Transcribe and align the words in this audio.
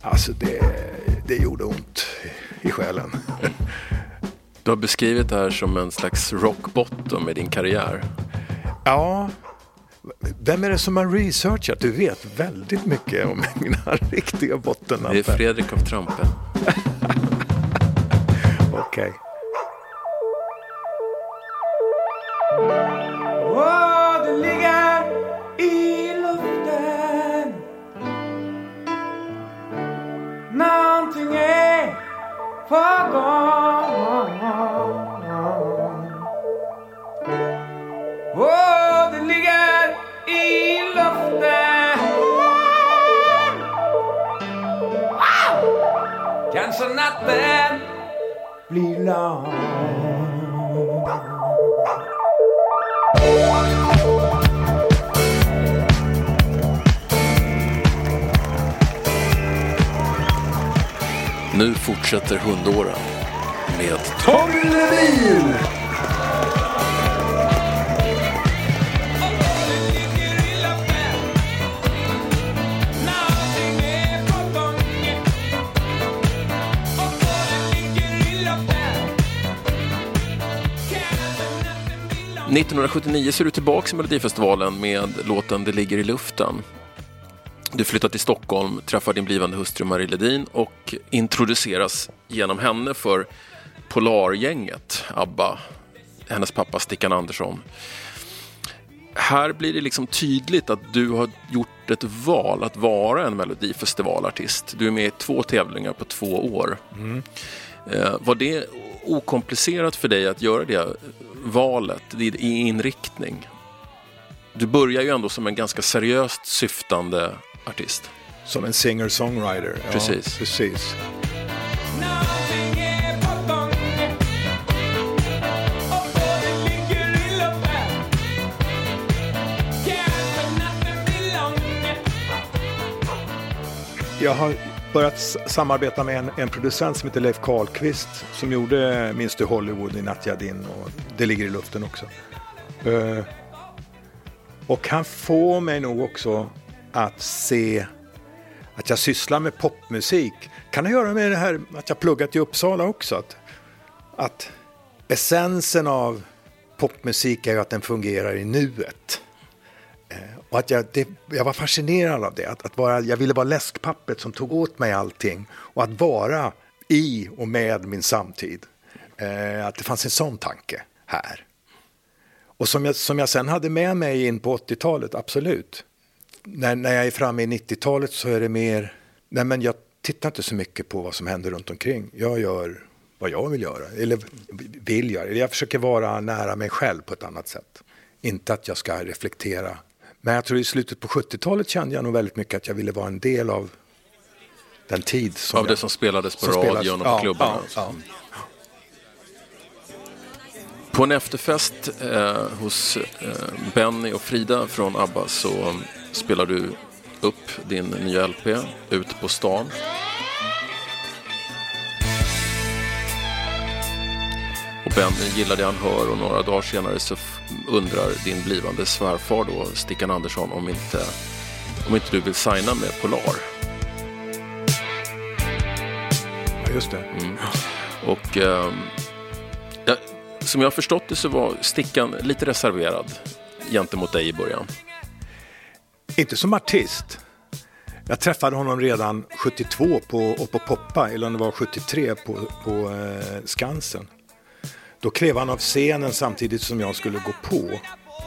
Alltså 0.00 0.32
det, 0.32 0.60
det 1.26 1.36
gjorde 1.36 1.64
ont 1.64 2.06
i 2.60 2.70
själen. 2.70 3.10
Du 4.62 4.70
har 4.70 4.76
beskrivit 4.76 5.28
det 5.28 5.36
här 5.36 5.50
som 5.50 5.76
en 5.76 5.90
slags 5.90 6.32
rock 6.32 6.74
bottom 6.74 7.28
i 7.28 7.34
din 7.34 7.50
karriär. 7.50 8.04
Ja, 8.84 9.30
vem 10.40 10.64
är 10.64 10.70
det 10.70 10.78
som 10.78 10.96
har 10.96 11.06
researchat? 11.06 11.80
Du 11.80 11.90
vet 11.90 12.40
väldigt 12.40 12.86
mycket 12.86 13.26
om 13.26 13.44
mina 13.54 13.96
riktiga 14.10 14.56
bottennappar. 14.56 15.14
Det 15.14 15.28
är 15.28 15.36
Fredrik 15.36 15.72
av 15.72 15.76
Trampe. 15.76 16.12
Okej. 18.72 19.08
Okay. 19.08 19.29
Nu 61.54 61.74
fortsätter 61.74 62.38
hundåren 62.38 62.98
med 63.78 63.98
Tommy 64.24 64.62
Levin! 64.64 65.69
–1979 82.50 83.32
så 83.32 83.42
är 83.42 83.44
du 83.44 83.50
tillbaka 83.50 83.92
i 83.92 83.96
Melodifestivalen 83.96 84.80
med 84.80 85.08
låten 85.26 85.64
Det 85.64 85.72
ligger 85.72 85.98
i 85.98 86.04
luften. 86.04 86.62
Du 87.72 87.84
flyttar 87.84 88.08
till 88.08 88.20
Stockholm, 88.20 88.80
träffar 88.86 89.12
din 89.12 89.24
blivande 89.24 89.56
hustru 89.56 89.84
Marie 89.84 90.06
Ledin 90.06 90.46
och 90.52 90.94
introduceras 91.10 92.10
genom 92.28 92.58
henne 92.58 92.94
för 92.94 93.26
Polargänget, 93.88 95.04
ABBA, 95.14 95.58
hennes 96.28 96.52
pappa 96.52 96.78
Stickan 96.78 97.12
Andersson. 97.12 97.62
Här 99.14 99.52
blir 99.52 99.72
det 99.72 99.80
liksom 99.80 100.06
tydligt 100.06 100.70
att 100.70 100.92
du 100.92 101.08
har 101.08 101.30
gjort 101.52 101.90
ett 101.90 102.04
val 102.04 102.64
att 102.64 102.76
vara 102.76 103.26
en 103.26 103.36
melodifestivalartist. 103.36 104.74
Du 104.78 104.86
är 104.86 104.90
med 104.90 105.06
i 105.06 105.10
två 105.18 105.42
tävlingar 105.42 105.92
på 105.92 106.04
två 106.04 106.54
år. 106.54 106.78
Mm. 106.94 107.22
Var 108.20 108.34
det 108.34 108.64
okomplicerat 109.04 109.96
för 109.96 110.08
dig 110.08 110.28
att 110.28 110.42
göra 110.42 110.64
det 110.64 110.96
valet 111.44 112.14
i 112.18 112.58
inriktning? 112.58 113.48
Du 114.52 114.66
börjar 114.66 115.02
ju 115.02 115.08
ändå 115.08 115.28
som 115.28 115.46
en 115.46 115.54
ganska 115.54 115.82
seriöst 115.82 116.46
syftande 116.46 117.34
artist. 117.64 118.10
Som 118.44 118.64
en 118.64 118.72
singer-songwriter. 118.72 119.78
Precis. 119.92 120.26
Ja, 120.26 120.38
precis. 120.38 120.94
Jag 134.22 134.34
har 134.34 134.54
börjat 134.92 135.36
samarbeta 135.46 136.04
med 136.04 136.18
en, 136.18 136.30
en, 136.36 136.48
producent 136.48 136.96
som 136.96 137.08
heter 137.08 137.20
Leif 137.20 137.40
Karlqvist 137.40 138.08
som 138.32 138.52
gjorde 138.52 139.12
Minns 139.16 139.34
du 139.34 139.44
Hollywood 139.44 139.96
i 139.96 140.02
Natja 140.02 140.34
Din 140.34 140.66
och 140.66 140.90
Det 141.16 141.26
ligger 141.26 141.44
i 141.44 141.50
luften 141.50 141.84
också. 141.84 142.06
Uh, 142.86 143.24
och 144.66 144.88
han 144.88 145.04
får 145.04 145.60
mig 145.60 145.80
nog 145.80 146.00
också 146.00 146.50
att 146.92 147.20
se 147.20 147.86
att 148.74 148.90
jag 148.90 148.98
sysslar 148.98 149.40
med 149.40 149.58
popmusik. 149.58 150.32
Kan 150.70 150.84
det 150.84 150.90
göra 150.90 151.14
med 151.14 151.30
det 151.30 151.36
här 151.36 151.60
att 151.76 151.88
jag 151.88 152.00
pluggat 152.00 152.36
i 152.36 152.38
Uppsala 152.38 152.84
också? 152.84 153.16
Att, 153.16 153.36
att 154.16 154.50
essensen 155.08 155.86
av 155.86 156.22
popmusik 156.76 157.46
är 157.46 157.52
ju 157.52 157.60
att 157.60 157.70
den 157.70 157.80
fungerar 157.80 158.36
i 158.36 158.44
nuet. 158.44 159.22
Och 160.50 160.58
att 160.58 160.70
jag, 160.70 160.84
det, 160.92 161.08
jag 161.30 161.44
var 161.44 161.52
fascinerad 161.52 162.24
av 162.24 162.34
det. 162.34 162.46
Att, 162.46 162.66
att 162.66 162.76
vara, 162.76 163.00
jag 163.00 163.16
ville 163.16 163.34
vara 163.34 163.44
läskpappret 163.44 164.20
som 164.20 164.32
tog 164.32 164.52
åt 164.52 164.78
mig 164.78 164.92
allting. 164.92 165.46
Och 165.52 165.82
att 165.82 166.00
vara 166.00 166.52
i 166.88 167.28
och 167.36 167.48
med 167.48 167.84
min 167.84 168.02
samtid. 168.02 168.66
Eh, 169.16 169.66
att 169.66 169.74
det 169.74 169.84
fanns 169.84 170.04
en 170.04 170.10
sån 170.10 170.38
tanke 170.38 170.82
här. 171.06 171.46
Och 172.42 172.68
som 172.68 172.84
jag, 172.84 172.96
som 172.96 173.18
jag 173.18 173.28
sen 173.28 173.48
hade 173.48 173.70
med 173.70 173.96
mig 173.96 174.26
in 174.26 174.38
på 174.40 174.56
80-talet, 174.56 175.14
absolut 175.14 175.84
när, 176.44 176.76
när 176.76 176.92
jag 176.94 177.06
är 177.06 177.10
framme 177.10 177.42
i 177.42 177.46
90-talet 177.46 178.12
så 178.12 178.28
är 178.28 178.40
det 178.40 178.48
mer, 178.48 178.94
nej 179.28 179.44
men 179.44 179.62
jag 179.62 179.74
tittar 180.02 180.28
inte 180.28 180.42
så 180.42 180.54
mycket 180.54 180.88
på 180.88 181.02
vad 181.02 181.14
som 181.14 181.26
händer 181.26 181.50
runt 181.50 181.70
omkring. 181.70 182.10
Jag 182.14 182.40
gör 182.40 182.86
vad 183.18 183.30
jag 183.30 183.48
vill 183.48 183.62
göra, 183.62 183.88
eller 183.88 184.18
vill 184.84 185.10
göra. 185.10 185.30
Jag 185.30 185.50
försöker 185.50 185.78
vara 185.78 186.20
nära 186.20 186.56
mig 186.56 186.68
själv 186.68 187.02
på 187.02 187.12
ett 187.12 187.22
annat 187.22 187.48
sätt. 187.48 187.82
Inte 188.20 188.52
att 188.52 188.68
jag 188.68 188.76
ska 188.76 189.04
reflektera. 189.04 189.78
Men 190.20 190.34
jag 190.34 190.44
tror 190.44 190.58
i 190.58 190.64
slutet 190.64 191.00
på 191.00 191.08
70-talet 191.08 191.68
kände 191.68 191.94
jag 191.94 192.04
nog 192.04 192.12
väldigt 192.12 192.36
mycket 192.36 192.56
att 192.56 192.66
jag 192.66 192.74
ville 192.74 192.92
vara 192.92 193.06
en 193.06 193.18
del 193.18 193.50
av 193.50 193.70
den 194.88 195.02
tid. 195.02 195.38
Som 195.38 195.58
av 195.58 195.64
jag, 195.66 195.72
det 195.72 195.76
som 195.76 195.90
spelades 195.90 196.36
på 196.36 196.46
radion 196.46 196.62
spelades, 196.62 196.92
och 196.92 196.98
på 196.98 197.04
ja, 197.04 197.18
klubbarna? 197.20 197.60
Ja, 197.76 197.92
ja. 198.06 198.14
På 200.90 201.04
en 201.04 201.12
efterfest 201.12 201.90
eh, 202.00 202.48
hos 202.60 202.96
eh, 202.96 203.04
Benny 203.74 204.12
och 204.12 204.20
Frida 204.20 204.66
från 204.66 204.96
ABBA 204.96 205.28
så 205.28 205.74
spelar 206.12 206.46
du 206.46 206.72
upp 207.20 207.68
din 207.68 207.86
nya 207.86 208.26
LP 208.26 208.46
ut 208.90 209.20
på 209.20 209.28
stan. 209.28 209.66
Och 214.86 214.92
Benny 214.94 215.30
gillar 215.36 215.56
det 215.56 215.64
han 215.64 215.76
hör 215.76 216.10
och 216.10 216.18
några 216.18 216.42
dagar 216.42 216.62
senare 216.62 216.98
så 216.98 217.16
undrar 217.68 218.24
din 218.24 218.42
blivande 218.42 218.86
svärfar 218.86 219.44
då, 219.44 219.64
Stickan 219.74 220.10
Andersson, 220.10 220.52
om 220.52 220.68
inte, 220.68 221.04
om 221.88 221.94
inte 221.94 222.06
du 222.10 222.20
vill 222.20 222.34
signa 222.34 222.74
med 222.74 223.00
Polar. 223.02 223.36
Ja, 226.64 226.74
just 226.74 226.90
det. 226.90 226.98
Mm. 226.98 227.36
Och 228.06 228.36
eh, 228.36 228.72
ja, 229.84 229.96
som 230.40 230.60
jag 230.60 230.66
har 230.66 230.70
förstått 230.70 231.02
det 231.08 231.16
så 231.16 231.28
var 231.28 231.54
Stickan 231.60 232.14
lite 232.22 232.46
reserverad 232.46 233.12
gentemot 233.70 234.12
dig 234.12 234.28
i 234.28 234.32
början. 234.32 234.66
Inte 236.16 236.36
som 236.36 236.54
artist. 236.54 237.18
Jag 238.06 238.20
träffade 238.20 238.56
honom 238.56 238.80
redan 238.80 239.24
72 239.30 240.00
på, 240.08 240.18
och 240.18 240.50
på 240.50 240.58
Poppa, 240.58 241.10
eller 241.10 241.26
om 241.26 241.32
det 241.32 241.38
var 241.38 241.50
73 241.50 242.14
på, 242.14 242.38
på 242.64 242.90
eh, 242.90 243.44
Skansen. 243.44 244.08
Då 245.02 245.10
klev 245.10 245.36
han 245.36 245.50
av 245.50 245.58
scenen 245.58 246.12
samtidigt 246.12 246.62
som 246.62 246.80
jag 246.80 246.96
skulle 246.96 247.18
gå 247.18 247.32
på. 247.42 247.80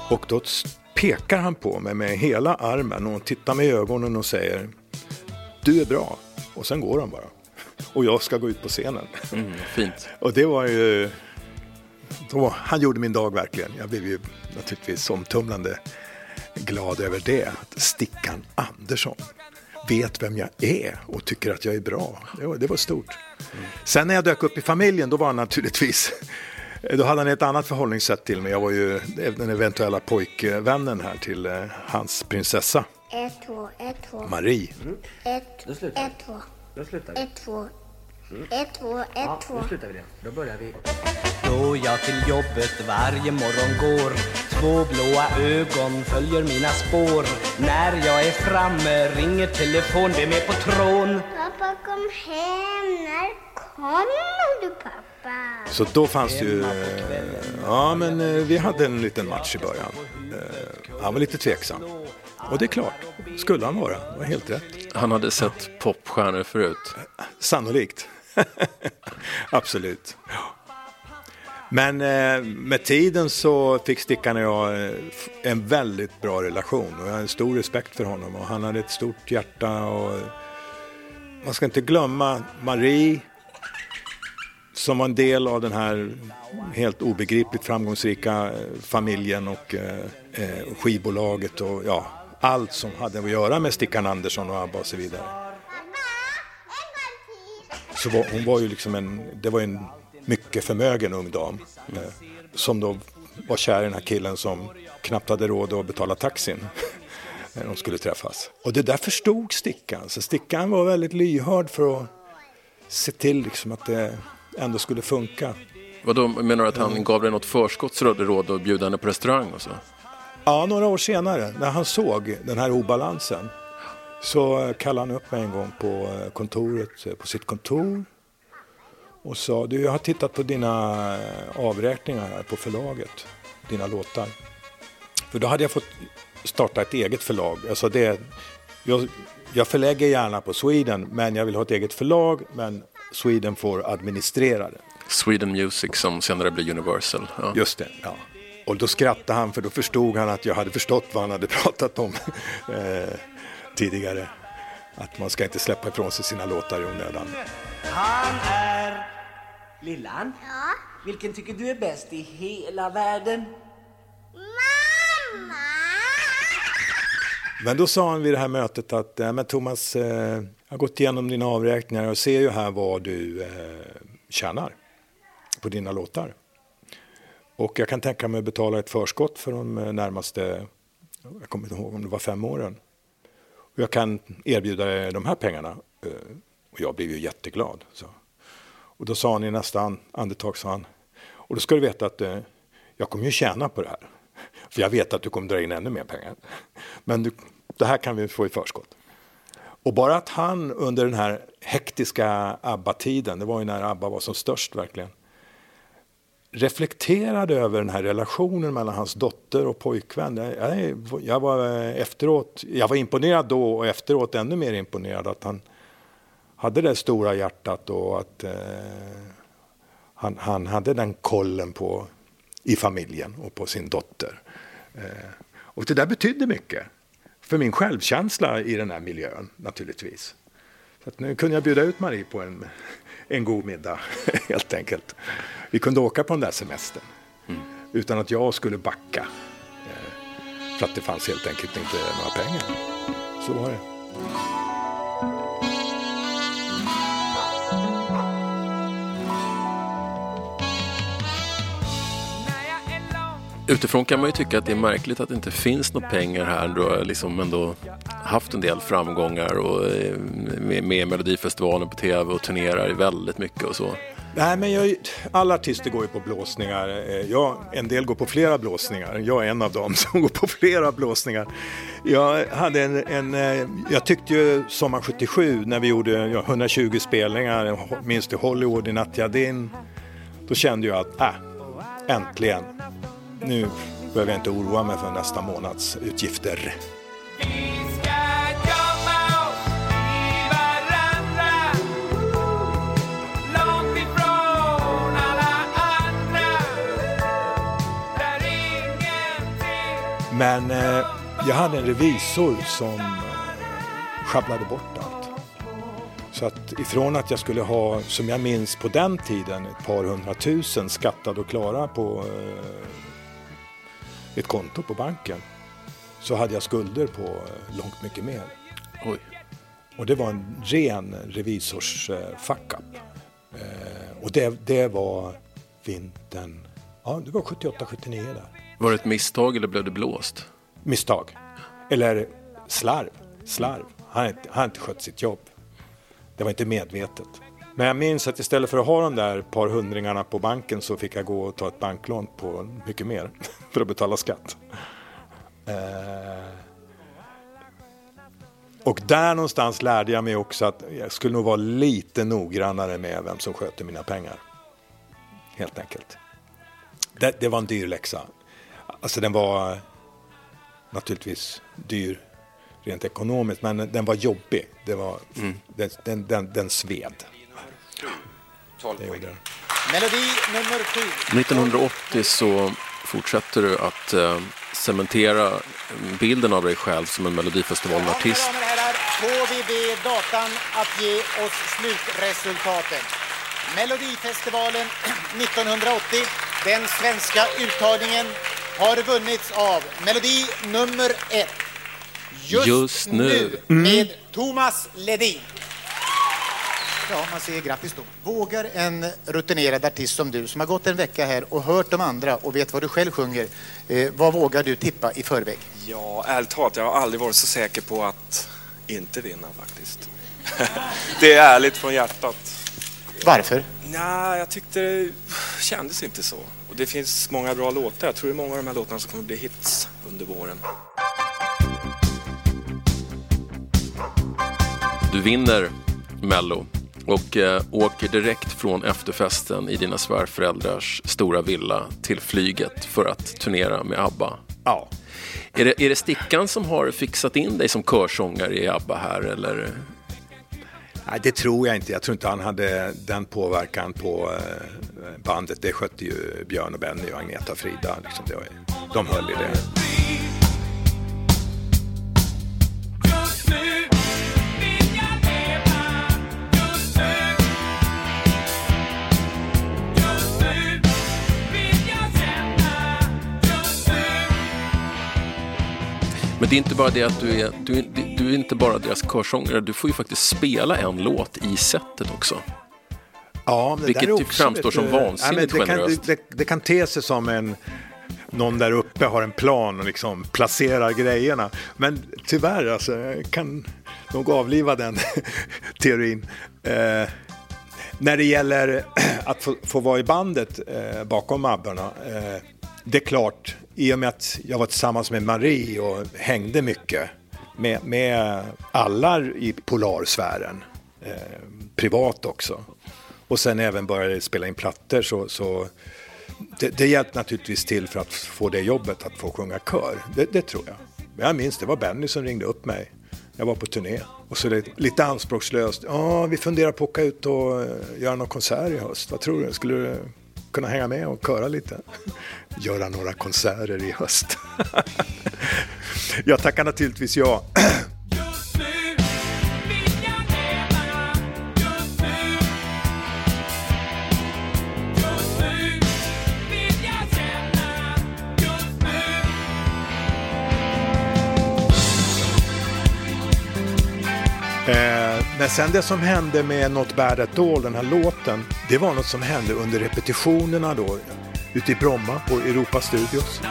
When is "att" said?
17.46-17.80, 21.54-21.66, 93.20-93.30, 105.74-105.86, 111.98-112.06, 113.72-113.86, 116.70-116.78, 118.52-118.62, 150.30-150.46, 154.96-155.20, 168.94-169.20, 178.40-178.46, 192.06-192.22, 195.14-195.22, 200.16-200.30, 215.28-215.44, 218.20-218.44, 238.20-238.32, 240.86-240.96, 254.58-254.66, 255.20-255.30, 280.98-281.22, 306.46-306.80, 307.16-307.30, 338.28-338.40, 338.78-338.86, 343.82-343.88, 350.66-350.84, 373.78-374.14, 380.74-381.02, 408.04-408.50, 433.06-433.40, 467.04-467.20, 489.26-489.44, 494.10-494.40, 508.00-508.14, 509.06-509.18, 516.84-516.90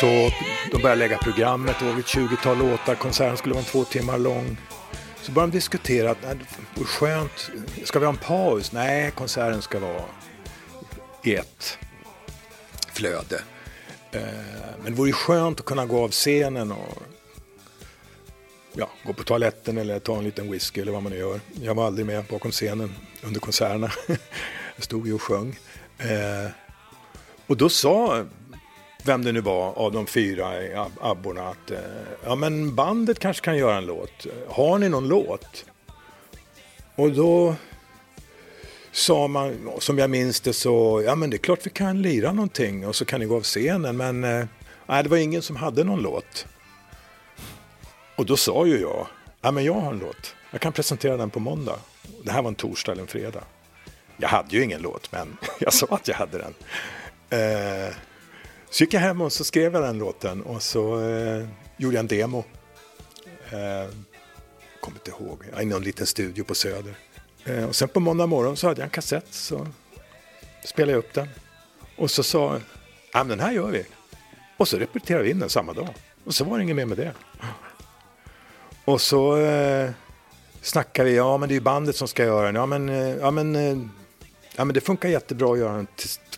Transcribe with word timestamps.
Så 0.00 0.30
de 0.72 0.82
började 0.82 0.98
lägga 0.98 1.18
programmet, 1.18 1.76
det 1.78 1.84
var 1.84 1.98
ett 1.98 2.06
20-tal 2.06 2.58
låtar, 2.58 2.94
konserten 2.94 3.36
skulle 3.36 3.54
vara 3.54 3.64
två 3.64 3.84
timmar 3.84 4.18
lång. 4.18 4.56
Så 5.24 5.32
började 5.32 5.52
de 5.52 5.56
diskutera 5.56 6.10
att 6.10 6.22
nej, 6.22 6.36
skönt, 6.86 7.50
ska 7.84 7.98
vi 7.98 8.04
ha 8.04 8.12
en 8.12 8.18
paus? 8.18 8.72
Nej, 8.72 9.10
konserten 9.10 9.62
ska 9.62 9.78
vara 9.78 10.02
i 11.22 11.34
ett 11.34 11.78
flöde. 12.92 13.42
Eh, 14.12 14.20
men 14.82 14.92
det 14.92 14.98
vore 14.98 15.12
skönt 15.12 15.60
att 15.60 15.66
kunna 15.66 15.86
gå 15.86 16.04
av 16.04 16.10
scenen 16.10 16.72
och 16.72 17.02
ja, 18.72 18.90
gå 19.06 19.12
på 19.12 19.22
toaletten 19.22 19.78
eller 19.78 19.98
ta 19.98 20.18
en 20.18 20.24
liten 20.24 20.50
whisky 20.50 20.80
eller 20.80 20.92
vad 20.92 21.02
man 21.02 21.12
nu 21.12 21.18
gör. 21.18 21.40
Jag 21.62 21.74
var 21.74 21.86
aldrig 21.86 22.06
med 22.06 22.24
bakom 22.24 22.50
scenen 22.50 22.94
under 23.22 23.40
konserterna. 23.40 23.90
Jag 24.76 24.84
stod 24.84 25.06
ju 25.06 25.14
och 25.14 25.22
sjöng. 25.22 25.58
Eh, 25.98 26.50
och 27.46 27.56
då 27.56 27.68
sa 27.68 28.24
vem 29.04 29.24
det 29.24 29.32
nu 29.32 29.40
var 29.40 29.72
av 29.78 29.92
de 29.92 30.06
fyra 30.06 30.52
abborna 31.00 31.48
att 31.48 31.70
eh, 31.70 31.78
ja 32.24 32.34
men 32.34 32.74
bandet 32.74 33.18
kanske 33.18 33.44
kan 33.44 33.56
göra 33.56 33.76
en 33.76 33.86
låt. 33.86 34.26
Har 34.48 34.78
ni 34.78 34.88
någon 34.88 35.08
låt? 35.08 35.64
Och 36.94 37.12
då 37.12 37.54
sa 38.92 39.28
man, 39.28 39.70
som 39.78 39.98
jag 39.98 40.10
minns 40.10 40.40
det 40.40 40.52
så, 40.52 41.02
ja 41.06 41.14
men 41.14 41.30
det 41.30 41.36
är 41.36 41.38
klart 41.38 41.66
vi 41.66 41.70
kan 41.70 42.02
lira 42.02 42.32
någonting 42.32 42.86
och 42.86 42.96
så 42.96 43.04
kan 43.04 43.20
ni 43.20 43.26
gå 43.26 43.36
av 43.36 43.42
scenen 43.42 43.96
men 43.96 44.24
eh, 44.24 44.46
nej 44.86 45.02
det 45.02 45.08
var 45.08 45.16
ingen 45.16 45.42
som 45.42 45.56
hade 45.56 45.84
någon 45.84 46.02
låt. 46.02 46.46
Och 48.16 48.26
då 48.26 48.36
sa 48.36 48.66
ju 48.66 48.80
jag, 48.80 49.06
ja 49.40 49.50
men 49.50 49.64
jag 49.64 49.74
har 49.74 49.92
en 49.92 49.98
låt, 49.98 50.34
jag 50.50 50.60
kan 50.60 50.72
presentera 50.72 51.16
den 51.16 51.30
på 51.30 51.40
måndag. 51.40 51.78
Det 52.22 52.32
här 52.32 52.42
var 52.42 52.48
en 52.48 52.54
torsdag 52.54 52.92
eller 52.92 53.02
en 53.02 53.08
fredag. 53.08 53.44
Jag 54.16 54.28
hade 54.28 54.56
ju 54.56 54.64
ingen 54.64 54.82
låt 54.82 55.12
men 55.12 55.36
jag 55.60 55.72
sa 55.72 55.86
att 55.90 56.08
jag 56.08 56.14
hade 56.14 56.38
den. 56.38 56.54
Eh, 57.30 57.94
så 58.74 58.84
gick 58.84 58.94
jag 58.94 59.00
hem 59.00 59.20
och 59.20 59.32
så 59.32 59.44
skrev 59.44 59.74
jag 59.74 59.82
den 59.82 59.98
låten 59.98 60.42
och 60.42 60.62
så 60.62 61.00
eh, 61.00 61.46
gjorde 61.76 61.96
jag 61.96 62.00
en 62.00 62.06
demo. 62.06 62.44
Eh, 63.50 63.94
kommer 64.80 64.96
inte 64.96 65.10
ihåg, 65.10 65.44
i 65.60 65.64
någon 65.64 65.82
liten 65.82 66.06
studio 66.06 66.44
på 66.44 66.54
Söder. 66.54 66.94
Eh, 67.44 67.64
och 67.64 67.76
sen 67.76 67.88
på 67.88 68.00
måndag 68.00 68.26
morgon 68.26 68.56
så 68.56 68.68
hade 68.68 68.80
jag 68.80 68.84
en 68.84 68.90
kassett 68.90 69.26
så 69.30 69.66
spelade 70.64 70.92
jag 70.92 70.98
upp 70.98 71.14
den. 71.14 71.28
Och 71.96 72.10
så 72.10 72.22
sa 72.22 72.60
ja 73.12 73.18
men 73.18 73.28
den 73.28 73.40
här 73.40 73.52
gör 73.52 73.70
vi. 73.70 73.86
Och 74.56 74.68
så 74.68 74.78
repeterade 74.78 75.24
vi 75.24 75.30
in 75.30 75.38
den 75.38 75.50
samma 75.50 75.72
dag. 75.72 75.94
Och 76.24 76.34
så 76.34 76.44
var 76.44 76.58
det 76.58 76.64
inget 76.64 76.76
mer 76.76 76.86
med 76.86 76.98
det. 76.98 77.12
Och 78.84 79.00
så 79.00 79.36
eh, 79.36 79.90
snackade 80.62 81.10
vi, 81.10 81.16
ja 81.16 81.36
men 81.36 81.48
det 81.48 81.52
är 81.52 81.56
ju 81.56 81.60
bandet 81.60 81.96
som 81.96 82.08
ska 82.08 82.24
göra 82.24 82.46
den. 82.46 82.54
Ja 82.54 82.66
men, 82.66 82.88
eh, 82.88 83.16
ja, 83.16 83.30
men, 83.30 83.56
eh, 83.56 83.76
ja, 84.56 84.64
men 84.64 84.74
det 84.74 84.80
funkar 84.80 85.08
jättebra 85.08 85.52
att 85.52 85.58
göra 85.58 85.72
den 85.72 85.86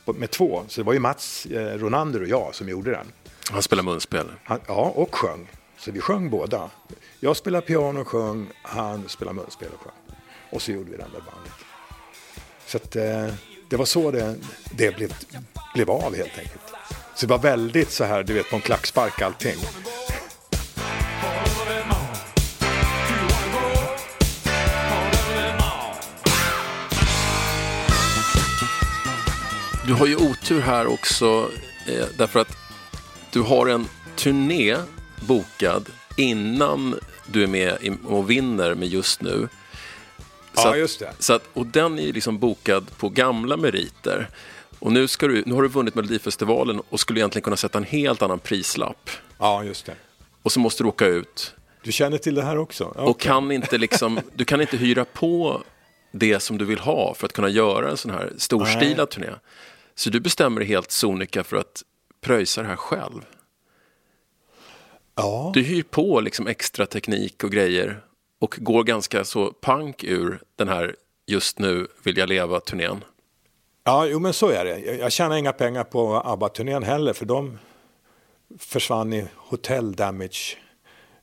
med 0.06 0.30
två. 0.30 0.64
Så 0.68 0.80
det 0.80 0.84
var 0.84 0.92
ju 0.92 0.98
Mats 0.98 1.46
eh, 1.46 1.78
Ronander 1.78 2.22
och 2.22 2.28
jag 2.28 2.54
som 2.54 2.68
gjorde 2.68 2.90
den. 2.90 3.06
Han 3.50 3.62
spelar 3.62 3.82
munspel. 3.82 4.26
Han, 4.44 4.60
ja, 4.66 4.92
och 4.94 5.14
sjöng. 5.14 5.50
Så 5.78 5.92
vi 5.92 6.00
sjöng 6.00 6.30
båda. 6.30 6.70
Jag 7.20 7.36
spelade 7.36 7.66
piano 7.66 8.00
och 8.00 8.08
sjöng, 8.08 8.46
han 8.62 9.08
spelade 9.08 9.36
munspel 9.36 9.68
och 9.74 9.80
sjöng. 9.80 10.18
Och 10.50 10.62
så 10.62 10.72
gjorde 10.72 10.90
vi 10.90 10.96
den 10.96 11.10
där 11.12 11.20
bandet. 11.20 11.52
Så 12.66 12.76
att, 12.76 12.96
eh, 12.96 13.34
det 13.68 13.76
var 13.76 13.84
så 13.84 14.10
det, 14.10 14.36
det 14.70 14.96
blev, 14.96 15.12
blev 15.74 15.90
av 15.90 16.16
helt 16.16 16.38
enkelt. 16.38 16.62
Så 17.14 17.26
det 17.26 17.30
var 17.30 17.38
väldigt 17.38 17.90
så 17.90 18.04
här, 18.04 18.22
du 18.22 18.32
vet, 18.32 18.50
på 18.50 18.56
en 18.56 18.62
klackspark 18.62 19.22
allting. 19.22 19.56
Du 29.86 29.92
har 29.92 30.06
ju 30.06 30.16
otur 30.16 30.60
här 30.60 30.86
också 30.86 31.50
eh, 31.86 32.06
därför 32.18 32.40
att 32.40 32.56
du 33.32 33.40
har 33.40 33.66
en 33.66 33.88
turné 34.16 34.76
bokad 35.26 35.90
innan 36.16 36.98
du 37.26 37.42
är 37.42 37.46
med 37.46 37.96
och 38.04 38.30
vinner 38.30 38.74
med 38.74 38.88
just 38.88 39.22
nu. 39.22 39.48
Så 40.54 40.62
Ja, 40.62 40.70
att- 40.70 40.78
just 40.78 40.98
det. 41.00 41.12
Så 41.18 41.32
att, 41.32 41.42
och 41.52 41.66
den 41.66 41.98
är 41.98 42.02
ju 42.02 42.12
liksom 42.12 42.38
bokad 42.38 42.86
på 42.98 43.08
gamla 43.08 43.56
meriter. 43.56 44.28
Och 44.78 44.92
nu, 44.92 45.08
ska 45.08 45.26
du, 45.28 45.42
nu 45.46 45.54
har 45.54 45.62
du 45.62 45.68
vunnit 45.68 45.94
Melodifestivalen 45.94 46.80
och 46.88 47.00
skulle 47.00 47.20
egentligen 47.20 47.42
kunna 47.42 47.56
sätta 47.56 47.78
en 47.78 47.84
helt 47.84 48.22
annan 48.22 48.38
prislapp. 48.38 49.10
Ja, 49.38 49.64
just 49.64 49.86
det. 49.86 49.94
Och 50.42 50.52
så 50.52 50.60
måste 50.60 50.82
du 50.82 50.88
åka 50.88 51.06
ut 51.06 51.54
Du 51.82 51.92
känner 51.92 52.18
till 52.18 52.34
det 52.34 52.42
här 52.42 52.58
också? 52.58 52.92
Ja, 52.96 53.02
och 53.02 53.20
kan 53.20 53.52
inte 53.52 53.78
liksom, 53.78 54.20
du 54.34 54.44
kan 54.44 54.60
inte 54.60 54.76
hyra 54.76 55.04
på 55.04 55.62
det 56.12 56.40
som 56.40 56.58
du 56.58 56.64
vill 56.64 56.78
ha 56.78 57.14
för 57.14 57.26
att 57.26 57.32
kunna 57.32 57.48
göra 57.48 57.90
en 57.90 57.96
sån 57.96 58.10
här 58.10 58.32
storstilad 58.38 59.10
turné. 59.10 59.30
Så 59.98 60.10
du 60.10 60.20
bestämmer 60.20 60.60
dig 60.60 60.68
helt 60.68 60.90
sonika 60.90 61.44
för 61.44 61.56
att 61.56 61.82
pröjsa 62.20 62.62
det 62.62 62.68
här 62.68 62.76
själv. 62.76 63.26
Ja. 65.14 65.50
Du 65.54 65.62
hyr 65.62 65.82
på 65.82 66.20
liksom 66.20 66.46
extra 66.46 66.86
teknik 66.86 67.44
och 67.44 67.50
grejer 67.50 68.00
och 68.38 68.56
går 68.60 68.84
ganska 68.84 69.24
så 69.24 69.52
pank 69.52 70.04
ur 70.04 70.40
den 70.56 70.68
här 70.68 70.96
just 71.26 71.58
nu 71.58 71.86
vill 72.02 72.16
jag 72.16 72.28
leva-turnén. 72.28 73.04
Ja, 73.84 74.06
jo 74.06 74.18
men 74.18 74.32
så 74.32 74.48
är 74.48 74.64
det. 74.64 74.78
Jag, 74.78 74.98
jag 74.98 75.12
tjänar 75.12 75.36
inga 75.36 75.52
pengar 75.52 75.84
på 75.84 76.22
ABBA-turnén 76.24 76.82
heller 76.82 77.12
för 77.12 77.26
de 77.26 77.58
försvann 78.58 79.12
i 79.12 79.26
hotel 79.36 79.92
damage 79.92 80.58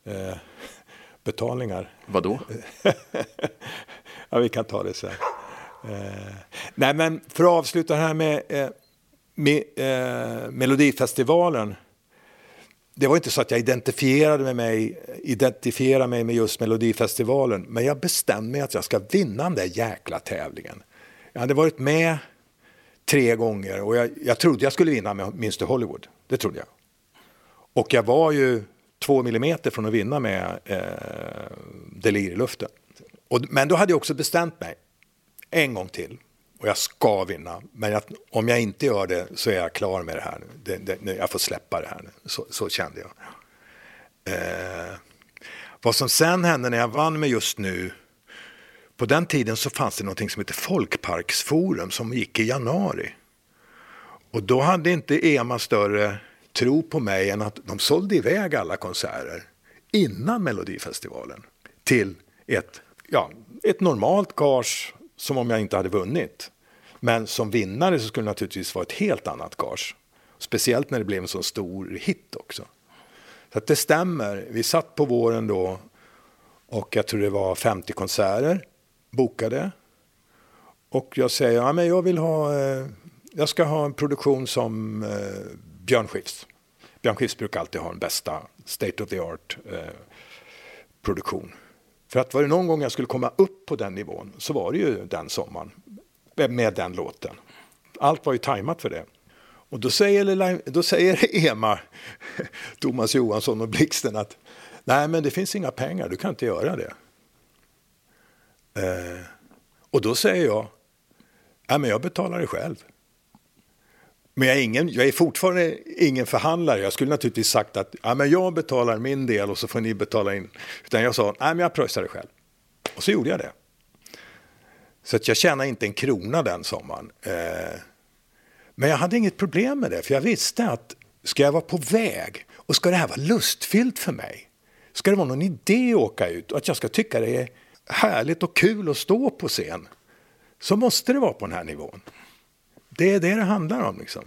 eh, 0.03 0.37
betalningar. 1.23 1.89
Vadå? 2.05 2.39
ja, 4.29 4.39
vi 4.39 4.49
kan 4.49 4.65
ta 4.65 4.83
det 4.83 4.93
sen. 4.93 5.11
Eh, 5.89 6.33
nej, 6.75 6.93
men 6.93 7.21
för 7.27 7.43
att 7.43 7.49
avsluta 7.49 7.93
det 7.93 7.99
här 7.99 8.13
med, 8.13 8.43
eh, 8.49 8.69
med 9.35 9.63
eh, 9.75 10.51
Melodifestivalen. 10.51 11.75
Det 12.95 13.07
var 13.07 13.15
inte 13.15 13.31
så 13.31 13.41
att 13.41 13.51
jag 13.51 13.59
identifierade 13.59 14.43
med 14.43 14.55
mig, 14.55 15.03
identifierade 15.23 16.07
mig 16.07 16.23
med 16.23 16.35
just 16.35 16.59
Melodifestivalen, 16.59 17.61
men 17.61 17.85
jag 17.85 17.99
bestämde 17.99 18.51
mig 18.51 18.61
att 18.61 18.73
jag 18.73 18.83
ska 18.83 18.99
vinna 18.99 19.43
den 19.43 19.55
där 19.55 19.77
jäkla 19.77 20.19
tävlingen. 20.19 20.83
Jag 21.33 21.41
hade 21.41 21.53
varit 21.53 21.79
med 21.79 22.17
tre 23.05 23.35
gånger 23.35 23.81
och 23.81 23.95
jag, 23.95 24.09
jag 24.25 24.39
trodde 24.39 24.63
jag 24.63 24.73
skulle 24.73 24.91
vinna 24.91 25.13
med 25.13 25.35
Minst 25.35 25.61
i 25.61 25.65
Hollywood. 25.65 26.07
Det 26.27 26.37
trodde 26.37 26.57
jag. 26.57 26.67
Och 27.73 27.93
jag 27.93 28.03
var 28.03 28.31
ju 28.31 28.63
två 28.99 29.23
millimeter 29.23 29.71
från 29.71 29.85
att 29.85 29.93
vinna 29.93 30.19
med 30.19 30.59
eh, 30.65 30.79
Delir 31.91 32.31
i 32.31 32.35
luften. 32.35 32.69
Och, 33.27 33.41
men 33.49 33.67
då 33.67 33.75
hade 33.75 33.91
jag 33.91 33.97
också 33.97 34.13
bestämt 34.13 34.61
mig 34.61 34.75
en 35.53 35.73
gång 35.73 35.87
till. 35.89 36.17
Och 36.59 36.67
jag 36.67 36.77
ska 36.77 37.23
vinna. 37.23 37.61
Men 37.71 37.91
jag, 37.91 38.01
om 38.31 38.47
jag 38.47 38.61
inte 38.61 38.85
gör 38.85 39.07
det 39.07 39.27
så 39.35 39.49
är 39.49 39.55
jag 39.55 39.73
klar 39.73 40.03
med 40.03 40.15
det 40.15 40.21
här 40.21 40.39
nu. 40.39 40.45
Det, 40.63 40.77
det, 40.77 41.01
nu- 41.01 41.15
jag 41.15 41.29
får 41.29 41.39
släppa 41.39 41.81
det 41.81 41.87
här 41.87 42.01
nu. 42.03 42.09
Så, 42.25 42.45
så 42.49 42.69
kände 42.69 42.99
jag. 42.99 43.11
Eh, 44.33 44.93
vad 45.81 45.95
som 45.95 46.09
sen 46.09 46.43
hände 46.43 46.69
när 46.69 46.77
jag 46.77 46.87
vann 46.87 47.19
med 47.19 47.29
just 47.29 47.57
nu. 47.57 47.91
På 48.97 49.05
den 49.05 49.25
tiden 49.25 49.55
så 49.57 49.69
fanns 49.69 49.97
det 49.97 50.03
någonting 50.03 50.29
som 50.29 50.39
hette 50.39 50.53
Folkparksforum 50.53 51.91
som 51.91 52.13
gick 52.13 52.39
i 52.39 52.43
januari. 52.43 53.15
Och 54.31 54.43
då 54.43 54.61
hade 54.61 54.91
inte 54.91 55.27
EMA 55.27 55.59
större 55.59 56.17
tro 56.53 56.83
på 56.83 56.99
mig 56.99 57.29
än 57.29 57.41
att 57.41 57.59
de 57.65 57.79
sålde 57.79 58.15
iväg 58.15 58.55
alla 58.55 58.77
konserter 58.77 59.43
innan 59.91 60.43
Melodifestivalen 60.43 61.43
till 61.83 62.15
ett, 62.47 62.81
ja, 63.07 63.31
ett 63.63 63.79
normalt 63.81 64.35
gage 64.35 64.93
som 65.23 65.37
om 65.37 65.49
jag 65.49 65.61
inte 65.61 65.77
hade 65.77 65.89
vunnit. 65.89 66.51
Men 66.99 67.27
som 67.27 67.51
vinnare 67.51 67.99
så 67.99 68.07
skulle 68.07 68.25
det 68.25 68.31
naturligtvis 68.31 68.75
vara 68.75 68.83
ett 68.83 68.91
helt 68.91 69.27
annat 69.27 69.55
gage. 69.55 69.95
Speciellt 70.37 70.89
när 70.89 70.99
det 70.99 71.05
blev 71.05 71.21
en 71.21 71.27
så 71.27 71.43
stor 71.43 71.97
hit 72.01 72.35
också. 72.35 72.65
Så 73.53 73.57
att 73.57 73.67
det 73.67 73.75
stämmer. 73.75 74.47
Vi 74.49 74.63
satt 74.63 74.95
på 74.95 75.05
våren 75.05 75.47
då 75.47 75.79
och 76.67 76.95
jag 76.95 77.07
tror 77.07 77.19
det 77.19 77.29
var 77.29 77.55
50 77.55 77.93
konserter 77.93 78.65
bokade. 79.09 79.71
Och 80.89 81.17
jag 81.17 81.31
säger, 81.31 81.61
ja, 81.61 81.73
men 81.73 81.87
jag 81.87 82.01
vill 82.01 82.17
ha, 82.17 82.59
eh, 82.59 82.87
jag 83.31 83.49
ska 83.49 83.63
ha 83.63 83.85
en 83.85 83.93
produktion 83.93 84.47
som 84.47 85.03
eh, 85.03 85.57
Björn 85.85 86.07
Skifs. 86.07 86.47
Björn 87.01 87.15
Skifs 87.15 87.37
brukar 87.37 87.59
alltid 87.59 87.81
ha 87.81 87.89
den 87.89 87.99
bästa 87.99 88.41
state 88.65 89.03
of 89.03 89.09
the 89.09 89.19
art 89.19 89.57
eh, 89.71 89.79
produktion. 91.01 91.51
För 92.13 92.19
att 92.19 92.33
var 92.33 92.41
det 92.41 92.47
någon 92.47 92.67
gång 92.67 92.81
jag 92.81 92.91
skulle 92.91 93.05
komma 93.05 93.31
upp 93.35 93.65
på 93.65 93.75
den 93.75 93.95
nivån 93.95 94.33
så 94.37 94.53
var 94.53 94.71
det 94.71 94.77
ju 94.77 95.05
den 95.05 95.29
sommaren 95.29 95.71
med 96.49 96.73
den 96.73 96.93
låten. 96.93 97.35
Allt 97.99 98.25
var 98.25 98.33
ju 98.33 98.39
tajmat 98.39 98.81
för 98.81 98.89
det. 98.89 99.05
Och 99.45 99.79
då 99.79 99.89
säger, 99.89 100.71
då 100.71 100.83
säger 100.83 101.35
Ema, 101.47 101.79
Thomas 102.79 103.15
Johansson 103.15 103.61
och 103.61 103.69
Blixten 103.69 104.15
att 104.15 104.37
nej 104.83 105.07
men 105.07 105.23
det 105.23 105.31
finns 105.31 105.55
inga 105.55 105.71
pengar, 105.71 106.09
du 106.09 106.15
kan 106.15 106.29
inte 106.29 106.45
göra 106.45 106.75
det. 106.75 106.93
Eh, 108.81 109.25
och 109.89 110.01
då 110.01 110.15
säger 110.15 110.45
jag, 110.45 110.67
nej 111.69 111.79
men 111.79 111.89
jag 111.89 112.01
betalar 112.01 112.39
det 112.39 112.47
själv. 112.47 112.83
Men 114.33 114.47
jag 114.47 114.57
är, 114.57 114.61
ingen, 114.61 114.89
jag 114.89 115.07
är 115.07 115.11
fortfarande 115.11 115.77
ingen 115.85 116.25
förhandlare. 116.25 116.81
Jag 116.81 116.93
skulle 116.93 117.09
naturligtvis 117.09 117.49
sagt 117.49 117.77
att 117.77 117.95
ja, 118.01 118.15
men 118.15 118.29
jag 118.29 118.53
betalar 118.53 118.97
min 118.97 119.25
del 119.25 119.49
och 119.49 119.57
så 119.57 119.67
får 119.67 119.81
ni 119.81 119.93
betala 119.93 120.35
in. 120.35 120.49
Utan 120.85 121.01
jag 121.01 121.15
sa, 121.15 121.35
nej 121.39 121.49
men 121.55 121.59
jag 121.59 121.73
pröjsar 121.73 122.01
det 122.01 122.07
själv. 122.07 122.27
Och 122.95 123.03
så 123.03 123.11
gjorde 123.11 123.29
jag 123.29 123.39
det. 123.39 123.51
Så 125.03 125.15
att 125.15 125.27
jag 125.27 125.37
tjänade 125.37 125.69
inte 125.69 125.85
en 125.85 125.93
krona 125.93 126.43
den 126.43 126.63
sommaren. 126.63 127.11
Eh, 127.21 127.79
men 128.75 128.89
jag 128.89 128.97
hade 128.97 129.17
inget 129.17 129.37
problem 129.37 129.79
med 129.79 129.91
det, 129.91 130.01
för 130.01 130.13
jag 130.13 130.21
visste 130.21 130.69
att 130.69 130.95
ska 131.23 131.43
jag 131.43 131.51
vara 131.51 131.61
på 131.61 131.77
väg 131.77 132.45
och 132.51 132.75
ska 132.75 132.89
det 132.89 132.95
här 132.95 133.07
vara 133.07 133.21
lustfyllt 133.21 133.99
för 133.99 134.11
mig? 134.11 134.49
Ska 134.93 135.11
det 135.11 135.17
vara 135.17 135.27
någon 135.27 135.41
idé 135.41 135.93
att 135.93 135.99
åka 135.99 136.27
ut 136.27 136.51
och 136.51 136.57
att 136.57 136.67
jag 136.67 136.77
ska 136.77 136.87
tycka 136.87 137.19
det 137.19 137.37
är 137.37 137.49
härligt 137.89 138.43
och 138.43 138.55
kul 138.55 138.89
att 138.89 138.97
stå 138.97 139.29
på 139.29 139.47
scen? 139.47 139.87
Så 140.61 140.75
måste 140.75 141.13
det 141.13 141.19
vara 141.19 141.33
på 141.33 141.45
den 141.45 141.55
här 141.55 141.63
nivån. 141.63 142.01
Det 142.97 143.13
är 143.13 143.19
det 143.19 143.35
det 143.35 143.43
handlar 143.43 143.81
om 143.81 143.99
liksom. 143.99 144.23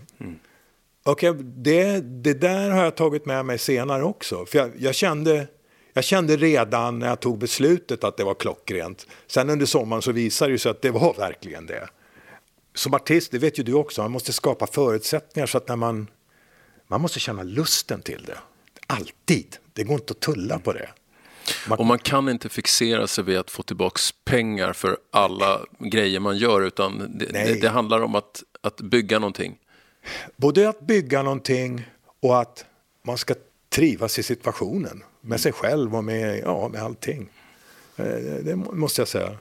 Och 1.07 1.23
jag, 1.23 1.45
det, 1.45 2.01
det 2.01 2.35
där 2.35 2.71
har 2.71 2.85
jag 2.85 2.97
tagit 2.97 3.27
med 3.27 3.45
mig 3.45 3.59
senare 3.59 4.03
också. 4.03 4.47
För 4.47 4.59
jag, 4.59 4.71
jag, 4.79 4.95
kände, 4.95 5.47
jag 5.93 6.05
kände 6.05 6.37
redan 6.37 6.99
när 6.99 7.07
jag 7.09 7.21
tog 7.21 7.39
beslutet 7.39 8.05
att 8.05 8.17
det 8.17 8.25
var 8.25 8.35
klockrent. 8.35 9.07
Sen 9.27 9.51
under 9.51 9.67
sommaren 9.67 10.03
så 10.03 10.13
visade 10.13 10.53
det 10.53 10.59
sig 10.59 10.71
att 10.71 10.83
det 10.83 10.91
var 10.91 11.15
verkligen 11.19 11.67
det. 11.67 11.89
Som 12.75 12.95
artist, 12.95 13.31
det 13.33 13.39
vet 13.39 13.59
ju 13.59 13.63
du 13.63 13.75
också, 13.75 14.03
man 14.03 14.11
måste 14.11 14.33
skapa 14.33 14.67
förutsättningar 14.67 15.47
så 15.47 15.59
att 15.59 15.69
när 15.69 15.77
man... 15.77 16.11
Man 16.89 17.01
måste 17.01 17.21
känna 17.21 17.43
lusten 17.43 18.03
till 18.03 18.25
det. 18.27 18.39
Alltid. 18.87 19.57
Det 19.73 19.85
går 19.85 19.95
inte 19.95 20.13
att 20.13 20.21
tulla 20.21 20.59
på 20.59 20.73
det. 20.73 20.89
Man, 21.69 21.79
Och 21.79 21.87
man 21.87 21.99
kan 21.99 22.29
inte 22.29 22.49
fixera 22.49 23.07
sig 23.07 23.25
vid 23.25 23.39
att 23.39 23.51
få 23.51 23.63
tillbaks 23.63 24.15
pengar 24.25 24.73
för 24.73 24.97
alla 25.13 25.61
grejer 25.79 26.21
man 26.21 26.39
gör 26.39 26.63
utan 26.63 27.19
det, 27.19 27.27
det, 27.27 27.61
det 27.61 27.69
handlar 27.69 28.01
om 28.01 28.15
att, 28.15 28.43
att 28.67 28.81
bygga 28.81 29.19
någonting. 29.19 29.59
Både 30.37 30.69
att 30.69 30.81
bygga 30.81 31.23
någonting 31.23 31.87
och 32.21 32.41
att 32.41 32.65
man 33.03 33.19
ska 33.19 33.35
trivas 33.69 34.19
i 34.19 34.23
situationen. 34.23 35.03
Med 35.21 35.41
sig 35.41 35.53
själv 35.53 35.97
och 35.97 36.05
med, 36.05 36.39
ja, 36.45 36.69
med 36.69 36.83
allting. 36.83 37.29
Eh, 37.97 38.05
det, 38.05 38.43
det 38.43 38.57
måste 38.57 39.01
jag 39.01 39.09
säga. 39.09 39.37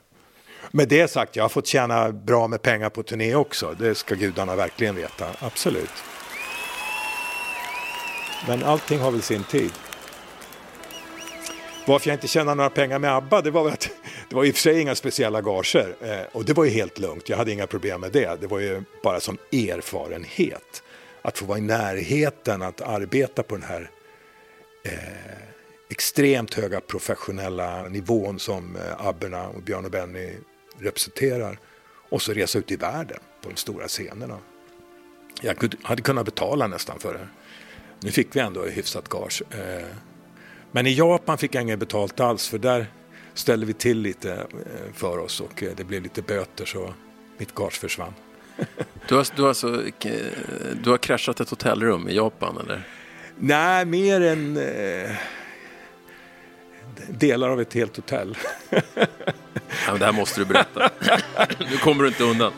Med 0.72 0.88
det 0.88 1.08
sagt, 1.08 1.36
jag 1.36 1.44
har 1.44 1.50
fått 1.50 1.68
tjäna 1.68 2.12
bra 2.12 2.48
med 2.48 2.62
pengar 2.62 2.90
på 2.90 3.04
turné 3.04 3.36
också. 3.36 3.76
Det 3.80 3.96
ska 3.96 4.16
gudarna 4.16 4.56
verkligen 4.56 4.96
veta. 4.96 5.28
Absolut. 5.40 6.04
Men 8.48 8.64
allting 8.64 9.00
har 9.00 9.12
väl 9.12 9.22
sin 9.22 9.44
tid. 9.44 9.72
Varför 11.88 12.10
jag 12.10 12.16
inte 12.16 12.28
tjänade 12.28 12.56
några 12.56 12.70
pengar 12.70 13.00
med 13.00 13.16
ABBA, 13.16 13.42
det 13.42 13.52
var 13.52 13.64
väl 13.64 13.74
att 13.74 13.90
det 14.30 14.36
var 14.36 14.46
i 14.46 14.52
och 14.52 14.56
för 14.56 14.62
sig 14.62 14.82
inga 14.82 14.96
speciella 14.96 15.42
gager. 15.42 15.96
Eh, 16.02 16.26
och 16.32 16.46
det 16.46 16.54
var 16.54 16.66
ju 16.66 16.72
helt 16.72 17.00
lugnt, 17.00 17.30
jag 17.30 17.38
hade 17.38 17.52
inga 17.52 17.68
problem 17.68 18.02
med 18.02 18.12
det. 18.12 18.42
Det 18.42 18.48
var 18.48 18.60
ju 18.60 18.84
bara 19.04 19.20
som 19.20 19.38
erfarenhet. 19.52 20.84
Att 21.22 21.38
få 21.38 21.46
vara 21.46 21.58
i 21.58 21.62
närheten, 21.62 22.62
att 22.62 22.82
arbeta 22.82 23.44
på 23.44 23.56
den 23.56 23.64
här 23.64 23.90
eh, 24.84 24.92
extremt 25.90 26.54
höga 26.54 26.82
professionella 26.82 27.88
nivån 27.88 28.40
som 28.40 28.76
eh, 28.76 29.08
Abberna 29.08 29.48
och 29.48 29.62
Björn 29.62 29.86
och 29.86 29.92
Benny 29.92 30.34
representerar. 30.80 31.60
Och 32.10 32.22
så 32.22 32.34
resa 32.34 32.60
ut 32.60 32.72
i 32.72 32.76
världen 32.76 33.20
på 33.42 33.50
de 33.50 33.56
stora 33.56 33.88
scenerna. 33.88 34.38
Jag 35.42 35.78
hade 35.84 36.02
kunnat 36.02 36.26
betala 36.26 36.68
nästan 36.68 37.00
för 37.00 37.14
det. 37.14 37.28
Nu 38.00 38.12
fick 38.12 38.36
vi 38.36 38.40
ändå 38.40 38.64
hyfsat 38.64 39.10
gage. 39.10 39.44
Eh, 39.52 39.88
men 40.76 40.88
i 40.88 40.94
Japan 40.94 41.38
fick 41.38 41.56
jag 41.56 41.62
inget 41.62 41.80
betalt 41.80 42.20
alls 42.20 42.48
för 42.48 42.58
där 42.58 42.88
ställde 43.34 43.66
vi 43.66 43.74
till 43.74 44.00
lite 44.00 44.34
eh, 44.34 44.94
för 44.94 45.18
oss 45.18 45.42
och 45.42 45.64
eh, 45.64 45.72
det 45.76 45.84
blev 45.84 46.04
lite 46.04 46.22
böter 46.22 46.66
så 46.66 46.94
mitt 47.38 47.56
gage 47.56 47.80
försvann. 47.80 48.14
Du 49.08 49.16
har, 49.16 49.28
du, 49.36 49.42
har 49.42 49.50
alltså, 49.50 49.86
eh, 49.86 50.12
du 50.84 50.90
har 50.90 50.98
kraschat 50.98 51.40
ett 51.40 51.50
hotellrum 51.50 52.10
i 52.10 52.16
Japan 52.16 52.58
eller? 52.58 52.88
Nej, 53.40 53.86
mer 53.86 54.22
än 54.22 54.58
eh, 54.58 55.12
delar 57.10 57.50
av 57.50 57.62
ett 57.62 57.74
helt 57.74 57.96
hotell. 57.96 58.38
Ja, 58.70 59.92
men 59.92 60.00
det 60.00 60.06
här 60.06 60.14
måste 60.14 60.42
du 60.42 60.46
berätta. 60.46 60.90
nu 61.72 61.78
kommer 61.78 62.04
du 62.04 62.08
inte 62.08 62.24
undan. 62.24 62.52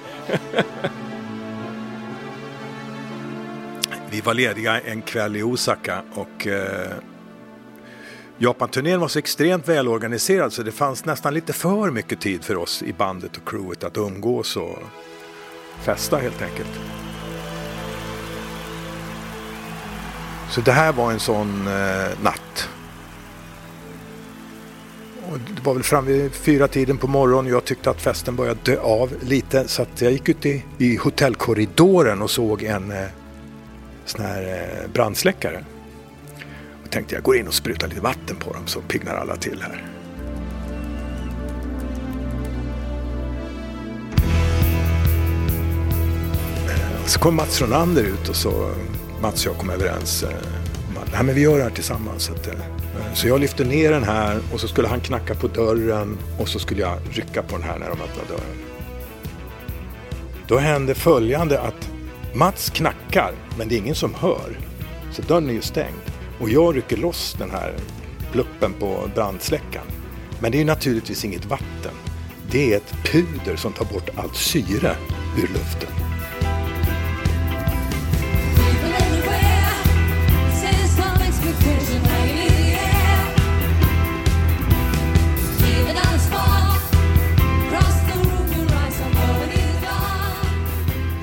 Vi 4.12 4.22
var 4.22 4.34
lediga 4.34 4.80
en 4.80 5.02
kväll 5.02 5.36
i 5.36 5.44
Osaka 5.44 6.04
och 6.14 6.48
eh, 6.48 6.92
Japan-turnén 8.40 9.00
var 9.00 9.08
så 9.08 9.20
extremt 9.20 9.68
välorganiserad 9.68 10.54
så 10.54 10.64
det 10.64 10.72
fanns 10.72 11.06
nästan 11.06 11.34
lite 11.34 11.54
för 11.54 11.92
mycket 11.92 12.22
tid 12.22 12.44
för 12.44 12.58
oss 12.58 12.84
i 12.84 12.94
bandet 12.94 13.38
och 13.38 13.50
crewet 13.50 13.84
att 13.84 13.98
umgås 13.98 14.58
och 14.58 14.80
festa 15.82 16.18
helt 16.18 16.42
enkelt. 16.42 16.80
Så 20.50 20.62
det 20.62 20.72
här 20.72 20.94
var 20.94 21.12
en 21.12 21.20
sån 21.20 21.68
eh, 21.68 22.22
natt. 22.24 22.70
Och 25.32 25.40
det 25.40 25.66
var 25.66 25.74
väl 25.74 25.84
fram 25.84 26.06
vid 26.06 26.32
fyra 26.32 26.68
tiden 26.68 26.98
på 26.98 27.08
morgonen 27.08 27.52
jag 27.52 27.66
tyckte 27.66 27.90
att 27.90 28.02
festen 28.02 28.36
började 28.36 28.60
dö 28.64 28.80
av 28.80 29.14
lite 29.22 29.68
så 29.68 29.82
att 29.82 30.02
jag 30.02 30.12
gick 30.12 30.30
ut 30.30 30.46
i, 30.46 30.64
i 30.78 30.96
hotellkorridoren 30.96 32.22
och 32.22 32.32
såg 32.32 32.64
en 32.64 32.92
eh, 32.92 33.08
sån 34.06 34.26
här 34.26 34.42
eh, 34.44 34.92
brandsläckare. 34.92 35.64
Tänkte 36.90 37.16
jag 37.16 37.24
går 37.24 37.38
in 37.38 37.48
och 37.48 37.54
sprutar 37.54 37.88
lite 37.88 38.02
vatten 38.02 38.36
på 38.36 38.54
dem 38.54 38.68
så 38.68 38.82
piggnar 38.82 39.16
alla 39.16 39.36
till 39.36 39.62
här. 39.62 39.88
Så 47.06 47.20
kom 47.20 47.36
Mats 47.36 47.62
Ronander 47.62 48.04
ut 48.04 48.30
och 48.30 48.36
så 48.36 48.72
Mats 49.22 49.46
och 49.46 49.52
jag 49.52 49.60
kom 49.60 49.70
överens. 49.70 50.24
Eh, 50.24 50.30
om 50.30 50.98
att, 51.04 51.12
Nej, 51.14 51.24
men 51.24 51.36
vi 51.36 51.42
gör 51.42 51.58
det 51.58 51.64
här 51.64 51.70
tillsammans. 51.70 52.24
Så, 52.24 52.34
att, 52.34 52.48
eh, 52.48 52.54
så 53.14 53.28
jag 53.28 53.40
lyfte 53.40 53.64
ner 53.64 53.92
den 53.92 54.04
här 54.04 54.40
och 54.54 54.60
så 54.60 54.68
skulle 54.68 54.88
han 54.88 55.02
knacka 55.02 55.36
på 55.36 55.48
dörren 55.48 56.18
och 56.40 56.48
så 56.48 56.60
skulle 56.60 56.82
jag 56.82 56.98
rycka 57.12 57.44
på 57.44 57.58
den 57.58 57.64
här 57.64 57.80
när 57.80 57.88
de 57.90 58.02
öppnade 58.02 58.28
dörren. 58.30 58.58
Då 60.48 60.58
hände 60.58 60.96
följande 60.96 61.62
att 61.62 61.90
Mats 62.34 62.70
knackar, 62.70 63.34
men 63.58 63.68
det 63.68 63.76
är 63.76 63.78
ingen 63.78 63.96
som 63.96 64.14
hör. 64.14 64.60
Så 65.12 65.22
dörren 65.22 65.50
är 65.50 65.54
ju 65.54 65.62
stängd. 65.62 66.17
Och 66.40 66.50
jag 66.50 66.78
rycker 66.78 66.98
loss 66.98 67.36
den 67.40 67.52
här 67.52 67.76
pluppen 68.32 68.74
på 68.74 69.10
brandsläckaren. 69.16 69.88
Men 70.40 70.52
det 70.52 70.62
är 70.62 70.66
naturligtvis 70.66 71.26
inget 71.26 71.46
vatten. 71.46 71.94
Det 72.52 72.74
är 72.74 72.78
ett 72.78 72.94
puder 73.04 73.56
som 73.56 73.74
tar 73.74 73.86
bort 73.86 74.10
allt 74.16 74.36
syre 74.36 74.96
ur 75.38 75.48
luften. 75.48 75.90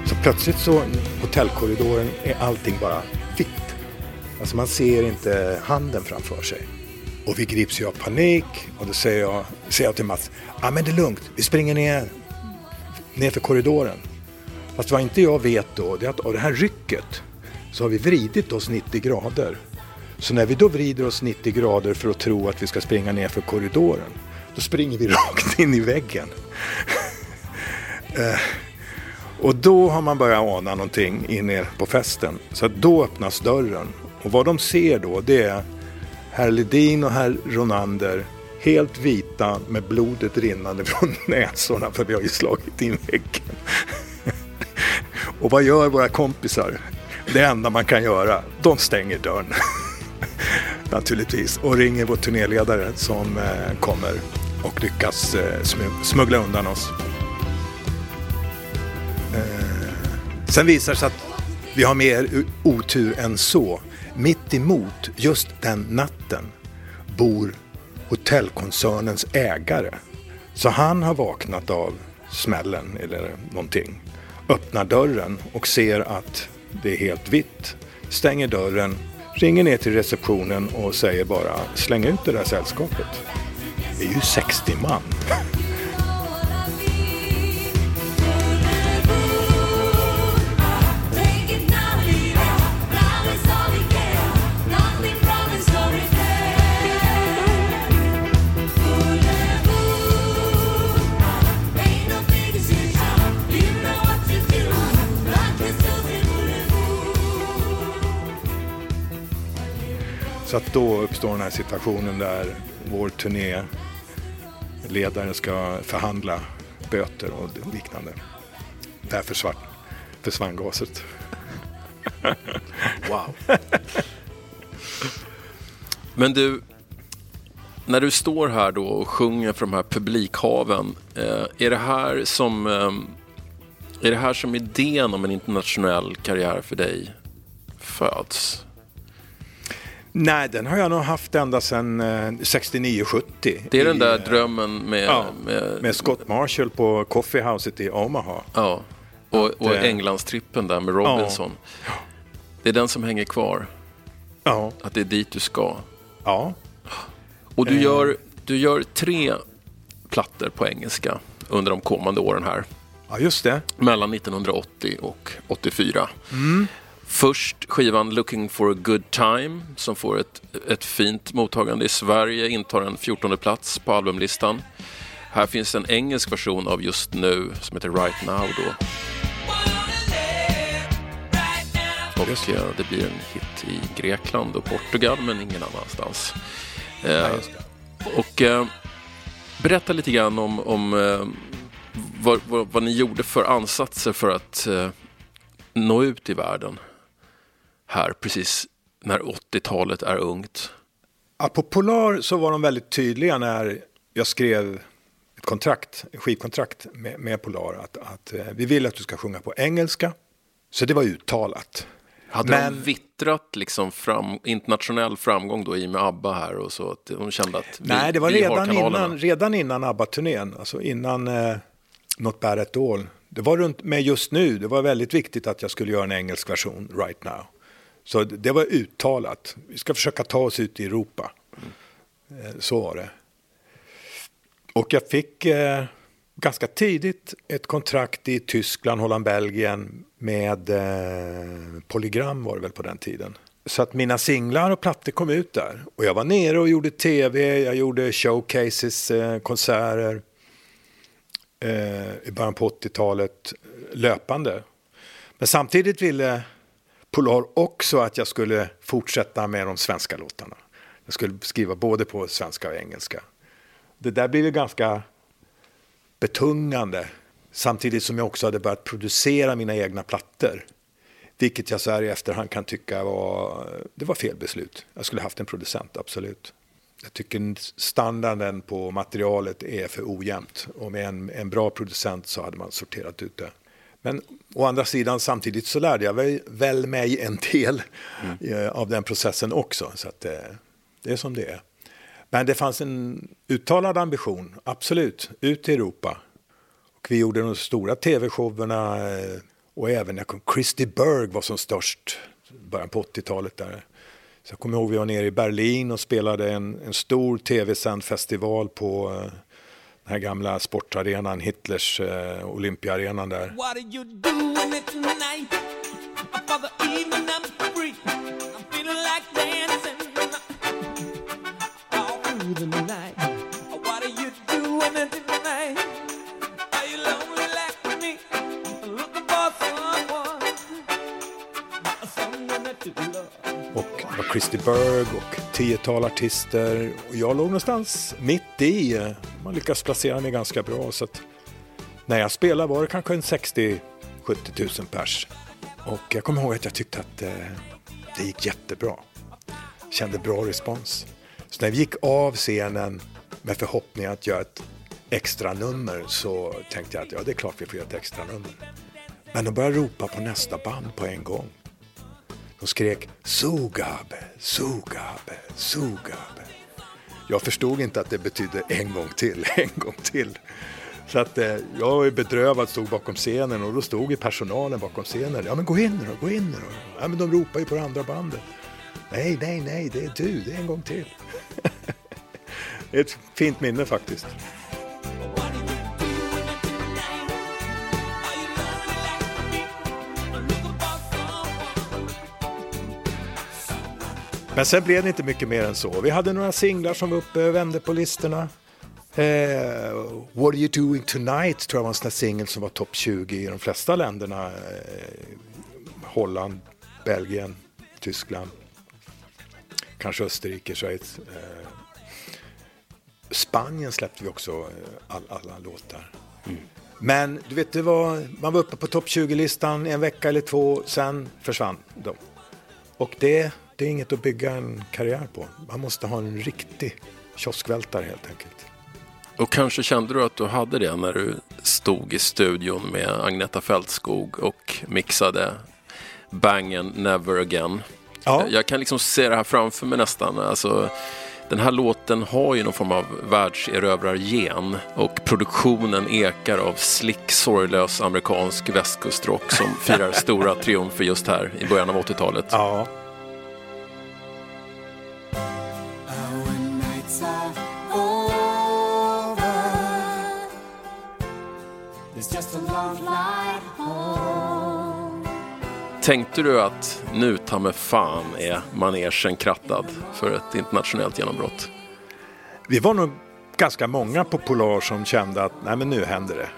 Så 0.07 0.15
plötsligt 0.23 0.59
så 0.59 0.83
hotellkorridoren 1.21 2.09
är 2.23 2.35
allting 2.41 2.75
bara. 2.81 3.03
Alltså 4.45 4.57
man 4.57 4.67
ser 4.67 5.03
inte 5.03 5.61
handen 5.63 6.05
framför 6.05 6.43
sig. 6.43 6.59
Och 7.27 7.39
vi 7.39 7.45
grips 7.45 7.81
ju 7.81 7.87
av 7.87 7.93
panik 7.93 8.45
och 8.79 8.87
då 8.87 8.93
säger 8.93 9.21
jag, 9.21 9.45
säger 9.69 9.89
jag 9.89 9.97
till 9.97 10.05
Mats, 10.05 10.31
ja 10.63 10.71
men 10.71 10.85
det 10.85 10.91
är 10.91 10.97
lugnt, 10.97 11.31
vi 11.37 11.43
springer 11.43 11.75
ner, 11.75 12.09
ner 13.15 13.31
för 13.31 13.41
korridoren. 13.41 13.99
Fast 14.77 14.91
vad 14.91 15.01
inte 15.01 15.23
jag 15.23 15.43
vet 15.43 15.67
då, 15.75 15.97
det 15.97 16.07
är 16.07 16.11
att 16.11 16.21
av 16.21 16.33
det 16.33 16.39
här 16.39 16.53
rycket 16.53 17.23
så 17.73 17.85
har 17.85 17.89
vi 17.89 17.99
vridit 17.99 18.53
oss 18.53 18.69
90 18.69 19.01
grader. 19.01 19.57
Så 20.19 20.35
när 20.35 20.47
vi 20.47 20.55
då 20.55 20.69
vrider 20.69 21.07
oss 21.07 21.23
90 21.23 21.53
grader 21.53 21.95
för 21.95 22.11
att 22.11 22.19
tro 22.19 22.49
att 22.49 22.63
vi 22.63 22.67
ska 22.67 22.81
springa 22.81 23.13
ner 23.13 23.29
för 23.29 23.41
korridoren, 23.41 24.13
då 24.55 24.61
springer 24.61 24.99
vi 24.99 25.07
rakt 25.09 25.59
in 25.59 25.75
i 25.75 25.81
väggen. 25.81 26.29
Eh, 28.17 28.41
och 29.41 29.55
då 29.55 29.89
har 29.89 30.03
man 30.03 30.19
börjat 30.19 30.41
ana 30.41 30.75
någonting 30.75 31.27
inne 31.29 31.65
på 31.79 31.87
festen. 31.87 32.39
Så 32.53 32.67
att 32.67 32.77
då 32.77 33.05
öppnas 33.05 33.41
dörren. 33.41 33.89
Och 34.25 34.33
vad 34.33 34.45
de 34.45 34.59
ser 34.59 34.99
då 34.99 35.21
det 35.21 35.43
är 35.43 35.63
herr 36.31 36.51
Ledin 36.51 37.05
och 37.05 37.11
herr 37.11 37.37
Ronander 37.47 38.25
helt 38.61 38.99
vita 38.99 39.61
med 39.69 39.83
blodet 39.83 40.39
rinnande 40.39 40.85
från 40.85 41.15
näsorna 41.29 41.91
för 41.91 42.05
vi 42.05 42.15
har 42.15 42.21
ju 42.21 42.29
slagit 42.29 42.83
in 42.83 42.99
väggen. 43.07 43.57
och 45.41 45.51
vad 45.51 45.63
gör 45.63 45.89
våra 45.89 46.09
kompisar? 46.09 46.81
Det 47.33 47.41
enda 47.41 47.71
man 47.71 47.85
kan 47.85 48.03
göra, 48.03 48.43
de 48.63 48.79
stänger 48.79 49.19
dörren. 49.19 49.47
Naturligtvis. 50.91 51.59
Och 51.63 51.77
ringer 51.77 52.05
vår 52.05 52.17
turnéledare 52.17 52.93
som 52.95 53.37
eh, 53.39 53.79
kommer 53.81 54.13
och 54.63 54.83
lyckas 54.83 55.35
eh, 55.35 55.63
smuggla 56.03 56.39
undan 56.39 56.67
oss. 56.67 56.89
Eh, 59.35 59.89
sen 60.49 60.67
visar 60.67 60.93
det 60.93 60.99
sig 60.99 61.07
att 61.07 61.41
vi 61.75 61.83
har 61.83 61.95
mer 61.95 62.29
otur 62.63 63.19
än 63.19 63.39
så. 63.39 63.81
Mitt 64.17 64.55
emot 64.55 65.11
just 65.17 65.49
den 65.61 65.87
natten 65.91 66.45
bor 67.17 67.55
hotellkoncernens 68.09 69.27
ägare. 69.33 69.95
Så 70.55 70.69
han 70.69 71.03
har 71.03 71.15
vaknat 71.15 71.71
av 71.71 71.95
smällen 72.31 72.99
eller 73.01 73.31
någonting. 73.51 74.01
Öppnar 74.49 74.85
dörren 74.85 75.39
och 75.53 75.67
ser 75.67 76.01
att 76.01 76.49
det 76.83 76.93
är 76.93 76.97
helt 76.99 77.29
vitt. 77.29 77.77
Stänger 78.09 78.49
dörren, 78.49 78.97
ringer 79.35 79.65
ner 79.65 79.77
till 79.77 79.93
receptionen 79.93 80.69
och 80.69 80.95
säger 80.95 81.25
bara 81.25 81.61
släng 81.75 82.05
ut 82.05 82.25
det 82.25 82.33
där 82.33 82.45
sällskapet. 82.45 83.23
Det 83.99 84.05
är 84.05 84.15
ju 84.15 84.21
60 84.21 84.73
man. 84.83 85.03
Så 110.55 110.59
att 110.59 110.73
då 110.73 111.01
uppstår 111.01 111.29
den 111.31 111.41
här 111.41 111.51
situationen 111.51 112.19
där 112.19 112.55
vår 112.85 113.09
turnéledare 113.09 113.65
ska 115.35 115.79
förhandla 115.83 116.41
böter 116.91 117.31
och 117.31 117.51
liknande. 117.75 118.13
Där 119.01 119.23
försvann, 119.23 119.55
försvann 120.23 120.57
gaset. 120.57 121.05
Wow. 123.09 123.35
Men 126.15 126.33
du, 126.33 126.63
när 127.87 128.01
du 128.01 128.11
står 128.11 128.49
här 128.49 128.73
då 128.73 128.87
och 128.87 129.09
sjunger 129.09 129.53
för 129.53 129.67
de 129.67 129.73
här 129.73 129.83
publikhaven, 129.83 130.97
eh, 131.15 131.47
är 131.59 131.71
det 131.71 131.77
här 131.77 132.25
som 132.25 132.67
eh, 132.67 132.93
är 134.07 134.11
det 134.11 134.17
här 134.17 134.35
som 134.35 134.55
idén 134.55 135.15
om 135.15 135.25
en 135.25 135.31
internationell 135.31 136.17
karriär 136.17 136.61
för 136.63 136.77
dig 136.77 137.13
föds? 137.79 138.65
Nej, 140.17 140.49
den 140.49 140.67
har 140.67 140.77
jag 140.77 140.91
nog 140.91 141.01
haft 141.01 141.35
ända 141.35 141.61
sedan 141.61 142.01
eh, 142.01 142.05
69-70. 142.31 143.23
Det 143.71 143.81
är 143.81 143.85
den 143.85 143.97
i, 143.97 143.99
där 143.99 144.19
eh, 144.19 144.25
drömmen 144.25 144.77
med, 144.79 145.05
Ja, 145.05 145.25
med, 145.45 145.79
med 145.83 145.97
Scott 145.97 146.29
Marshall 146.29 146.71
på 146.71 147.05
Coffeehouset 147.05 147.81
i 147.81 147.91
Omaha. 147.91 148.43
ja, 148.55 148.81
och, 149.31 149.51
och 149.59 149.75
eh, 149.75 149.83
Englandstrippen 149.85 150.67
där 150.69 150.81
med 150.81 150.95
Robinson. 150.95 151.51
Det 152.63 152.69
är 152.69 152.73
den 152.73 152.89
som 152.89 153.03
hänger 153.05 153.25
kvar, 153.25 153.67
Ja, 154.45 154.73
att 154.83 154.95
det 154.95 155.01
är 155.01 155.05
dit 155.05 155.31
du 155.31 155.41
ska. 155.41 155.77
ja. 156.25 156.55
Och 157.55 157.67
du 157.67 157.81
gör, 157.81 158.17
du 158.45 158.57
gör 158.57 158.83
tre 158.95 159.33
plattor 160.09 160.49
på 160.49 160.67
engelska 160.69 161.19
under 161.49 161.71
de 161.71 161.81
kommande 161.81 162.21
åren 162.21 162.43
här. 162.43 162.65
Ja, 163.09 163.19
just 163.19 163.45
det. 163.45 163.61
Mellan 163.77 164.15
1980 164.15 164.99
och 165.03 165.31
84. 165.49 166.09
Mm. 166.33 166.67
Först 167.07 167.57
skivan 167.69 168.11
Looking 168.11 168.49
for 168.49 168.71
a 168.71 168.75
good 168.75 169.11
time 169.11 169.63
som 169.77 169.97
får 169.97 170.21
ett, 170.21 170.43
ett 170.69 170.85
fint 170.85 171.33
mottagande 171.33 171.85
i 171.85 171.89
Sverige, 171.89 172.49
intar 172.49 172.83
en 172.83 172.97
14 172.97 173.37
plats 173.37 173.79
på 173.79 173.93
albumlistan. 173.93 174.63
Här 175.31 175.47
finns 175.47 175.75
en 175.75 175.91
engelsk 175.91 176.33
version 176.33 176.69
av 176.69 176.83
Just 176.83 177.15
nu 177.15 177.53
som 177.61 177.77
heter 177.77 177.91
Right 177.91 178.27
Now 178.27 178.49
då. 178.57 178.75
Och 182.23 182.49
eh, 182.49 182.65
det 182.77 182.89
blir 182.89 183.07
en 183.07 183.21
hit 183.33 183.65
i 183.69 184.01
Grekland 184.01 184.57
och 184.57 184.65
Portugal 184.65 185.19
men 185.21 185.41
ingen 185.41 185.63
annanstans. 185.63 186.35
Eh, 187.05 187.33
och 188.17 188.43
eh, 188.43 188.67
berätta 189.63 189.93
lite 189.93 190.11
grann 190.11 190.39
om, 190.39 190.61
om 190.61 190.95
eh, 190.95 191.27
vad, 192.21 192.41
vad, 192.49 192.69
vad 192.73 192.83
ni 192.83 192.97
gjorde 192.97 193.23
för 193.23 193.45
ansatser 193.45 194.13
för 194.13 194.31
att 194.31 194.69
nå 195.75 196.05
ut 196.05 196.31
i 196.31 196.35
världen 196.35 196.79
här 197.87 198.13
precis 198.13 198.67
när 199.05 199.19
80-talet 199.19 200.03
är 200.03 200.17
ungt. 200.17 200.71
Ja, 201.39 201.49
på 201.49 201.63
Polar 201.63 202.21
så 202.21 202.37
var 202.37 202.53
de 202.53 202.63
väldigt 202.63 202.91
tydliga 202.91 203.39
när 203.39 203.81
jag 204.15 204.27
skrev 204.27 204.81
ett 205.39 205.45
kontrakt, 205.47 206.05
ett 206.13 206.21
skivkontrakt 206.21 206.87
med, 206.93 207.21
med 207.21 207.43
Polar 207.43 207.75
att, 207.75 207.97
att 207.97 208.33
eh, 208.35 208.45
vi 208.55 208.67
vill 208.67 208.87
att 208.87 208.95
du 208.95 209.03
ska 209.03 209.17
sjunga 209.17 209.41
på 209.41 209.55
engelska. 209.57 210.13
Så 210.71 210.85
det 210.85 210.95
var 210.95 211.03
uttalat. 211.03 211.87
Hade 212.31 212.51
Men- 212.51 212.75
de 212.75 212.81
vittrat 212.81 213.57
liksom 213.57 213.93
fram, 213.93 214.39
internationell 214.45 215.17
framgång 215.17 215.65
då 215.65 215.77
i 215.77 215.87
och 215.87 215.91
med 215.91 216.03
ABBA 216.03 216.33
här 216.33 216.57
och 216.57 216.73
så? 216.73 216.91
Att 216.91 217.07
de 217.07 217.31
kände 217.31 217.59
att 217.59 217.81
vi, 217.81 217.89
Nej, 217.89 218.13
det 218.13 218.21
var 218.21 218.31
redan 218.31 218.73
innan, 218.73 219.19
redan 219.19 219.55
innan 219.55 219.85
ABBA-turnén, 219.85 220.55
alltså 220.59 220.81
innan 220.81 221.29
eh, 221.29 221.57
Not 222.19 222.41
Bad 222.41 222.59
At 222.59 222.77
All. 222.77 223.07
Det 223.29 223.41
var 223.41 223.57
runt 223.57 223.83
med 223.83 224.03
just 224.03 224.33
nu, 224.33 224.59
det 224.59 224.69
var 224.69 224.83
väldigt 224.83 225.15
viktigt 225.15 225.47
att 225.47 225.63
jag 225.63 225.71
skulle 225.71 225.93
göra 225.93 226.05
en 226.05 226.13
engelsk 226.13 226.51
version 226.51 226.93
right 226.97 227.25
now. 227.25 227.41
Så 228.05 228.25
det 228.25 228.53
var 228.53 228.65
uttalat, 228.65 229.57
vi 229.69 229.79
ska 229.79 229.95
försöka 229.95 230.25
ta 230.25 230.39
oss 230.39 230.61
ut 230.61 230.81
i 230.81 230.85
Europa. 230.85 231.33
Eh, 232.31 232.59
så 232.59 232.81
var 232.81 232.95
det. 232.97 233.11
Och 234.73 234.93
jag 234.93 235.09
fick 235.09 235.45
eh, 235.47 235.85
ganska 236.35 236.67
tidigt 236.67 237.35
ett 237.49 237.67
kontrakt 237.67 238.29
i 238.29 238.41
Tyskland, 238.41 239.01
Holland, 239.01 239.25
Belgien 239.25 240.05
med 240.19 240.71
eh, 240.71 241.81
Polygram 241.89 242.45
var 242.45 242.55
det 242.55 242.63
väl 242.63 242.73
på 242.73 242.83
den 242.83 242.99
tiden. 242.99 243.39
Så 243.67 243.83
att 243.83 243.93
mina 243.93 244.19
singlar 244.19 244.71
och 244.71 244.81
plattor 244.81 245.13
kom 245.13 245.31
ut 245.31 245.53
där. 245.53 245.85
Och 245.97 246.05
jag 246.05 246.15
var 246.15 246.25
nere 246.25 246.59
och 246.59 246.69
gjorde 246.69 246.91
tv, 246.91 247.59
jag 247.59 247.75
gjorde 247.75 248.13
showcases, 248.13 249.11
eh, 249.11 249.39
konserter 249.39 250.23
eh, 251.61 252.29
i 252.29 252.31
början 252.33 252.55
på 252.55 252.69
80-talet 252.69 253.53
eh, 253.53 253.99
löpande. 253.99 254.63
Men 255.39 255.47
samtidigt 255.47 256.03
ville 256.03 256.43
Polar 257.15 257.59
också 257.59 257.99
att 257.99 258.19
jag 258.19 258.27
skulle 258.27 258.71
fortsätta 258.81 259.47
med 259.47 259.67
de 259.67 259.77
svenska 259.77 260.17
låtarna. 260.17 260.57
Jag 261.05 261.15
skulle 261.15 261.39
skriva 261.41 261.75
både 261.75 262.05
på 262.05 262.29
svenska 262.29 262.69
och 262.69 262.75
engelska. 262.75 263.23
Det 263.99 264.11
där 264.11 264.29
blev 264.29 264.45
ju 264.45 264.51
ganska 264.51 265.03
betungande. 266.21 267.09
Samtidigt 267.53 268.03
som 268.03 268.19
jag 268.19 268.27
också 268.27 268.47
hade 268.47 268.61
börjat 268.61 268.85
producera 268.85 269.57
mina 269.57 269.77
egna 269.77 270.03
plattor. 270.03 270.65
Vilket 271.39 271.71
jag 271.71 271.81
så 271.81 271.91
här 271.91 272.03
i 272.03 272.09
efterhand 272.09 272.51
kan 272.51 272.65
tycka 272.65 273.05
var, 273.05 273.69
det 273.95 274.05
var 274.05 274.15
fel 274.15 274.37
beslut. 274.37 274.87
Jag 274.95 275.07
skulle 275.07 275.23
haft 275.23 275.41
en 275.41 275.47
producent, 275.47 275.97
absolut. 275.97 276.55
Jag 277.03 277.13
tycker 277.13 277.55
standarden 277.81 278.61
på 278.61 278.91
materialet 278.91 279.63
är 279.63 279.89
för 279.89 280.03
ojämnt. 280.07 280.69
Och 280.75 280.93
med 280.93 281.09
en, 281.09 281.31
en 281.31 281.51
bra 281.51 281.71
producent 281.71 282.27
så 282.27 282.43
hade 282.43 282.57
man 282.57 282.73
sorterat 282.73 283.23
ut 283.23 283.37
det. 283.37 283.51
Men 284.05 284.23
å 284.55 284.65
andra 284.65 284.85
sidan 284.85 285.21
samtidigt 285.21 285.67
så 285.67 285.81
lärde 285.81 286.05
jag 286.05 286.15
väl, 286.47 286.87
mig 286.87 287.21
en 287.21 287.39
del 287.53 287.83
eh, 288.41 288.69
av 288.69 288.89
den 288.89 289.03
processen 289.03 289.53
också. 289.53 289.93
Så 289.95 290.09
att, 290.09 290.25
eh, 290.25 290.33
det 291.03 291.13
är 291.13 291.17
som 291.17 291.35
det 291.35 291.45
är. 291.45 291.61
Men 292.31 292.47
det 292.47 292.55
fanns 292.55 292.81
en 292.81 293.29
uttalad 293.49 293.99
ambition, 293.99 294.55
absolut, 294.65 295.31
ut 295.41 295.69
i 295.69 295.73
Europa. 295.73 296.19
Och 296.97 297.11
vi 297.11 297.19
gjorde 297.19 297.41
de 297.41 297.57
stora 297.57 297.97
tv-showerna 297.97 299.11
eh, 299.11 299.39
och 299.75 299.91
även 299.91 300.17
när 300.17 300.53
Christy 300.55 300.87
Berg 300.87 301.27
var 301.27 301.41
som 301.41 301.59
störst 301.59 302.19
början 302.71 302.89
på 302.89 303.03
80-talet 303.03 303.57
där. 303.57 303.85
Så 304.43 304.53
jag 304.53 304.59
kommer 304.59 304.79
ihåg 304.79 304.91
vi 304.91 304.97
var 304.97 305.07
nere 305.07 305.27
i 305.27 305.31
Berlin 305.31 305.91
och 305.91 306.01
spelade 306.01 306.53
en, 306.53 306.81
en 306.87 306.95
stor 306.95 307.39
tv-sänd 307.39 308.05
festival 308.05 308.69
på 308.69 309.23
den 310.05 310.13
här 310.13 310.19
gamla 310.19 310.59
sportarenan, 310.59 311.41
Hitlers 311.41 312.01
eh, 312.01 312.49
Olympiaarenan 312.49 313.29
där. 313.29 313.53
Like 319.05 319.35
dancing 319.35 319.97
all 321.91 322.19
through 322.23 322.55
the 322.55 322.67
night. 322.83 323.24
Det 334.17 334.23
var 334.23 334.31
Christy 334.31 334.59
Berg 334.59 335.01
och 335.01 335.55
tiotal 335.55 336.05
artister. 336.05 336.93
Och 337.09 337.15
jag 337.17 337.37
låg 337.37 337.47
någonstans 337.47 338.15
mitt 338.21 338.63
i. 338.63 339.01
Man 339.45 339.55
lyckas 339.55 339.83
placera 339.83 340.21
mig 340.21 340.31
ganska 340.31 340.63
bra. 340.63 340.93
Så 340.93 341.05
att 341.05 341.23
när 342.07 342.19
jag 342.19 342.31
spelade 342.31 342.75
var 342.75 342.83
det 342.83 342.87
kanske 342.87 343.15
en 343.15 343.21
60-70 343.21 343.81
000 344.59 344.87
pers. 344.91 345.29
Och 345.87 346.15
jag 346.15 346.25
kommer 346.25 346.43
ihåg 346.43 346.55
att 346.55 346.65
jag 346.65 346.75
tyckte 346.75 347.01
att 347.01 347.23
eh, 347.23 347.29
det 348.17 348.25
gick 348.25 348.47
jättebra. 348.47 348.97
Kände 349.91 350.19
bra 350.19 350.47
respons. 350.47 351.07
Så 351.51 351.63
när 351.63 351.71
vi 351.71 351.77
gick 351.77 351.95
av 352.03 352.37
scenen 352.37 353.01
med 353.43 353.57
förhoppningen 353.57 354.13
att 354.13 354.27
göra 354.27 354.41
ett 354.41 354.63
extra 355.11 355.53
nummer 355.53 356.05
så 356.07 356.55
tänkte 356.71 356.97
jag 356.97 357.07
att 357.07 357.13
ja, 357.13 357.19
det 357.25 357.31
är 357.31 357.35
klart 357.35 357.55
vi 357.59 357.67
får 357.67 357.77
göra 357.77 357.87
ett 357.87 357.95
extra 357.95 358.25
nummer. 358.25 358.75
Men 359.33 359.45
de 359.45 359.55
började 359.55 359.77
ropa 359.77 360.09
på 360.09 360.21
nästa 360.21 360.59
band 360.59 360.97
på 360.97 361.07
en 361.07 361.25
gång 361.25 361.49
och 362.65 362.69
skrek 362.69 363.09
Sugabe, 363.25 364.25
Sugabe, 364.39 365.37
Sugabe. 365.57 366.45
Jag 367.29 367.43
förstod 367.43 367.81
inte 367.81 368.01
att 368.01 368.11
det 368.11 368.19
betydde 368.19 368.63
en 368.69 368.93
gång 368.93 369.09
till, 369.17 369.45
en 369.57 369.71
gång 369.75 369.95
till. 370.03 370.39
Så 371.09 371.19
att 371.19 371.39
eh, 371.39 371.57
jag 371.79 371.91
var 371.97 372.05
ju 372.05 372.11
bedrövad, 372.11 372.69
stod 372.69 372.89
bakom 372.89 373.15
scenen 373.15 373.63
och 373.63 373.75
då 373.75 373.83
stod 373.83 374.11
ju 374.11 374.17
personalen 374.17 374.79
bakom 374.79 375.05
scenen. 375.05 375.43
Ja 375.47 375.55
men 375.55 375.65
gå 375.65 375.79
in 375.79 375.99
nu 376.03 376.07
då, 376.07 376.27
gå 376.27 376.33
in 376.33 376.51
nu 376.51 376.57
då. 376.57 377.01
Ja 377.01 377.09
men 377.09 377.19
de 377.19 377.33
ropar 377.33 377.61
ju 377.61 377.67
på 377.67 377.75
det 377.75 377.83
andra 377.83 378.03
bandet. 378.03 378.41
Nej, 379.13 379.39
nej, 379.41 379.61
nej, 379.61 379.91
det 379.93 380.05
är 380.05 380.13
du, 380.17 380.41
det 380.41 380.53
är 380.53 380.61
en 380.61 380.67
gång 380.67 380.83
till. 380.83 381.15
ett 382.93 383.19
fint 383.35 383.61
minne 383.61 383.85
faktiskt. 383.85 384.27
Men 394.57 394.67
sen 394.67 394.85
blev 394.85 395.03
det 395.03 395.09
inte 395.09 395.23
mycket 395.23 395.49
mer 395.49 395.65
än 395.65 395.75
så. 395.75 396.01
Vi 396.01 396.11
hade 396.11 396.33
några 396.33 396.53
singlar 396.53 396.95
som 396.95 397.11
var 397.11 397.17
uppe 397.17 397.45
och 397.45 397.55
vände 397.55 397.81
på 397.81 397.93
listorna. 397.93 398.49
Eh, 399.15 399.93
What 400.33 400.55
are 400.55 400.57
you 400.57 400.69
doing 400.69 401.03
tonight 401.03 401.69
tror 401.69 401.79
jag 401.79 401.83
var 401.83 401.91
en 401.91 401.95
sån 401.95 402.11
singel 402.11 402.47
som 402.47 402.63
var 402.63 402.69
topp 402.69 402.89
20 402.93 403.37
i 403.37 403.47
de 403.47 403.59
flesta 403.59 403.97
länderna. 403.97 404.47
Eh, 404.47 404.53
Holland, 406.05 406.61
Belgien, 407.05 407.57
Tyskland, 408.01 408.51
kanske 409.99 410.25
Österrike, 410.25 410.75
Schweiz. 410.75 411.19
Eh, 411.19 411.69
Spanien 413.31 413.93
släppte 413.93 414.25
vi 414.25 414.31
också 414.31 414.53
eh, 414.53 414.67
all, 415.09 415.23
alla 415.29 415.59
låtar. 415.59 416.11
Men 416.99 417.41
du 417.49 417.55
vet, 417.55 417.73
det 417.73 417.83
var, 417.83 418.29
man 418.41 418.53
var 418.53 418.61
uppe 418.61 418.77
på 418.77 418.87
topp 418.87 419.07
20-listan 419.07 419.87
en 419.87 420.01
vecka 420.01 420.29
eller 420.29 420.41
två, 420.41 420.83
sen 420.87 421.29
försvann 421.43 421.77
de. 421.95 422.17
Och 422.97 423.17
det, 423.19 423.53
det 423.77 423.85
är 423.85 423.89
inget 423.89 424.13
att 424.13 424.23
bygga 424.23 424.51
en 424.51 424.85
karriär 424.91 425.29
på. 425.35 425.47
Man 425.69 425.81
måste 425.81 426.07
ha 426.07 426.19
en 426.19 426.39
riktig 426.39 426.97
kioskvältare 427.37 428.05
helt 428.05 428.27
enkelt. 428.27 428.67
Och 429.37 429.53
kanske 429.53 429.83
kände 429.83 430.15
du 430.15 430.25
att 430.25 430.37
du 430.37 430.47
hade 430.47 430.79
det 430.79 430.97
när 430.97 431.13
du 431.13 431.35
stod 431.63 432.13
i 432.13 432.19
studion 432.19 432.83
med 432.93 433.09
Agneta 433.09 433.61
Fältskog 433.61 434.39
och 434.39 434.77
mixade 434.87 435.53
bangen 436.31 436.93
Never 436.97 437.41
Again. 437.41 437.83
Ja. 438.25 438.45
Jag 438.49 438.67
kan 438.67 438.79
liksom 438.79 438.99
se 438.99 439.29
det 439.29 439.37
här 439.37 439.45
framför 439.45 439.87
mig 439.87 439.99
nästan. 439.99 440.39
Alltså, 440.39 440.91
den 441.49 441.59
här 441.59 441.71
låten 441.71 442.23
har 442.23 442.55
ju 442.55 442.63
någon 442.63 442.73
form 442.73 442.93
av 442.93 443.05
världserövrargen 443.31 444.77
och 444.95 445.25
produktionen 445.25 446.09
ekar 446.09 446.59
av 446.59 446.75
slick, 446.77 447.33
sorglös 447.33 448.01
amerikansk 448.01 448.69
västkustrock 448.69 449.53
som 449.53 449.67
firar 449.81 450.13
stora 450.13 450.55
triumfer 450.55 451.05
just 451.05 451.27
här 451.27 451.53
i 451.59 451.67
början 451.67 451.91
av 451.91 451.97
80-talet. 451.97 452.47
Ja, 452.51 452.87
Tänkte 466.03 466.43
du 466.43 466.61
att 466.61 467.05
nu 467.15 467.37
ta 467.37 467.59
mig 467.59 467.73
fan 467.73 468.25
är 468.39 468.61
manegen 468.75 469.37
krattad 469.37 469.87
för 470.13 470.31
ett 470.31 470.55
internationellt 470.55 471.19
genombrott? 471.19 471.71
Vi 472.69 472.79
var 472.79 472.95
nog 472.95 473.11
ganska 473.57 473.87
många 473.87 474.25
på 474.25 474.39
Polar 474.39 474.81
som 474.81 475.05
kände 475.05 475.45
att 475.45 475.53
nej 475.65 475.77
men 475.77 475.91
nu 475.91 476.05
händer 476.05 476.37
det. 476.37 476.49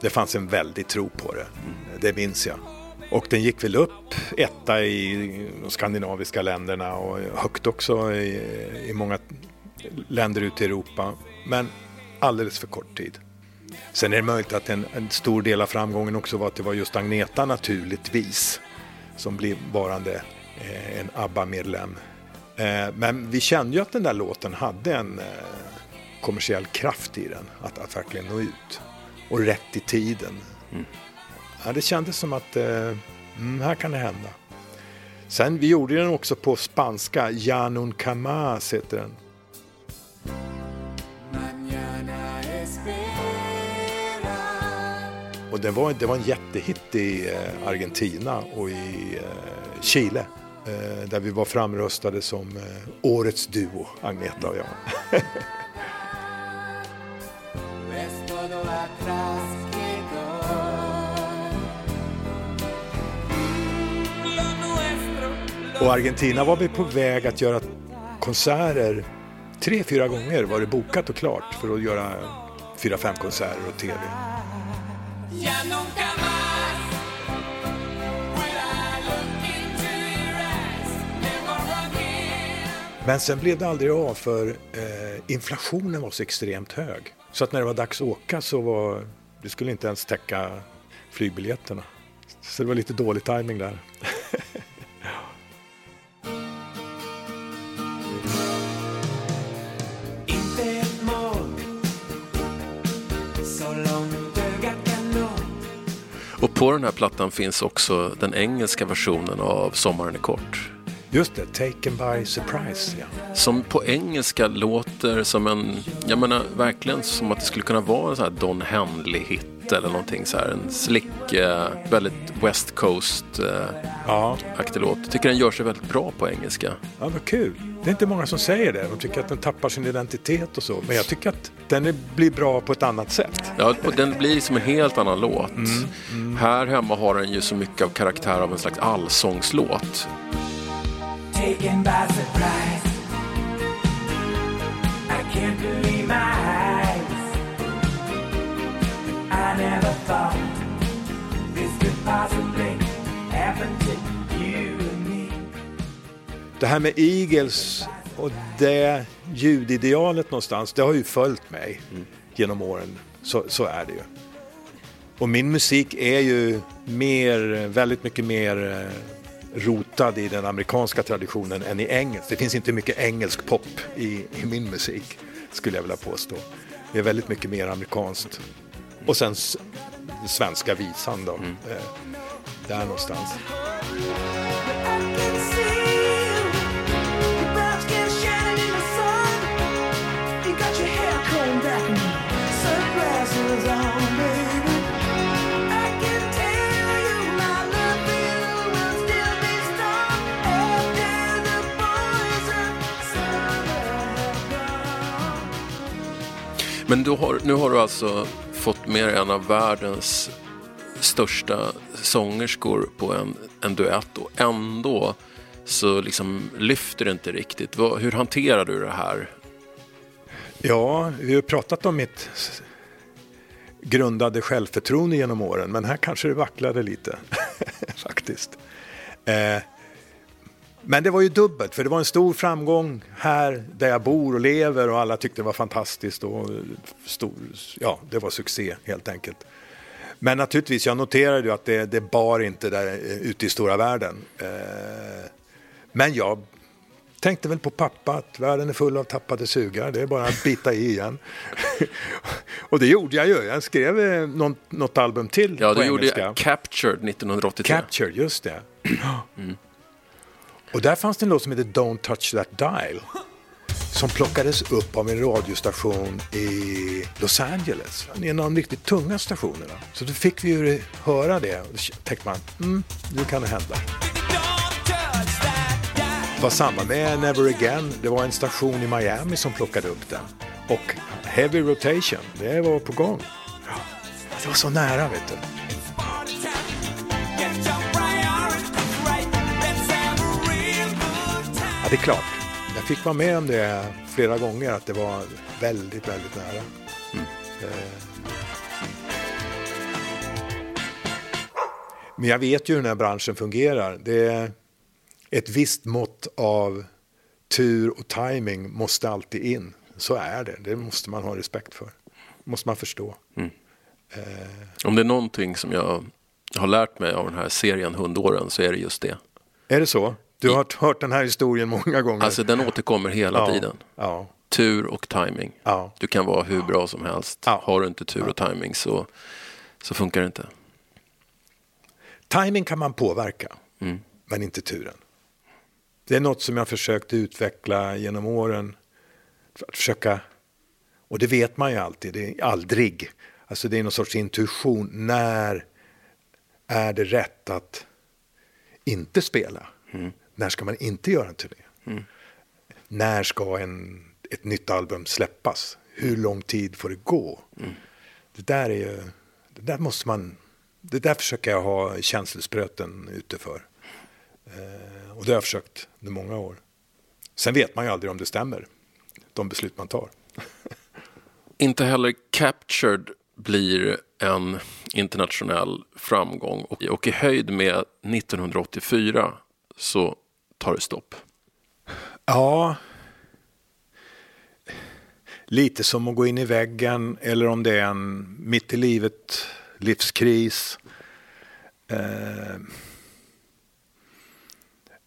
Det 0.00 0.10
fanns 0.10 0.34
en 0.34 0.46
väldig 0.46 0.88
tro 0.88 1.08
på 1.08 1.32
det. 1.32 1.46
Det 2.00 2.16
minns 2.16 2.46
jag. 2.46 2.58
Och 3.10 3.26
den 3.30 3.42
gick 3.42 3.64
väl 3.64 3.76
upp 3.76 4.14
etta 4.36 4.84
i 4.84 5.50
de 5.62 5.70
skandinaviska 5.70 6.42
länderna 6.42 6.94
och 6.94 7.18
högt 7.34 7.66
också 7.66 8.12
i, 8.12 8.40
i 8.88 8.92
många 8.92 9.18
länder 10.08 10.40
ute 10.40 10.64
i 10.64 10.66
Europa. 10.66 11.12
Men 11.46 11.68
alldeles 12.20 12.58
för 12.58 12.66
kort 12.66 12.96
tid. 12.96 13.18
Sen 13.94 14.12
är 14.12 14.16
det 14.16 14.22
möjligt 14.22 14.52
att 14.52 14.70
en, 14.70 14.86
en 14.94 15.10
stor 15.10 15.42
del 15.42 15.60
av 15.60 15.66
framgången 15.66 16.16
också 16.16 16.36
var 16.36 16.46
att 16.46 16.54
det 16.54 16.62
var 16.62 16.72
just 16.72 16.96
Agneta 16.96 17.44
naturligtvis 17.44 18.60
som 19.16 19.36
blev 19.36 19.56
varande 19.72 20.22
eh, 20.60 21.00
en 21.00 21.10
ABBA-medlem. 21.14 21.96
Eh, 22.56 22.94
men 22.94 23.30
vi 23.30 23.40
kände 23.40 23.76
ju 23.76 23.82
att 23.82 23.92
den 23.92 24.02
där 24.02 24.14
låten 24.14 24.54
hade 24.54 24.94
en 24.94 25.18
eh, 25.18 25.24
kommersiell 26.22 26.66
kraft 26.66 27.18
i 27.18 27.28
den, 27.28 27.44
att, 27.62 27.78
att 27.78 27.96
verkligen 27.96 28.26
nå 28.26 28.40
ut. 28.40 28.80
Och 29.30 29.40
rätt 29.40 29.76
i 29.76 29.80
tiden. 29.80 30.40
Ja, 31.64 31.72
det 31.72 31.80
kändes 31.80 32.16
som 32.16 32.32
att 32.32 32.56
eh, 32.56 32.96
mm, 33.38 33.60
här 33.60 33.74
kan 33.74 33.90
det 33.90 33.98
hända. 33.98 34.28
Sen, 35.28 35.58
vi 35.58 35.68
gjorde 35.68 35.94
den 35.94 36.08
också 36.08 36.34
på 36.34 36.56
spanska, 36.56 37.30
Janun 37.30 37.92
Camas 37.92 38.74
heter 38.74 38.96
den. 38.96 39.10
Och 45.54 45.60
det 45.60 45.70
var, 45.70 45.94
det 45.98 46.06
var 46.06 46.16
en 46.16 46.22
jättehit 46.22 46.94
i 46.94 47.28
eh, 47.28 47.68
Argentina 47.68 48.38
och 48.56 48.70
i 48.70 49.18
eh, 49.22 49.80
Chile. 49.80 50.26
Eh, 50.66 51.08
där 51.08 51.20
vi 51.20 51.30
var 51.30 51.44
framröstade 51.44 52.22
som 52.22 52.58
årets 53.02 53.46
duo, 53.46 53.86
Agneta 54.00 54.48
och 54.48 54.56
jag. 54.56 54.66
Och 65.80 65.92
Argentina 65.92 66.44
var 66.44 66.56
vi 66.56 66.68
på 66.68 66.82
väg 66.82 67.26
att 67.26 67.40
göra 67.40 67.60
konserter. 68.20 69.04
Tre, 69.60 69.84
fyra 69.84 70.08
gånger 70.08 70.44
var 70.44 70.60
det 70.60 70.66
bokat 70.66 71.10
och 71.10 71.16
klart 71.16 71.54
för 71.60 71.74
att 71.74 71.82
göra 71.82 72.12
fyra, 72.76 72.96
fem 72.96 73.14
konserter 73.14 73.68
och 73.68 73.80
tv. 73.80 73.94
Men 83.06 83.20
sen 83.20 83.38
blev 83.38 83.58
det 83.58 83.68
aldrig 83.68 83.90
av 83.90 84.14
för 84.14 84.48
eh, 84.48 85.20
inflationen 85.26 86.02
var 86.02 86.10
så 86.10 86.22
extremt 86.22 86.72
hög. 86.72 87.14
Så 87.32 87.44
att 87.44 87.52
när 87.52 87.60
det 87.60 87.66
var 87.66 87.74
dags 87.74 88.00
att 88.00 88.08
åka 88.08 88.40
så 88.40 88.60
var 88.60 89.06
det 89.42 89.48
skulle 89.48 89.70
inte 89.70 89.86
ens 89.86 90.04
täcka 90.04 90.60
flygbiljetterna. 91.10 91.82
Så 92.40 92.62
det 92.62 92.66
var 92.66 92.74
lite 92.74 92.92
dålig 92.92 93.24
timing 93.24 93.58
där. 93.58 93.78
På 106.64 106.72
den 106.72 106.84
här 106.84 106.90
plattan 106.90 107.30
finns 107.30 107.62
också 107.62 108.14
den 108.20 108.34
engelska 108.34 108.86
versionen 108.86 109.40
av 109.40 109.70
Sommaren 109.70 110.14
är 110.14 110.18
kort. 110.18 110.70
Just 111.10 111.34
det, 111.34 111.46
Taken 111.46 111.96
by 111.96 112.26
surprise. 112.26 112.96
Ja. 113.00 113.34
Som 113.34 113.62
på 113.62 113.84
engelska 113.84 114.46
låter 114.46 115.22
som 115.22 115.46
en, 115.46 115.76
jag 116.06 116.18
menar 116.18 116.42
verkligen 116.56 117.02
som 117.02 117.32
att 117.32 117.40
det 117.40 117.44
skulle 117.44 117.64
kunna 117.64 117.80
vara 117.80 118.10
en 118.10 118.16
sån 118.16 118.24
här 118.24 118.32
Don 118.40 118.62
Henley-hit 118.62 119.53
eller 119.72 119.88
någonting 119.88 120.26
så 120.26 120.36
här. 120.36 120.48
En 120.48 120.70
slick, 120.70 121.32
eh, 121.32 121.66
väldigt 121.90 122.32
West 122.42 122.74
Coast-aktig 122.74 123.44
Ja, 124.06 124.36
låt. 124.74 124.98
Jag 125.02 125.10
tycker 125.10 125.28
den 125.28 125.38
gör 125.38 125.50
sig 125.50 125.66
väldigt 125.66 125.88
bra 125.88 126.12
på 126.18 126.28
engelska. 126.30 126.72
ja, 127.00 127.08
vad 127.08 127.24
kul. 127.24 127.52
Det 127.84 127.90
är 127.90 127.92
inte 127.92 128.06
många 128.06 128.26
som 128.26 128.38
säger 128.38 128.72
det. 128.72 128.86
De 128.90 128.98
tycker 128.98 129.20
att 129.20 129.28
den 129.28 129.38
tappar 129.38 129.68
sin 129.68 129.86
identitet 129.86 130.56
och 130.56 130.62
så. 130.62 130.82
Men 130.86 130.96
jag 130.96 131.06
tycker 131.06 131.28
att 131.28 131.52
den 131.68 131.86
är, 131.86 131.94
blir 132.16 132.30
bra 132.30 132.60
på 132.60 132.72
ett 132.72 132.82
annat 132.82 133.12
sätt. 133.12 133.52
Ja, 133.58 133.74
och 133.84 133.92
den 133.96 134.18
blir 134.18 134.40
som 134.40 134.56
en 134.56 134.62
helt 134.62 134.98
annan 134.98 135.20
låt. 135.20 135.50
Här 136.38 136.66
hemma 136.66 136.96
har 136.96 137.14
den 137.14 137.32
ju 137.32 137.40
så 137.40 137.54
mycket 137.54 137.82
av 137.82 137.88
karaktär 137.88 138.40
av 138.40 138.52
en 138.52 138.58
slags 138.58 138.78
allsångslåt. 138.78 140.08
Taken 141.32 141.82
by 141.82 141.90
surprise. 142.14 142.88
I 145.08 145.38
can't 145.38 145.60
believe 145.60 146.06
my 146.08 146.14
eyes. 146.14 146.83
I 149.54 149.56
never 149.56 149.94
thought 150.06 150.36
this 151.54 151.70
could 151.78 152.04
possibly 152.04 152.76
happen 153.30 153.68
to 153.78 153.92
you 154.44 154.70
and 154.70 155.08
me. 155.08 155.28
Det 156.60 156.66
här 156.66 156.78
med 156.78 156.92
Eagles 156.96 157.84
och 158.16 158.30
det 158.58 159.06
ljudidealet 159.34 160.30
någonstans, 160.30 160.72
det 160.72 160.82
har 160.82 160.92
ju 160.92 161.04
följt 161.04 161.50
mig 161.50 161.80
genom 162.34 162.62
åren. 162.62 162.98
Så, 163.22 163.44
så 163.48 163.64
är 163.64 163.84
det 163.84 163.92
ju. 163.92 164.00
Och 165.18 165.28
min 165.28 165.50
musik 165.50 165.94
är 165.94 166.20
ju 166.20 166.60
mer, 166.84 167.68
väldigt 167.68 168.04
mycket 168.04 168.24
mer 168.24 168.72
eh, 168.72 169.60
rotad 169.60 170.18
i 170.18 170.28
den 170.28 170.46
amerikanska 170.46 171.02
traditionen 171.02 171.62
än 171.62 171.80
i 171.80 171.86
engelsk. 171.90 172.28
Det 172.28 172.36
finns 172.36 172.54
inte 172.54 172.72
mycket 172.72 172.98
engelsk 172.98 173.46
pop 173.46 173.66
i, 173.96 174.26
i 174.42 174.46
min 174.46 174.70
musik, 174.70 175.18
skulle 175.52 175.76
jag 175.76 175.82
vilja 175.82 175.96
påstå. 175.96 176.36
Det 176.92 176.98
är 176.98 177.02
väldigt 177.02 177.28
mycket 177.28 177.50
mer 177.50 177.68
amerikanskt. 177.68 178.40
Och 179.06 179.16
sen 179.16 179.34
svenska 180.28 180.74
visan 180.74 181.24
då, 181.24 181.34
eh, 181.70 181.82
där 182.68 182.84
någonstans. 182.84 183.28
Men 206.86 207.02
du 207.02 207.10
har, 207.10 207.40
nu 207.44 207.54
har 207.54 207.70
du 207.70 207.80
alltså 207.80 208.26
fått 208.64 208.86
med 208.86 209.08
dig 209.08 209.16
en 209.16 209.30
av 209.30 209.46
världens 209.46 210.30
största 211.00 211.72
sångerskor 211.94 212.88
på 212.96 213.12
en, 213.12 213.34
en 213.60 213.74
duett 213.74 214.18
och 214.18 214.30
ändå 214.40 215.14
så 215.64 216.00
liksom 216.00 216.50
lyfter 216.58 217.04
det 217.04 217.10
inte 217.10 217.32
riktigt. 217.32 217.76
Vad, 217.76 218.00
hur 218.00 218.12
hanterar 218.12 218.64
du 218.64 218.80
det 218.80 218.90
här? 218.90 219.30
Ja, 220.58 221.12
vi 221.20 221.26
har 221.26 221.34
ju 221.34 221.42
pratat 221.42 221.86
om 221.86 221.96
mitt 221.96 222.30
grundade 223.80 224.40
självförtroende 224.40 225.16
genom 225.16 225.42
åren, 225.42 225.70
men 225.70 225.84
här 225.84 225.96
kanske 225.96 226.28
det 226.28 226.34
vacklade 226.34 226.82
lite 226.82 227.18
faktiskt. 227.96 228.58
Eh, 229.24 229.62
men 230.86 231.02
det 231.02 231.10
var 231.10 231.20
ju 231.20 231.28
dubbelt, 231.28 231.74
för 231.74 231.84
det 231.84 231.90
var 231.90 231.98
en 231.98 232.04
stor 232.04 232.32
framgång 232.32 233.02
här 233.16 233.64
där 233.72 233.88
jag 233.88 234.02
bor 234.02 234.34
och 234.34 234.40
lever 234.40 234.88
och 234.90 234.98
alla 235.00 235.16
tyckte 235.16 235.42
det 235.42 235.46
var 235.46 235.52
fantastiskt 235.52 236.24
och 236.24 236.50
stor, 237.06 237.32
ja, 237.80 237.98
det 238.10 238.18
var 238.18 238.30
succé 238.30 238.76
helt 238.84 239.08
enkelt. 239.08 239.46
Men 240.18 240.38
naturligtvis, 240.38 240.86
jag 240.86 240.96
noterade 240.96 241.48
ju 241.48 241.50
att 241.50 241.64
det, 241.64 241.86
det 241.86 242.00
bar 242.00 242.40
inte 242.40 242.70
där 242.70 242.86
eh, 242.86 243.16
ute 243.16 243.46
i 243.46 243.48
stora 243.48 243.76
världen. 243.76 244.16
Eh, 244.38 244.48
men 245.92 246.14
jag 246.14 246.42
tänkte 247.20 247.48
väl 247.48 247.58
på 247.58 247.70
pappa 247.70 248.12
att 248.12 248.40
världen 248.40 248.68
är 248.68 248.72
full 248.72 248.96
av 248.96 249.04
tappade 249.04 249.46
sugar. 249.46 249.92
Det 249.92 250.00
är 250.00 250.06
bara 250.06 250.24
att 250.24 250.44
bita 250.44 250.72
i 250.72 250.90
igen. 250.90 251.18
och 252.60 252.78
det 252.78 252.86
gjorde 252.86 253.16
jag 253.16 253.28
ju. 253.28 253.34
Jag 253.34 253.62
skrev 253.62 254.00
eh, 254.00 254.28
något, 254.28 254.58
något 254.68 254.98
album 254.98 255.28
till 255.28 255.56
Ja, 255.60 255.74
på 255.74 255.80
du 255.80 255.86
gjorde 255.86 256.02
engelska. 256.02 256.32
Captured 256.36 257.08
1983. 257.08 257.76
Capture, 257.76 258.10
just 258.10 258.44
det. 258.44 258.60
Och 260.74 260.80
där 260.80 260.94
fanns 260.94 261.16
det 261.16 261.24
en 261.24 261.30
låt 261.30 261.42
som 261.42 261.52
heter 261.52 261.64
Don't 261.64 261.98
touch 261.98 262.34
that 262.34 262.58
dial. 262.58 263.00
Som 263.92 264.08
plockades 264.08 264.72
upp 264.72 264.96
av 264.96 265.10
en 265.10 265.20
radiostation 265.20 266.20
i 266.32 267.04
Los 267.18 267.40
Angeles. 267.40 268.08
En 268.22 268.38
av 268.38 268.44
de 268.44 268.56
riktigt 268.56 268.84
tunga 268.84 269.18
stationerna. 269.18 269.74
Så 269.92 270.04
då 270.04 270.12
fick 270.12 270.44
vi 270.44 270.48
ju 270.48 270.82
höra 271.04 271.40
det. 271.40 271.60
Och 271.60 271.66
då 271.72 271.78
tänkte 272.04 272.28
man, 272.28 272.36
mm, 272.60 272.82
nu 273.16 273.24
kan 273.24 273.42
det 273.42 273.48
hända. 273.48 273.76
Det 276.36 276.42
var 276.42 276.50
samma 276.50 276.84
med 276.84 277.20
Never 277.20 277.48
Again. 277.48 277.92
Det 278.02 278.08
var 278.08 278.24
en 278.24 278.32
station 278.32 278.82
i 278.82 278.86
Miami 278.86 279.36
som 279.36 279.52
plockade 279.52 279.88
upp 279.88 280.08
den. 280.08 280.24
Och 280.68 280.94
Heavy 281.24 281.60
Rotation, 281.60 282.20
det 282.38 282.60
var 282.60 282.78
på 282.78 282.92
gång. 282.92 283.22
Det 284.42 284.48
var 284.48 284.54
så 284.54 284.70
nära 284.70 285.08
vet 285.08 285.28
du. 285.28 285.34
Det 291.94 291.98
är 291.98 292.02
klart. 292.02 292.24
Jag 292.74 292.84
fick 292.84 293.04
vara 293.04 293.12
med 293.12 293.38
om 293.38 293.46
det 293.46 293.94
flera 294.14 294.38
gånger, 294.38 294.72
att 294.72 294.86
det 294.86 294.92
var 294.92 295.22
väldigt, 295.60 296.08
väldigt 296.08 296.36
nära. 296.36 296.62
Eh. 297.62 297.92
Men 302.16 302.28
jag 302.28 302.38
vet 302.38 302.68
ju 302.68 302.74
hur 302.74 302.82
den 302.82 302.88
här 302.88 302.94
branschen 302.94 303.34
fungerar. 303.34 304.00
Det 304.04 304.26
är 304.26 304.52
ett 305.30 305.48
visst 305.48 305.84
mått 305.84 306.26
av 306.36 306.84
tur 307.56 307.98
och 307.98 308.08
timing 308.08 308.70
måste 308.72 309.08
alltid 309.08 309.44
in. 309.44 309.74
Så 309.96 310.14
är 310.14 310.44
det. 310.44 310.56
Det 310.60 310.76
måste 310.76 311.10
man 311.10 311.22
ha 311.22 311.36
respekt 311.36 311.74
för. 311.74 311.88
måste 312.44 312.68
man 312.68 312.76
förstå. 312.76 313.14
Om 314.84 314.94
det 314.94 315.02
är 315.02 315.04
någonting 315.04 315.56
som 315.56 315.72
jag 315.72 316.04
har 316.56 316.66
lärt 316.66 316.98
mig 316.98 317.12
av 317.12 317.24
den 317.24 317.34
här 317.34 317.48
serien 317.48 317.94
Hundåren 317.94 318.50
så 318.50 318.62
är 318.62 318.72
det 318.72 318.78
just 318.78 319.02
det. 319.02 319.18
Är 319.68 319.80
det 319.80 319.86
så? 319.86 320.14
Du 320.38 320.50
har 320.50 320.80
hört 320.80 321.00
den 321.00 321.12
här 321.12 321.24
historien 321.24 321.68
många 321.68 322.02
gånger. 322.02 322.24
Alltså 322.24 322.44
den 322.44 322.60
återkommer 322.60 323.10
hela 323.10 323.38
ja. 323.38 323.52
tiden. 323.52 323.76
Ja. 323.94 324.26
Tur 324.48 324.86
och 324.86 325.08
timing. 325.08 325.52
Ja. 325.62 325.92
Du 325.98 326.06
kan 326.06 326.26
vara 326.26 326.42
hur 326.42 326.62
bra 326.62 326.86
som 326.86 327.04
helst. 327.04 327.44
Har 327.44 327.80
du 327.80 327.86
inte 327.86 328.04
tur 328.04 328.28
och 328.28 328.36
timing 328.36 328.74
så, 328.74 329.06
så 329.82 329.94
funkar 329.94 330.20
det 330.20 330.26
inte. 330.26 330.46
Timing 332.28 332.64
kan 332.64 332.78
man 332.78 332.92
påverka, 332.92 333.56
men 334.24 334.42
inte 334.42 334.60
turen. 334.60 334.94
Det 336.04 336.16
är 336.16 336.20
något 336.20 336.42
som 336.42 336.56
jag 336.56 336.68
försökt 336.68 337.12
utveckla 337.12 337.96
genom 337.96 338.26
åren. 338.26 338.76
För 339.54 339.66
att 339.68 339.76
försöka, 339.76 340.20
och 341.08 341.18
det 341.18 341.26
vet 341.26 341.56
man 341.56 341.72
ju 341.72 341.78
alltid, 341.78 342.14
det 342.14 342.28
är 342.28 342.44
aldrig. 342.44 343.10
Alltså 343.46 343.68
det 343.68 343.78
är 343.78 343.82
någon 343.82 343.92
sorts 343.92 344.14
intuition. 344.14 344.88
När 344.92 345.64
är 346.66 346.92
det 346.92 347.04
rätt 347.04 347.50
att 347.50 347.86
inte 348.84 349.22
spela? 349.22 349.66
När 350.34 350.48
ska 350.48 350.64
man 350.64 350.76
inte 350.76 351.10
göra 351.10 351.28
en 351.28 351.34
turné? 351.34 351.56
När 352.88 353.22
ska 353.22 353.58
en, 353.58 354.04
ett 354.30 354.44
nytt 354.44 354.70
album 354.70 355.06
släppas? 355.06 355.78
Hur 355.94 356.16
lång 356.16 356.42
tid 356.42 356.76
får 356.76 356.88
det 356.88 357.04
gå? 357.04 357.40
Det 358.36 358.46
där 358.46 358.70
är 358.70 358.74
ju, 358.74 359.02
det 359.54 359.62
där 359.62 359.78
måste 359.78 360.08
man, 360.08 360.36
det 360.80 360.98
där 360.98 361.14
försöker 361.14 361.50
jag 361.50 361.62
ha 361.62 362.00
känselspröten 362.00 363.08
ute 363.12 363.38
för. 363.38 363.66
Eh, 364.46 365.18
och 365.18 365.24
det 365.24 365.30
har 365.30 365.36
jag 365.36 365.42
försökt 365.42 365.88
under 366.00 366.12
många 366.12 366.38
år. 366.38 366.56
Sen 367.34 367.54
vet 367.54 367.76
man 367.76 367.84
ju 367.84 367.90
aldrig 367.90 368.10
om 368.10 368.18
det 368.18 368.26
stämmer, 368.26 368.66
de 369.32 369.48
beslut 369.48 369.76
man 369.76 369.88
tar. 369.88 370.10
Inte 371.58 371.84
heller 371.84 372.14
Captured 372.30 373.10
blir 373.36 374.00
en 374.18 374.58
internationell 374.94 375.84
framgång 375.96 376.62
och, 376.62 376.82
och 376.82 377.06
i 377.06 377.10
höjd 377.10 377.50
med 377.50 377.84
1984 378.02 379.38
så 379.76 380.16
tar 380.58 380.74
det 380.74 380.80
stopp. 380.80 381.14
Ja, 382.26 382.76
lite 385.46 385.84
som 385.84 386.08
att 386.08 386.16
gå 386.16 386.26
in 386.26 386.38
i 386.38 386.44
väggen 386.44 387.18
eller 387.20 387.46
om 387.46 387.62
det 387.62 387.78
är 387.78 387.84
en 387.84 388.36
mitt 388.38 388.72
i 388.72 388.76
livet 388.76 389.46
livskris. 389.78 390.78
Eh, 391.90 392.56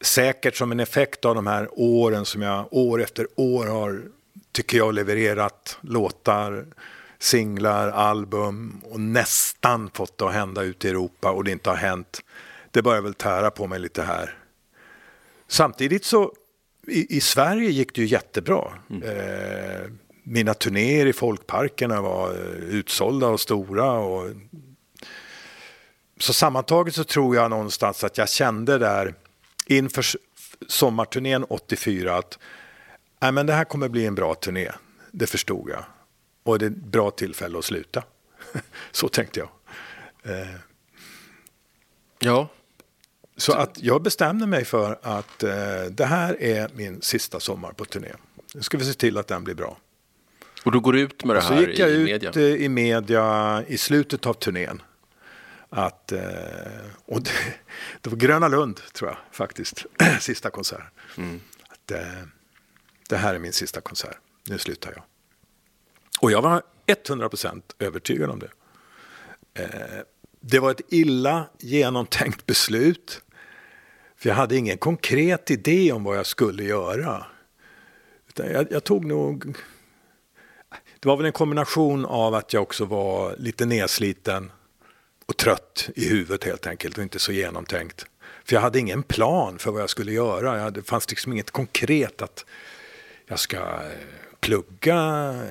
säkert 0.02 0.56
som 0.56 0.72
en 0.72 0.80
effekt 0.80 1.26
av 1.26 1.36
de 1.36 1.48
här 1.48 1.70
åren 1.72 2.26
som 2.26 2.42
jag 2.42 2.68
år 2.72 3.02
efter 3.02 3.28
år 3.36 3.66
har, 3.66 4.04
tycker 4.52 4.78
jag, 4.78 4.94
levererat 4.94 5.78
låtar, 5.82 6.66
singlar, 7.20 7.90
album 7.90 8.82
och 8.84 9.00
nästan 9.00 9.90
fått 9.94 10.18
det 10.18 10.26
att 10.26 10.34
hända 10.34 10.64
ute 10.64 10.88
i 10.88 10.90
Europa 10.90 11.32
och 11.32 11.44
det 11.44 11.52
inte 11.52 11.70
har 11.70 11.78
hänt. 11.78 12.22
Det 12.72 12.82
börjar 12.82 13.02
väl 13.02 13.14
tära 13.14 13.52
på 13.52 13.68
mig 13.68 13.80
lite 13.80 14.04
här. 14.04 14.38
Samtidigt 15.48 16.06
så 16.06 16.34
i, 16.88 17.18
i 17.18 17.22
Sverige 17.22 17.70
gick 17.70 17.96
det 17.96 18.02
ju 18.02 18.08
jättebra. 18.08 18.74
Eh, 19.04 19.92
mina 20.24 20.54
turnéer 20.54 21.06
i 21.06 21.14
folkparkerna 21.14 22.02
var 22.02 22.30
eh, 22.30 22.76
utsålda 22.76 23.28
och 23.28 23.40
stora. 23.40 23.92
Och... 23.92 24.30
Så 26.20 26.34
sammantaget 26.34 26.96
så 26.96 27.04
tror 27.04 27.36
jag 27.36 27.50
någonstans 27.50 28.04
att 28.04 28.18
jag 28.18 28.30
kände 28.30 28.78
där 28.78 29.14
inför 29.66 30.06
sommarturnén 30.68 31.44
84 31.44 32.18
att 32.18 32.40
Nej, 33.20 33.32
men 33.32 33.46
det 33.46 33.54
här 33.54 33.64
kommer 33.66 33.90
bli 33.90 34.06
en 34.06 34.16
bra 34.16 34.36
turné. 34.36 34.72
Det 35.12 35.28
förstod 35.28 35.70
jag. 35.70 35.84
Och 36.44 36.60
det 36.60 36.66
är 36.66 36.70
ett 36.70 36.76
bra 36.76 37.12
tillfälle 37.12 37.60
att 37.60 37.66
sluta. 37.66 38.04
så 38.92 39.08
tänkte 39.08 39.40
jag. 39.40 39.50
Eh, 40.24 40.56
Ja, 42.20 42.48
så 43.38 43.54
att 43.54 43.80
jag 43.82 44.02
bestämde 44.02 44.48
mig 44.48 44.66
för 44.66 45.00
att 45.02 45.44
eh, 45.44 45.52
det 45.92 46.06
här 46.06 46.42
är 46.42 46.70
min 46.74 47.02
sista 47.02 47.40
sommar 47.40 47.72
på 47.72 47.86
turné. 47.86 48.12
Nu 48.56 48.62
ska 48.62 48.78
vi 48.78 48.86
se 48.86 48.94
till 48.94 49.18
att 49.18 49.28
den 49.28 49.44
blir 49.44 49.56
bra. 49.56 49.78
och 50.66 50.72
du 50.72 50.80
går 50.80 50.98
ut 50.98 51.24
med 51.24 51.36
det 51.36 51.42
Så 51.42 51.54
här 51.54 51.68
gick 51.68 51.80
jag 51.80 51.90
i 51.90 51.94
ut 51.94 52.06
media. 52.06 52.32
eh, 52.36 52.42
i 52.64 52.70
media 52.70 53.64
i 53.68 53.78
slutet 53.78 54.26
av 54.26 54.34
turnén. 54.34 54.82
Att, 55.70 56.12
eh, 56.12 56.22
och 57.06 57.22
det, 57.22 57.32
det 58.02 58.10
var 58.10 58.18
Gröna 58.18 58.48
Lund, 58.48 58.82
tror 58.94 59.10
jag, 59.10 59.18
faktiskt. 59.32 59.86
sista 60.20 60.50
konsert. 60.50 60.84
Att, 61.70 61.92
eh, 61.92 62.00
det 63.10 63.18
här 63.18 63.36
är 63.36 63.40
min 63.40 63.54
sista 63.54 63.82
konsert. 63.82 64.18
Nu 64.50 64.58
slutar 64.58 64.92
jag. 64.96 65.04
Och 66.22 66.32
jag 66.32 66.42
var 66.42 66.62
100% 66.88 67.62
övertygad 67.80 68.30
om 68.30 68.40
det. 68.40 68.50
Eh, 69.64 70.02
det 70.42 70.60
var 70.60 70.72
ett 70.72 70.82
illa 70.90 71.50
genomtänkt 71.60 72.46
beslut. 72.46 73.22
För 74.18 74.30
jag 74.30 74.36
hade 74.36 74.56
ingen 74.56 74.78
konkret 74.78 75.52
idé 75.52 75.92
om 75.92 76.04
vad 76.04 76.18
jag 76.18 76.26
skulle 76.26 76.64
göra. 76.64 77.26
Utan 78.30 78.52
jag, 78.52 78.68
jag 78.72 78.84
tog 78.84 79.06
nog... 79.06 79.56
Det 81.00 81.10
var 81.10 81.18
väl 81.18 81.26
en 81.26 81.32
kombination 81.32 82.06
av 82.06 82.34
att 82.36 82.54
jag 82.54 82.64
också 82.64 82.86
var 82.86 83.36
lite 83.38 83.66
nedsliten 83.66 84.52
och 85.26 85.38
trött 85.38 85.90
i 85.96 86.10
huvudet 86.10 86.44
helt 86.44 86.68
enkelt 86.68 86.98
och 86.98 87.04
inte 87.04 87.20
så 87.20 87.32
genomtänkt. 87.32 88.06
För 88.46 88.56
jag 88.56 88.62
hade 88.62 88.80
ingen 88.80 89.04
plan 89.04 89.60
för 89.60 89.72
vad 89.72 89.82
jag 89.82 89.90
skulle 89.90 90.12
göra. 90.12 90.56
Jag 90.56 90.64
hade, 90.64 90.80
det 90.80 90.88
fanns 90.88 91.10
liksom 91.10 91.34
inget 91.34 91.52
konkret 91.52 92.22
att 92.22 92.46
jag 93.28 93.40
ska 93.40 93.58
eh, 93.58 93.92
plugga 94.40 95.00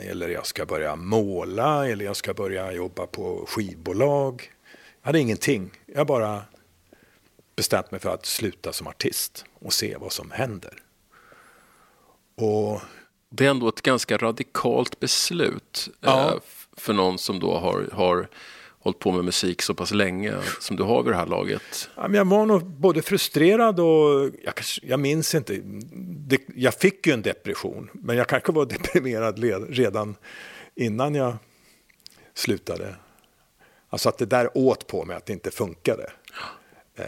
eller 0.00 0.28
jag 0.28 0.46
ska 0.46 0.66
börja 0.66 0.96
måla 0.96 1.88
eller 1.88 2.04
jag 2.04 2.16
ska 2.16 2.34
börja 2.34 2.72
jobba 2.72 3.06
på 3.06 3.46
skivbolag. 3.48 4.52
Jag 5.02 5.08
hade 5.08 5.20
ingenting. 5.20 5.70
Jag 5.86 6.06
bara 6.06 6.42
bestämt 7.56 7.90
mig 7.90 8.00
för 8.00 8.14
att 8.14 8.26
sluta 8.26 8.72
som 8.72 8.86
artist 8.86 9.44
och 9.54 9.72
se 9.72 9.96
vad 9.96 10.12
som 10.12 10.30
händer. 10.30 10.74
Och 12.34 12.80
Det 13.30 13.46
är 13.46 13.50
ändå 13.50 13.68
ett 13.68 13.82
ganska 13.82 14.16
radikalt 14.16 15.00
beslut 15.00 15.88
Ja. 16.00 16.28
eh, 16.32 16.40
för 16.76 16.92
någon 16.92 17.18
som 17.18 17.40
då 17.40 17.58
har, 17.58 17.88
har 17.92 18.28
hållit 18.78 18.98
på 18.98 19.12
med 19.12 19.24
musik 19.24 19.62
så 19.62 19.74
pass 19.74 19.90
länge 19.90 20.34
som 20.60 20.76
du 20.76 20.82
har 20.82 21.02
vid 21.02 21.12
det 21.12 21.16
här 21.16 21.26
laget. 21.26 21.90
Ja, 21.96 22.08
jag 22.12 22.24
var 22.28 22.46
nog 22.46 22.64
både 22.64 23.02
frustrerad 23.02 23.80
och 23.80 24.30
jag, 24.44 24.54
jag 24.82 25.00
minns 25.00 25.34
inte. 25.34 25.60
Det, 26.26 26.40
jag 26.54 26.74
fick 26.74 27.06
ju 27.06 27.12
en 27.12 27.22
depression, 27.22 27.90
men 27.92 28.16
jag 28.16 28.28
kanske 28.28 28.52
var 28.52 28.66
deprimerad 28.66 29.38
redan 29.70 30.16
innan 30.74 31.14
jag 31.14 31.36
slutade. 32.34 32.96
Alltså 33.88 34.08
att 34.08 34.18
det 34.18 34.26
där 34.26 34.50
åt 34.58 34.86
på 34.86 35.04
mig, 35.04 35.16
att 35.16 35.26
det 35.26 35.32
inte 35.32 35.50
funkade. 35.50 36.10
Eh, 36.96 37.04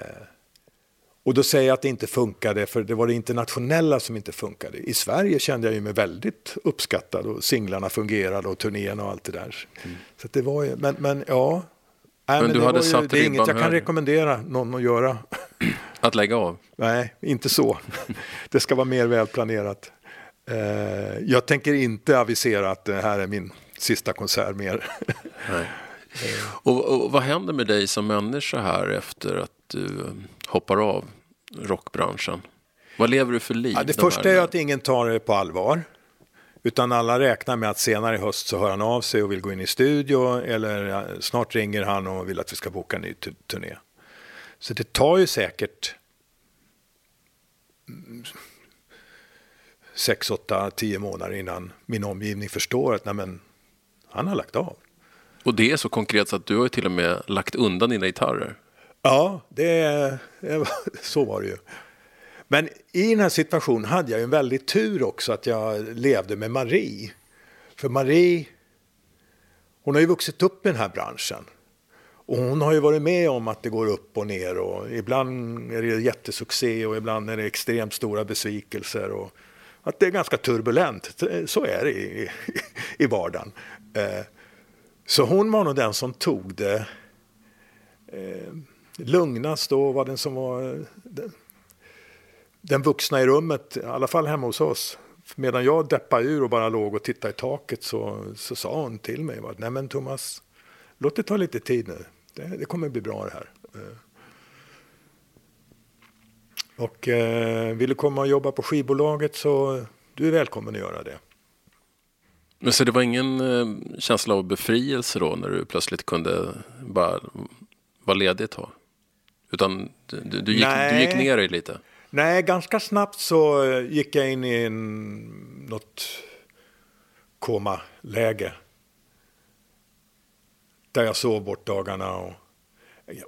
och 1.28 1.34
då 1.34 1.42
säger 1.42 1.68
jag 1.68 1.74
att 1.74 1.82
det 1.82 1.88
inte 1.88 2.06
funkade, 2.06 2.66
för 2.66 2.82
det 2.82 2.94
var 2.94 3.06
det 3.06 3.14
internationella 3.14 4.00
som 4.00 4.16
inte 4.16 4.32
funkade. 4.32 4.78
I 4.78 4.94
Sverige 4.94 5.38
kände 5.38 5.66
jag 5.66 5.74
ju 5.74 5.80
mig 5.80 5.92
väldigt 5.92 6.56
uppskattad 6.64 7.26
och 7.26 7.44
singlarna 7.44 7.88
fungerade 7.88 8.48
och 8.48 8.58
turnén 8.58 9.00
och 9.00 9.10
allt 9.10 9.24
det 9.24 9.32
där. 9.32 9.56
Så 10.20 10.26
att 10.26 10.32
det 10.32 10.42
var 10.42 10.64
ju, 10.64 10.76
men, 10.76 10.96
men 10.98 11.24
ja. 11.26 11.62
Nej, 12.28 12.42
Men 12.42 12.52
du 12.52 12.58
det 12.58 12.66
hade 12.66 12.78
ju, 12.78 12.84
satt 12.84 13.10
det 13.10 13.18
är 13.18 13.26
inget 13.26 13.46
jag 13.46 13.58
kan 13.58 13.70
rekommendera 13.70 14.36
någon 14.36 14.74
att 14.74 14.82
göra. 14.82 15.18
Att 16.00 16.14
lägga 16.14 16.36
av. 16.36 16.56
Nej, 16.76 17.14
inte 17.20 17.48
så. 17.48 17.78
Det 18.48 18.60
ska 18.60 18.74
vara 18.74 18.84
mer 18.84 19.06
välplanerat. 19.06 19.92
Eh, 20.50 21.18
Jag 21.26 21.46
tänker 21.46 21.74
inte 21.74 22.18
avisera 22.20 22.70
att 22.70 22.84
det 22.84 23.00
här 23.00 23.18
är 23.18 23.26
min 23.26 23.52
sista 23.78 24.12
konsert 24.12 24.56
mer. 24.56 24.84
Och, 26.62 26.84
och 26.84 27.12
vad 27.12 27.22
händer 27.22 27.52
med 27.52 27.66
dig 27.66 27.86
som 27.86 28.06
människa 28.06 28.60
här 28.60 28.88
efter 28.88 29.36
att 29.36 29.50
du 29.66 29.88
hoppar 30.46 30.76
av 30.90 31.04
rockbranschen? 31.56 32.42
Vad 32.96 33.10
lever 33.10 33.32
du 33.32 33.40
för 33.40 33.54
liv? 33.54 33.72
Ja, 33.76 33.84
det 33.84 33.92
de 33.96 34.00
första 34.02 34.28
här- 34.28 34.36
är 34.36 34.40
att 34.40 34.54
ingen 34.54 34.80
tar 34.80 35.08
det 35.08 35.18
på 35.20 35.34
allvar. 35.34 35.82
Utan 36.62 36.92
alla 36.92 37.18
räknar 37.20 37.56
med 37.56 37.70
att 37.70 37.78
senare 37.78 38.16
i 38.16 38.18
höst 38.18 38.46
så 38.46 38.58
hör 38.58 38.70
han 38.70 38.82
av 38.82 39.00
sig 39.00 39.22
och 39.22 39.32
vill 39.32 39.40
gå 39.40 39.52
in 39.52 39.60
i 39.60 39.66
studio 39.66 40.40
eller 40.40 41.06
snart 41.20 41.54
ringer 41.54 41.82
han 41.82 42.06
och 42.06 42.28
vill 42.28 42.40
att 42.40 42.52
vi 42.52 42.56
ska 42.56 42.70
boka 42.70 42.96
en 42.96 43.02
ny 43.02 43.14
tu- 43.14 43.34
turné. 43.46 43.76
Så 44.58 44.74
det 44.74 44.92
tar 44.92 45.18
ju 45.18 45.26
säkert 45.26 45.94
mm, 47.88 48.24
sex, 49.94 50.30
åtta, 50.30 50.70
tio 50.70 50.98
månader 50.98 51.34
innan 51.34 51.72
min 51.86 52.04
omgivning 52.04 52.48
förstår 52.48 52.94
att 52.94 53.04
nej 53.04 53.14
men, 53.14 53.40
han 54.10 54.26
har 54.28 54.34
lagt 54.34 54.56
av. 54.56 54.76
Och 55.42 55.54
det 55.54 55.70
är 55.72 55.76
så 55.76 55.88
konkret 55.88 56.28
så 56.28 56.36
att 56.36 56.46
du 56.46 56.56
har 56.56 56.68
till 56.68 56.84
och 56.86 56.92
med 56.92 57.22
lagt 57.26 57.54
undan 57.54 57.90
dina 57.90 58.06
gitarrer. 58.06 58.54
Ja, 59.02 59.40
det, 59.48 60.18
det, 60.40 60.68
så 61.02 61.24
var 61.24 61.40
det 61.40 61.48
ju. 61.48 61.56
Men 62.48 62.68
i 62.92 63.10
den 63.10 63.20
här 63.20 63.28
situationen 63.28 63.84
hade 63.84 64.10
jag 64.10 64.18
ju 64.18 64.24
en 64.24 64.30
väldig 64.30 64.66
tur 64.66 65.02
också 65.02 65.32
att 65.32 65.46
jag 65.46 65.88
levde 65.98 66.36
med 66.36 66.50
Marie. 66.50 67.12
För 67.76 67.88
Marie, 67.88 68.46
hon 69.82 69.94
har 69.94 70.00
ju 70.00 70.06
vuxit 70.06 70.42
upp 70.42 70.66
i 70.66 70.68
den 70.68 70.78
här 70.78 70.88
branschen. 70.88 71.44
Och 72.28 72.36
hon 72.36 72.60
har 72.60 72.72
ju 72.72 72.80
varit 72.80 73.02
med 73.02 73.30
om 73.30 73.48
att 73.48 73.62
det 73.62 73.68
går 73.68 73.86
upp 73.86 74.18
och 74.18 74.26
ner 74.26 74.58
och 74.58 74.90
ibland 74.90 75.72
är 75.72 75.82
det 75.82 76.00
jättesuccé 76.00 76.86
och 76.86 76.96
ibland 76.96 77.30
är 77.30 77.36
det 77.36 77.44
extremt 77.44 77.92
stora 77.92 78.24
besvikelser. 78.24 79.10
Och 79.10 79.32
att 79.82 80.00
det 80.00 80.06
är 80.06 80.10
ganska 80.10 80.36
turbulent, 80.36 81.22
så 81.46 81.64
är 81.64 81.84
det 81.84 81.90
i, 81.90 82.30
i 82.98 83.06
vardagen. 83.06 83.52
Eh, 83.94 84.24
så 85.06 85.24
hon 85.24 85.50
var 85.50 85.64
nog 85.64 85.76
den 85.76 85.94
som 85.94 86.12
tog 86.12 86.54
det 86.54 86.86
eh, 88.06 88.52
lugnast 88.98 89.72
och 89.72 89.94
var 89.94 90.04
den 90.04 90.18
som 90.18 90.34
var 90.34 90.62
eh, 90.62 90.80
den, 91.02 91.32
den 92.60 92.82
vuxna 92.82 93.22
i 93.22 93.26
rummet, 93.26 93.76
i 93.76 93.84
alla 93.84 94.06
fall 94.06 94.26
hemma 94.26 94.46
hos 94.46 94.60
oss. 94.60 94.98
Medan 95.36 95.64
jag 95.64 95.88
deppade 95.88 96.24
ur 96.24 96.42
och 96.42 96.50
bara 96.50 96.68
låg 96.68 96.94
och 96.94 97.02
tittade 97.02 97.34
i 97.34 97.36
taket 97.36 97.82
så, 97.82 98.24
så 98.36 98.56
sa 98.56 98.82
hon 98.82 98.98
till 98.98 99.24
mig 99.24 99.40
att 99.50 99.58
nej 99.58 99.70
men 99.70 99.88
Thomas, 99.88 100.42
låt 100.98 101.16
det 101.16 101.22
ta 101.22 101.36
lite 101.36 101.60
tid 101.60 101.88
nu. 101.88 102.04
Det, 102.34 102.56
det 102.56 102.64
kommer 102.64 102.88
bli 102.88 103.00
bra 103.00 103.24
det 103.24 103.30
här. 103.30 103.50
Eh. 103.74 103.96
Och 106.76 107.08
eh, 107.08 107.74
vill 107.76 107.88
du 107.88 107.94
komma 107.94 108.20
och 108.20 108.26
jobba 108.26 108.52
på 108.52 108.62
skivbolaget 108.62 109.36
så 109.36 109.84
du 110.14 110.28
är 110.28 110.32
välkommen 110.32 110.74
att 110.74 110.80
göra 110.80 111.02
det. 111.02 111.18
Men 112.58 112.72
så 112.72 112.84
det 112.84 112.92
var 112.92 113.02
ingen 113.02 113.40
eh, 113.40 113.98
känsla 113.98 114.34
av 114.34 114.44
befrielse 114.44 115.18
då 115.18 115.36
när 115.36 115.48
du 115.48 115.64
plötsligt 115.64 116.06
kunde 116.06 116.54
bara 116.82 117.20
vara 118.04 118.16
ledig 118.16 118.44
ett 118.44 118.50
tag? 118.50 118.70
Utan 119.50 119.92
du, 120.06 120.20
du, 120.20 120.52
gick, 120.52 120.66
du 120.90 121.00
gick 121.00 121.14
ner 121.14 121.36
dig 121.36 121.48
lite? 121.48 121.80
Nej, 122.10 122.42
ganska 122.42 122.80
snabbt 122.80 123.18
så 123.18 123.64
eh, 123.64 123.92
gick 123.92 124.14
jag 124.14 124.32
in 124.32 124.44
i 124.44 124.54
en, 124.54 125.26
något 125.68 126.08
komaläge. 127.38 128.52
Där 130.92 131.04
jag 131.04 131.16
sov 131.16 131.44
bort 131.44 131.66
dagarna 131.66 132.16
och 132.16 132.32
jag, 133.06 133.24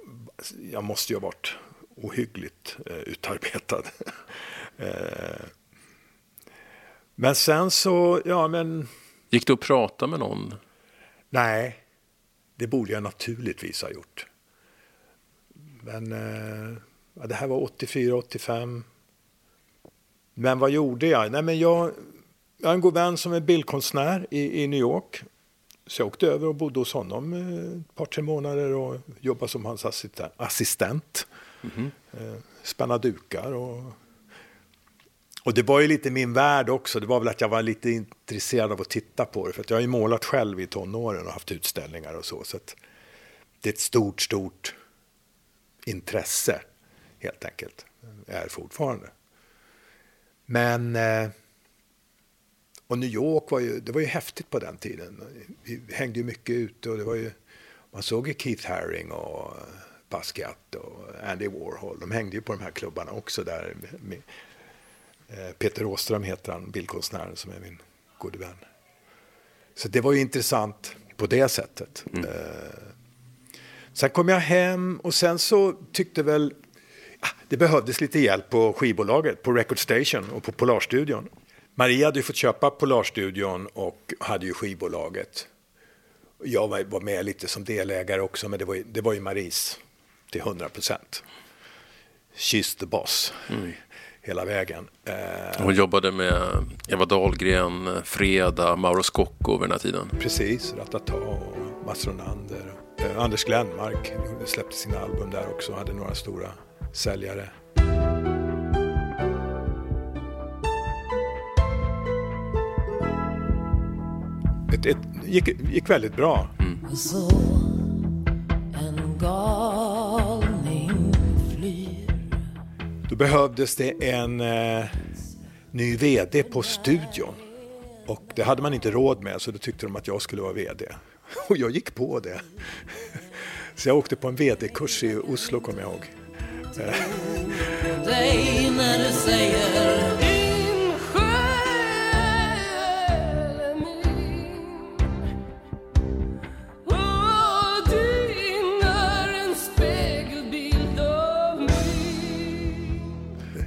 jag 0.71 0.83
måste 0.83 1.13
ju 1.13 1.19
ha 1.19 1.27
varit 1.27 1.55
ohyggligt 1.95 2.77
eh, 2.85 2.95
utarbetad. 2.95 3.83
eh, 4.77 5.45
men 7.15 7.35
sen 7.35 7.71
så, 7.71 8.21
ja 8.25 8.47
men 8.47 8.87
Gick 9.29 9.47
du 9.47 9.53
och 9.53 9.61
pratade 9.61 10.09
med 10.09 10.19
någon? 10.19 10.55
nej, 11.29 11.83
det 12.55 12.67
borde 12.67 12.91
jag 12.91 13.03
naturligtvis 13.03 13.81
ha 13.81 13.91
gjort. 13.91 14.30
Men 15.83 16.11
eh, 16.11 16.77
ja, 17.13 17.27
det 17.27 17.35
här 17.35 17.47
var 17.47 17.57
84, 17.63 18.15
85. 18.15 18.83
Men 20.33 20.59
vad 20.59 20.71
gjorde 20.71 21.07
jag? 21.07 21.31
Nej, 21.31 21.41
men 21.41 21.59
jag, 21.59 21.91
jag 22.57 22.67
har 22.67 22.73
en 22.73 22.81
god 22.81 22.93
vän 22.93 23.17
som 23.17 23.33
är 23.33 23.39
bildkonstnär 23.39 24.27
i, 24.31 24.63
i 24.63 24.67
New 24.67 24.79
York. 24.79 25.23
Så 25.87 26.01
jag 26.01 26.07
åkte 26.07 26.27
över 26.27 26.47
och 26.47 26.55
bodde 26.55 26.79
hos 26.79 26.93
honom 26.93 27.33
eh, 27.33 27.79
ett 27.79 27.95
par, 27.95 28.05
tre 28.05 28.23
månader 28.23 28.71
och 28.73 28.97
jobbade 29.19 29.51
som 29.51 29.65
hans 29.65 29.85
assisten- 29.85 30.31
assistent. 30.37 31.27
Eh, 32.13 32.33
Spänna 32.63 32.97
dukar 32.97 33.51
och... 33.51 33.83
Och 35.43 35.53
det 35.53 35.63
var 35.63 35.79
ju 35.79 35.87
lite 35.87 36.11
min 36.11 36.33
värld 36.33 36.69
också. 36.69 36.99
Det 36.99 37.05
var 37.07 37.19
väl 37.19 37.27
att 37.27 37.41
jag 37.41 37.49
var 37.49 37.61
lite 37.61 37.89
intresserad 37.91 38.71
av 38.71 38.81
att 38.81 38.89
titta 38.89 39.25
på 39.25 39.47
det. 39.47 39.53
För 39.53 39.65
jag 39.67 39.75
har 39.75 39.81
ju 39.81 39.87
målat 39.87 40.25
själv 40.25 40.59
i 40.59 40.67
tonåren 40.67 41.25
och 41.27 41.33
haft 41.33 41.51
utställningar 41.51 42.13
och 42.13 42.25
så. 42.25 42.43
Så 42.43 42.59
det 43.61 43.69
är 43.69 43.73
ett 43.73 43.79
stort, 43.79 44.21
stort 44.21 44.75
intresse 45.85 46.61
helt 47.19 47.45
enkelt. 47.45 47.85
Är 48.27 48.47
fortfarande. 48.47 49.09
Men 50.45 50.95
eh, 50.95 51.29
och 52.87 52.97
New 52.97 53.09
York 53.09 53.51
var 53.51 53.59
ju, 53.59 53.79
det 53.79 53.91
var 53.91 54.01
ju 54.01 54.07
häftigt 54.07 54.49
på 54.49 54.59
den 54.59 54.77
tiden. 54.77 55.23
Vi 55.63 55.81
hängde 55.93 56.19
ju 56.19 56.25
mycket 56.25 56.53
ute 56.53 56.89
och 56.89 56.97
det 56.97 57.03
var 57.03 57.15
ju, 57.15 57.31
man 57.91 58.03
såg 58.03 58.27
ju 58.27 58.33
Keith 58.33 58.67
Haring 58.67 59.11
och 59.11 59.53
Basquiat 60.09 60.75
och 60.75 61.05
Andy 61.23 61.47
Warhol. 61.47 61.99
De 61.99 62.11
hängde 62.11 62.35
ju 62.35 62.41
på 62.41 62.53
de 62.53 62.61
här 62.61 62.71
klubbarna 62.71 63.11
också 63.11 63.43
där. 63.43 63.75
Med, 63.99 64.21
eh, 65.27 65.51
Peter 65.51 65.85
Åström 65.85 66.23
heter 66.23 66.51
han, 66.51 66.71
bildkonstnären 66.71 67.35
som 67.35 67.51
är 67.51 67.59
min 67.59 67.81
gode 68.17 68.37
vän. 68.37 68.57
Så 69.75 69.87
det 69.87 70.01
var 70.01 70.13
ju 70.13 70.19
intressant 70.19 70.95
på 71.17 71.27
det 71.27 71.49
sättet. 71.49 72.05
Eh, 72.13 72.23
Sen 73.93 74.09
kom 74.09 74.29
jag 74.29 74.39
hem 74.39 74.99
och 75.03 75.13
sen 75.13 75.39
så 75.39 75.73
tyckte 75.91 76.23
väl 76.23 76.53
ah, 77.19 77.27
det 77.49 77.57
behövdes 77.57 78.01
lite 78.01 78.19
hjälp 78.19 78.49
på 78.49 78.73
skivbolaget, 78.73 79.43
på 79.43 79.51
Record 79.53 79.79
Station 79.79 80.29
och 80.29 80.43
på 80.43 80.51
Polarstudion. 80.51 81.29
Maria 81.75 82.07
hade 82.07 82.19
ju 82.19 82.23
fått 82.23 82.35
köpa 82.35 82.69
Polarstudion 82.69 83.67
och 83.73 84.13
hade 84.19 84.45
ju 84.45 84.53
skivbolaget. 84.53 85.47
Jag 86.43 86.67
var, 86.67 87.01
med 87.01 87.25
lite 87.25 87.47
som 87.47 87.63
delägare 87.63 88.21
också, 88.21 88.49
men 88.49 88.59
det 88.59 88.65
var, 88.65 88.75
ju- 88.75 88.83
det 88.83 89.01
var 89.01 89.13
ju 89.13 89.19
Maries 89.19 89.79
till 90.31 90.41
100 90.41 90.69
procent. 90.69 91.23
She's 92.35 92.79
the 92.79 92.85
boss, 92.85 93.33
hela 94.21 94.45
vägen. 94.45 94.87
Eh, 95.05 95.13
Hon 95.63 95.75
jobbade 95.75 96.11
med 96.11 96.33
Eva 96.87 97.05
Dahlgren, 97.05 97.89
Freda, 98.03 98.75
Mauro 98.75 99.03
Scocco 99.03 99.51
vid 99.51 99.61
den 99.61 99.71
här 99.71 99.77
tiden. 99.79 100.09
Precis, 100.19 100.73
Ratata 100.77 101.13
och 101.13 101.57
Mats 101.85 102.07
Ronander. 102.07 102.73
Eh, 103.03 103.17
Anders 103.17 103.43
Glenmark 103.43 104.13
släppte 104.45 104.75
sina 104.75 104.99
album 104.99 105.29
där 105.29 105.47
också, 105.55 105.73
hade 105.73 105.93
några 105.93 106.15
stora 106.15 106.47
säljare. 106.93 107.49
Det 114.83 114.97
gick, 115.25 115.47
gick 115.47 115.89
väldigt 115.89 116.15
bra. 116.15 116.49
Flyr 121.55 122.07
Då 123.09 123.15
behövdes 123.15 123.75
det 123.75 124.09
en 124.09 124.41
eh, 124.41 124.85
ny 125.71 125.97
vd 125.97 126.43
på 126.43 126.61
studion. 126.61 127.33
Och 128.07 128.23
det 128.35 128.43
hade 128.43 128.61
man 128.61 128.73
inte 128.73 128.91
råd 128.91 129.23
med, 129.23 129.41
så 129.41 129.51
då 129.51 129.57
tyckte 129.57 129.85
de 129.85 129.95
att 129.95 130.07
jag 130.07 130.21
skulle 130.21 130.41
vara 130.41 130.53
vd. 130.53 130.85
Och 131.47 131.57
jag 131.57 131.71
gick 131.71 131.95
på 131.95 132.19
det. 132.19 132.41
Så 133.75 133.89
jag 133.89 133.97
åkte 133.97 134.15
på 134.15 134.27
en 134.27 134.35
vd-kurs 134.35 135.03
i 135.03 135.15
Oslo, 135.15 135.59
kommer 135.59 135.81
jag 135.81 135.91
ihåg. 135.91 136.11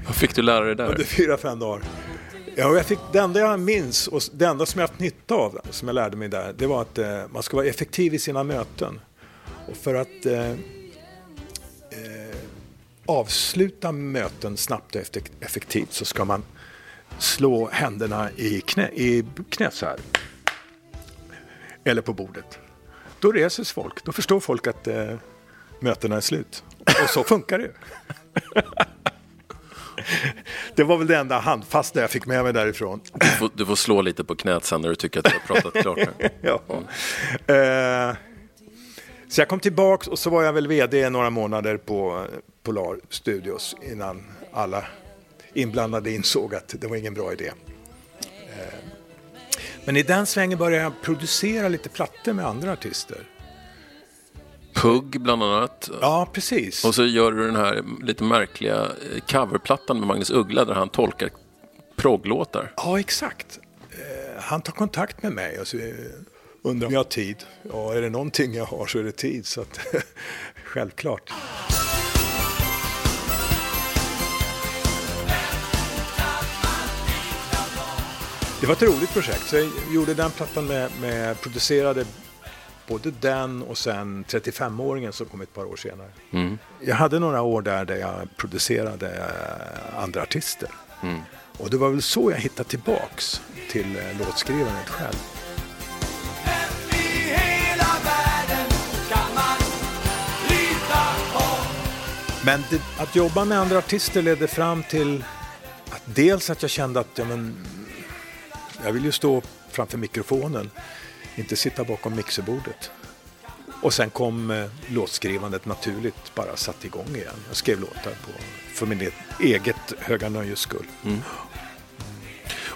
Vad 0.07 0.17
fick 0.17 0.35
du 0.35 0.43
lära 0.43 0.65
dig 0.65 0.77
där? 0.77 0.91
Under 0.91 1.05
fyra, 1.05 1.37
fem 1.37 1.59
dagar. 1.59 1.83
Ja, 2.57 2.77
jag 2.77 2.87
fick, 2.87 2.99
det 3.13 3.19
enda 3.19 3.41
jag 3.41 3.61
minns 3.61 4.09
och 4.09 4.23
det 4.33 4.45
enda 4.45 4.67
som 4.67 4.81
jag 4.81 4.89
haft 4.89 5.01
nytta 5.01 5.35
av, 5.35 5.61
som 5.71 5.89
jag 5.89 5.95
lärde 5.95 6.17
mig 6.17 6.29
där, 6.29 6.55
det 6.59 6.67
var 6.67 6.83
att 6.83 6.99
eh, 6.99 7.23
man 7.31 7.43
ska 7.43 7.57
vara 7.57 7.67
effektiv 7.67 8.15
i 8.15 8.19
sina 8.19 8.45
möten. 8.45 9.01
Och 9.69 9.77
för 9.77 9.95
att 9.95 10.27
eh, 10.27 10.51
eh, 10.51 12.37
avsluta 13.07 13.93
möten 13.93 14.57
snabbt 14.57 14.97
och 14.97 15.03
effektivt 15.41 15.93
så 15.93 16.05
ska 16.05 16.25
man 16.25 16.43
slå 17.19 17.69
händerna 17.73 18.31
i, 18.37 18.61
knä, 18.61 18.91
i 18.93 19.25
knät 19.51 19.75
så 19.75 19.87
här. 19.87 19.99
Eller 21.85 22.03
på 22.03 22.13
bordet. 22.13 22.59
Då 23.21 23.33
reser 23.33 23.65
sig 23.65 23.75
folk, 23.75 24.05
då 24.05 24.13
förstår 24.13 24.41
folk 24.41 24.67
att 24.67 24.87
eh, 24.87 25.17
mötena 25.81 26.17
är 26.17 26.21
slut. 26.21 26.65
Och 26.79 27.11
så 27.11 27.25
funkar 27.25 27.59
det 27.59 27.65
ju. 27.65 27.73
Det 30.75 30.85
var 30.85 30.99
väl 30.99 31.07
det 31.07 31.17
enda 31.17 31.39
handfasta 31.39 32.01
jag 32.01 32.11
fick 32.11 32.27
med 32.27 32.45
mig 32.45 32.53
därifrån. 32.53 33.01
Du 33.13 33.27
får, 33.27 33.51
du 33.55 33.67
får 33.67 33.77
slå 33.77 34.03
lite 34.03 34.25
på 34.25 34.37
knät 34.37 34.65
sen 34.65 34.81
när 34.81 34.89
du 34.89 34.95
tycker 34.95 35.19
att 35.19 35.25
du 35.25 35.31
har 35.31 35.61
pratat 35.61 35.83
klart. 35.83 35.99
ja. 36.41 36.61
Eh, 37.55 38.17
så 39.29 39.41
jag 39.41 39.49
kom 39.49 39.61
tillbaks 39.61 40.07
och 40.07 40.19
så 40.19 40.31
var 40.31 40.43
jag 40.43 40.53
väl 40.53 40.67
vd 40.69 41.11
några 41.11 41.31
månader 41.31 41.77
på 41.77 42.27
eh, 42.33 42.39
Polar 42.63 42.97
Studios 43.09 43.77
innan 43.83 44.25
alla 44.53 44.85
inblandade 45.55 46.11
insåg 46.11 46.55
att 46.55 46.75
det 46.81 46.87
var 46.87 46.97
ingen 46.97 47.15
bra 47.15 47.33
idé. 47.33 47.51
Eh, 48.57 48.75
men 49.85 49.97
i 49.97 50.03
den 50.03 50.27
svängen 50.27 50.59
började 50.59 50.83
jag 50.83 50.93
producera 51.03 51.69
lite 51.69 51.89
plattor 51.89 52.33
med 52.33 52.47
andra 52.47 52.73
artister. 52.73 53.19
Pugg 54.75 55.21
bland 55.21 55.43
annat. 55.43 55.91
Ja, 56.01 56.29
precis. 56.33 56.85
Och 56.85 56.95
så 56.95 57.05
gör 57.05 57.33
du 57.33 57.47
den 57.47 57.57
här 57.57 57.85
lite 58.03 58.25
märkliga 58.25 58.83
eh, 58.83 59.21
coverplattan 59.29 59.99
med 59.99 60.07
Magnus 60.07 60.31
Uggla 60.31 60.65
där 60.65 60.75
han 60.75 60.89
tolkar 60.89 61.31
progglåtar. 61.97 62.73
Ja, 62.77 63.01
exakt. 63.01 63.59
Eh, 63.91 64.43
han 64.43 64.63
tar 64.63 64.73
kontakt 64.73 65.23
med 65.23 65.33
mig 65.33 65.61
och 65.61 65.67
så, 65.67 65.77
eh, 65.77 65.95
Undrar 66.67 66.87
om 66.87 66.93
jag 66.93 67.01
har 67.01 67.05
tid? 67.05 67.37
Ja, 67.73 67.95
är 67.95 68.03
det 68.03 68.11
någonting 68.11 68.55
jag 68.55 68.65
har 68.65 68.87
så 68.87 68.99
är 68.99 69.03
det 69.03 69.13
tid. 69.13 69.47
Så 69.47 69.61
att, 69.61 69.81
självklart. 70.65 71.33
Det 78.61 78.67
var 78.67 78.75
ett 78.75 78.83
roligt 78.83 79.13
projekt. 79.13 79.49
Så 79.49 79.57
jag 79.57 79.69
gjorde 79.93 80.15
den 80.15 80.31
plattan 80.31 80.67
med, 80.67 80.91
med 81.01 81.41
producerade 81.41 82.05
både 82.89 83.11
den 83.11 83.63
och 83.63 83.79
sen 83.79 84.25
35-åringen 84.25 85.11
som 85.11 85.27
kom 85.27 85.41
ett 85.41 85.55
par 85.55 85.65
år 85.65 85.77
senare. 85.77 86.09
Jag 86.81 86.97
hade 86.97 87.19
några 87.19 87.43
år 87.43 87.63
där, 87.63 87.85
där 87.85 87.97
jag 87.97 88.29
producerade 88.37 89.09
eh, 89.09 90.03
andra 90.03 90.23
artister. 90.23 90.69
Och 91.59 91.71
det 91.71 91.77
var 91.77 91.91
väl 91.91 92.03
så 92.03 92.31
jag 92.31 92.39
hittade 92.39 92.69
tillbaks 92.69 93.43
till 93.71 93.97
eh, 93.97 94.19
låtskrivandet 94.19 94.89
själv. 94.89 95.17
Men 102.45 102.65
det, 102.71 102.81
att 102.99 103.17
jobba 103.17 103.45
med 103.45 103.59
andra 103.59 103.79
artister 103.79 104.23
ledde 104.23 104.47
fram 104.47 104.83
till 104.83 105.25
att 105.91 106.03
dels 106.05 106.51
att 106.51 106.63
jag 106.63 106.71
kände 106.71 107.01
att 107.01 107.19
ja, 107.19 107.25
men, 107.25 107.55
jag 108.85 108.93
vill 108.93 109.05
ju 109.05 109.13
stå 109.13 109.43
framför 109.71 109.99
mikrofonen, 109.99 110.71
inte 111.37 111.57
sitta 111.57 111.85
bakom 111.85 112.17
mixerbordet. 112.17 112.91
Och 113.83 113.95
sen 113.95 114.11
kom 114.11 114.51
eh, 114.51 114.67
låtskrivandet 114.89 115.67
naturligt, 115.67 116.35
bara 116.35 116.57
satt 116.57 116.85
igång 116.85 117.17
igen. 117.17 117.35
Jag 117.49 117.57
skrev 117.57 117.81
låtar 117.81 118.11
på, 118.11 118.31
för 118.75 118.87
min 118.87 119.11
eget 119.41 119.93
höga 119.99 120.29
nöjes 120.29 120.59
skull. 120.59 120.87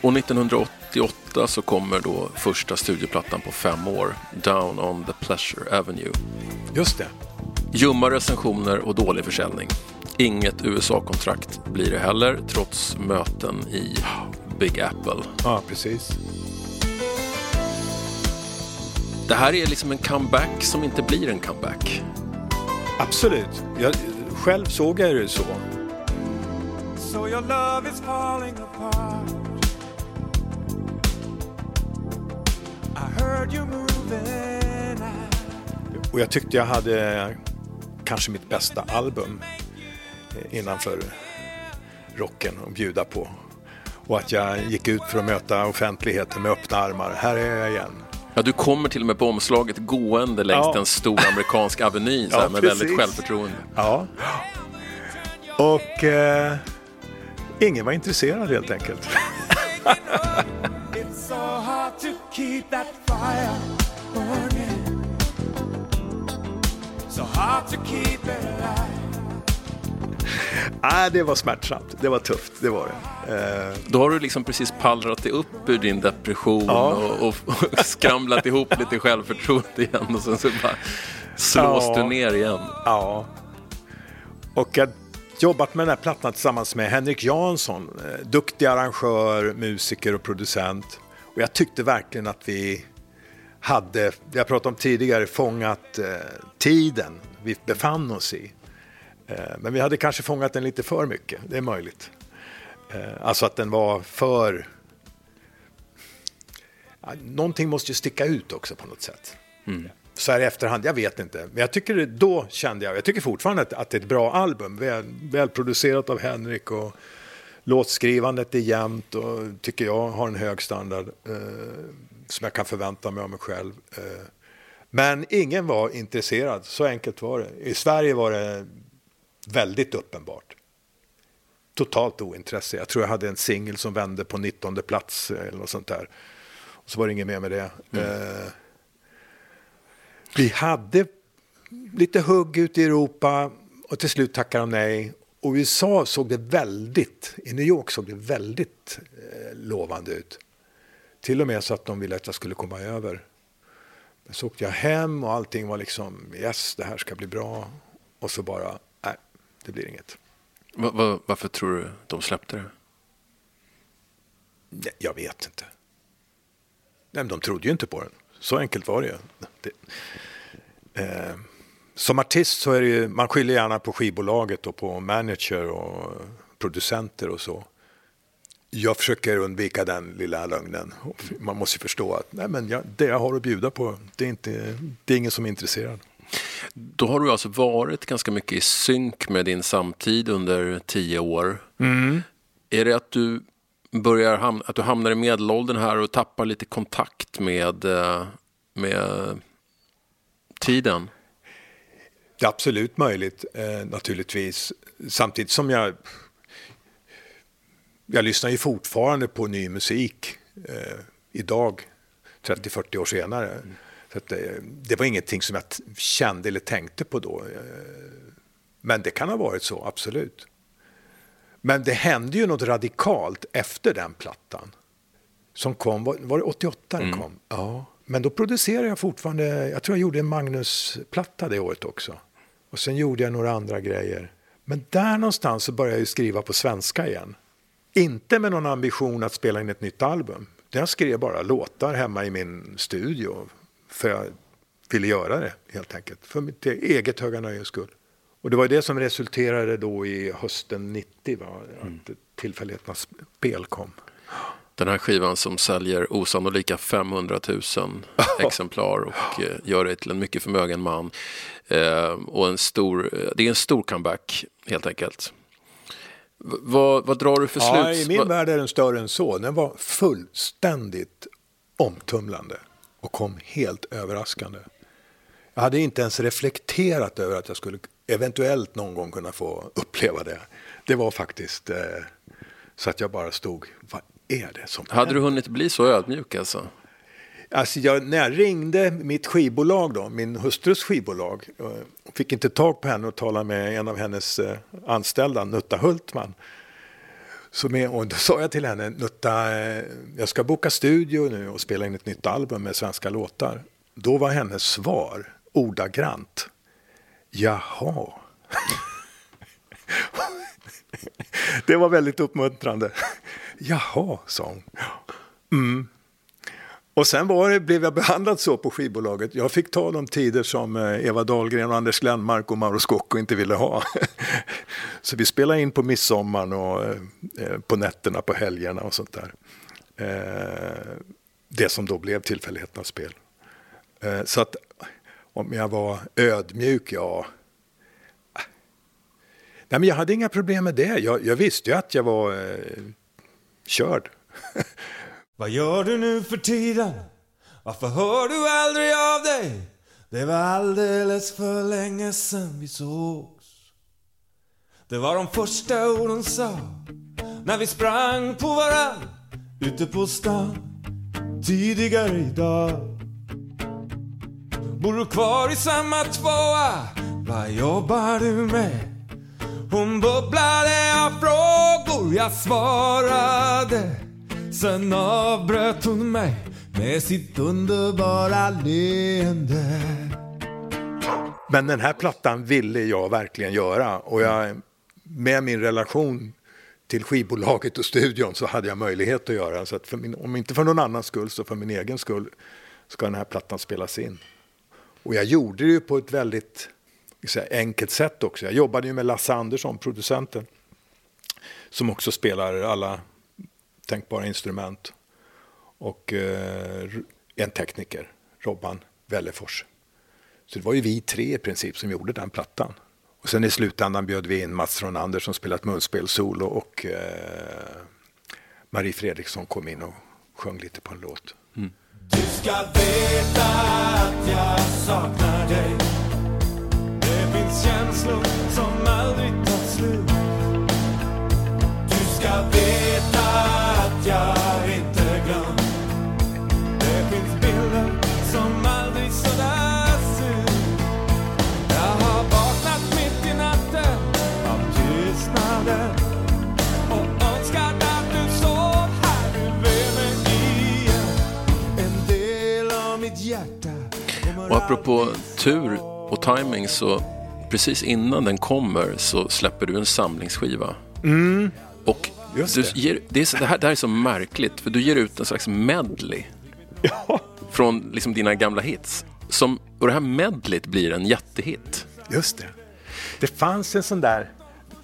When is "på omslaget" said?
49.18-49.76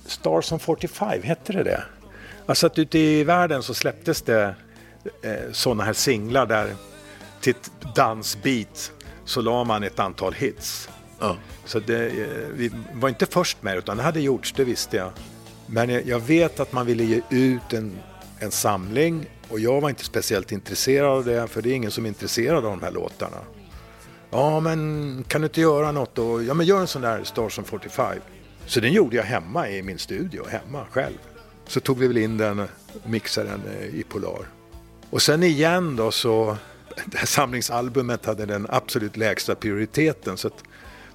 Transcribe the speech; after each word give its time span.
Stars 0.06 0.52
on 0.52 0.58
45, 0.60 1.22
hette 1.22 1.52
det 1.52 1.62
det? 1.62 1.82
Alltså 2.46 2.66
att 2.66 2.78
ute 2.78 2.98
i 2.98 3.24
världen 3.24 3.62
så 3.62 3.74
släpptes 3.74 4.22
det 4.22 4.54
eh, 5.22 5.32
sådana 5.52 5.84
här 5.84 5.92
singlar 5.92 6.46
där 6.46 6.74
till 7.40 7.50
ett 7.50 7.70
dansbeat 7.96 8.92
så 9.24 9.40
la 9.40 9.64
man 9.64 9.82
ett 9.82 9.98
antal 9.98 10.32
hits. 10.32 10.88
Ja. 11.20 11.36
Så 11.64 11.80
det, 11.80 12.06
eh, 12.06 12.26
vi 12.54 12.70
var 12.94 13.08
inte 13.08 13.26
först 13.26 13.62
med 13.62 13.76
utan 13.78 13.96
det 13.96 14.02
hade 14.02 14.20
gjorts, 14.20 14.52
det 14.56 14.64
visste 14.64 14.96
jag. 14.96 15.10
Men 15.66 16.06
jag, 16.06 16.20
vet 16.20 16.60
att 16.60 16.72
man 16.72 16.86
ville 16.86 17.04
ge 17.04 17.20
ut 17.30 17.72
en, 17.72 17.98
en 18.38 18.50
samling 18.50 19.26
och 19.48 19.60
jag 19.60 19.80
var 19.80 19.88
inte 19.88 20.04
speciellt 20.04 20.52
intresserad 20.52 21.10
av 21.10 21.24
det, 21.24 21.46
för 21.46 21.62
det 21.62 21.70
är 21.70 21.74
ingen 21.74 21.90
som 21.90 22.04
är 22.04 22.08
intresserad 22.08 22.56
av 22.56 22.62
de 22.62 22.82
här 22.82 22.90
låtarna. 22.90 23.38
Ja, 24.30 24.60
men 24.60 25.24
kan 25.28 25.40
du 25.40 25.46
inte 25.46 25.60
göra 25.60 25.92
något 25.92 26.14
då? 26.14 26.42
Ja, 26.42 26.54
men 26.54 26.66
gör 26.66 26.80
en 26.80 26.86
sån 26.86 27.02
där 27.02 27.24
Stars 27.24 27.58
on 27.58 27.64
45. 27.64 28.18
Så 28.66 28.80
den 28.80 28.92
gjorde 28.92 29.16
jag 29.16 29.24
hemma 29.24 29.68
i 29.68 29.82
min 29.82 29.98
studio, 29.98 30.46
hemma 30.48 30.86
själv. 30.90 31.18
Så 31.66 31.80
tog 31.80 31.98
vi 31.98 32.06
väl 32.06 32.18
in 32.18 32.38
den 32.38 32.58
och 32.60 32.68
mixade 33.04 33.48
den 33.48 33.62
eh, 33.80 33.94
i 33.94 34.02
Polar. 34.02 34.46
Och 35.10 35.22
sen 35.22 35.42
igen 35.42 35.96
då 35.96 36.10
så, 36.10 36.56
det 37.06 37.18
här 37.18 37.26
samlingsalbumet 37.26 38.26
hade 38.26 38.46
den 38.46 38.66
absolut 38.70 39.16
lägsta 39.16 39.54
prioriteten. 39.54 40.36
Så 40.36 40.48
att 40.48 40.64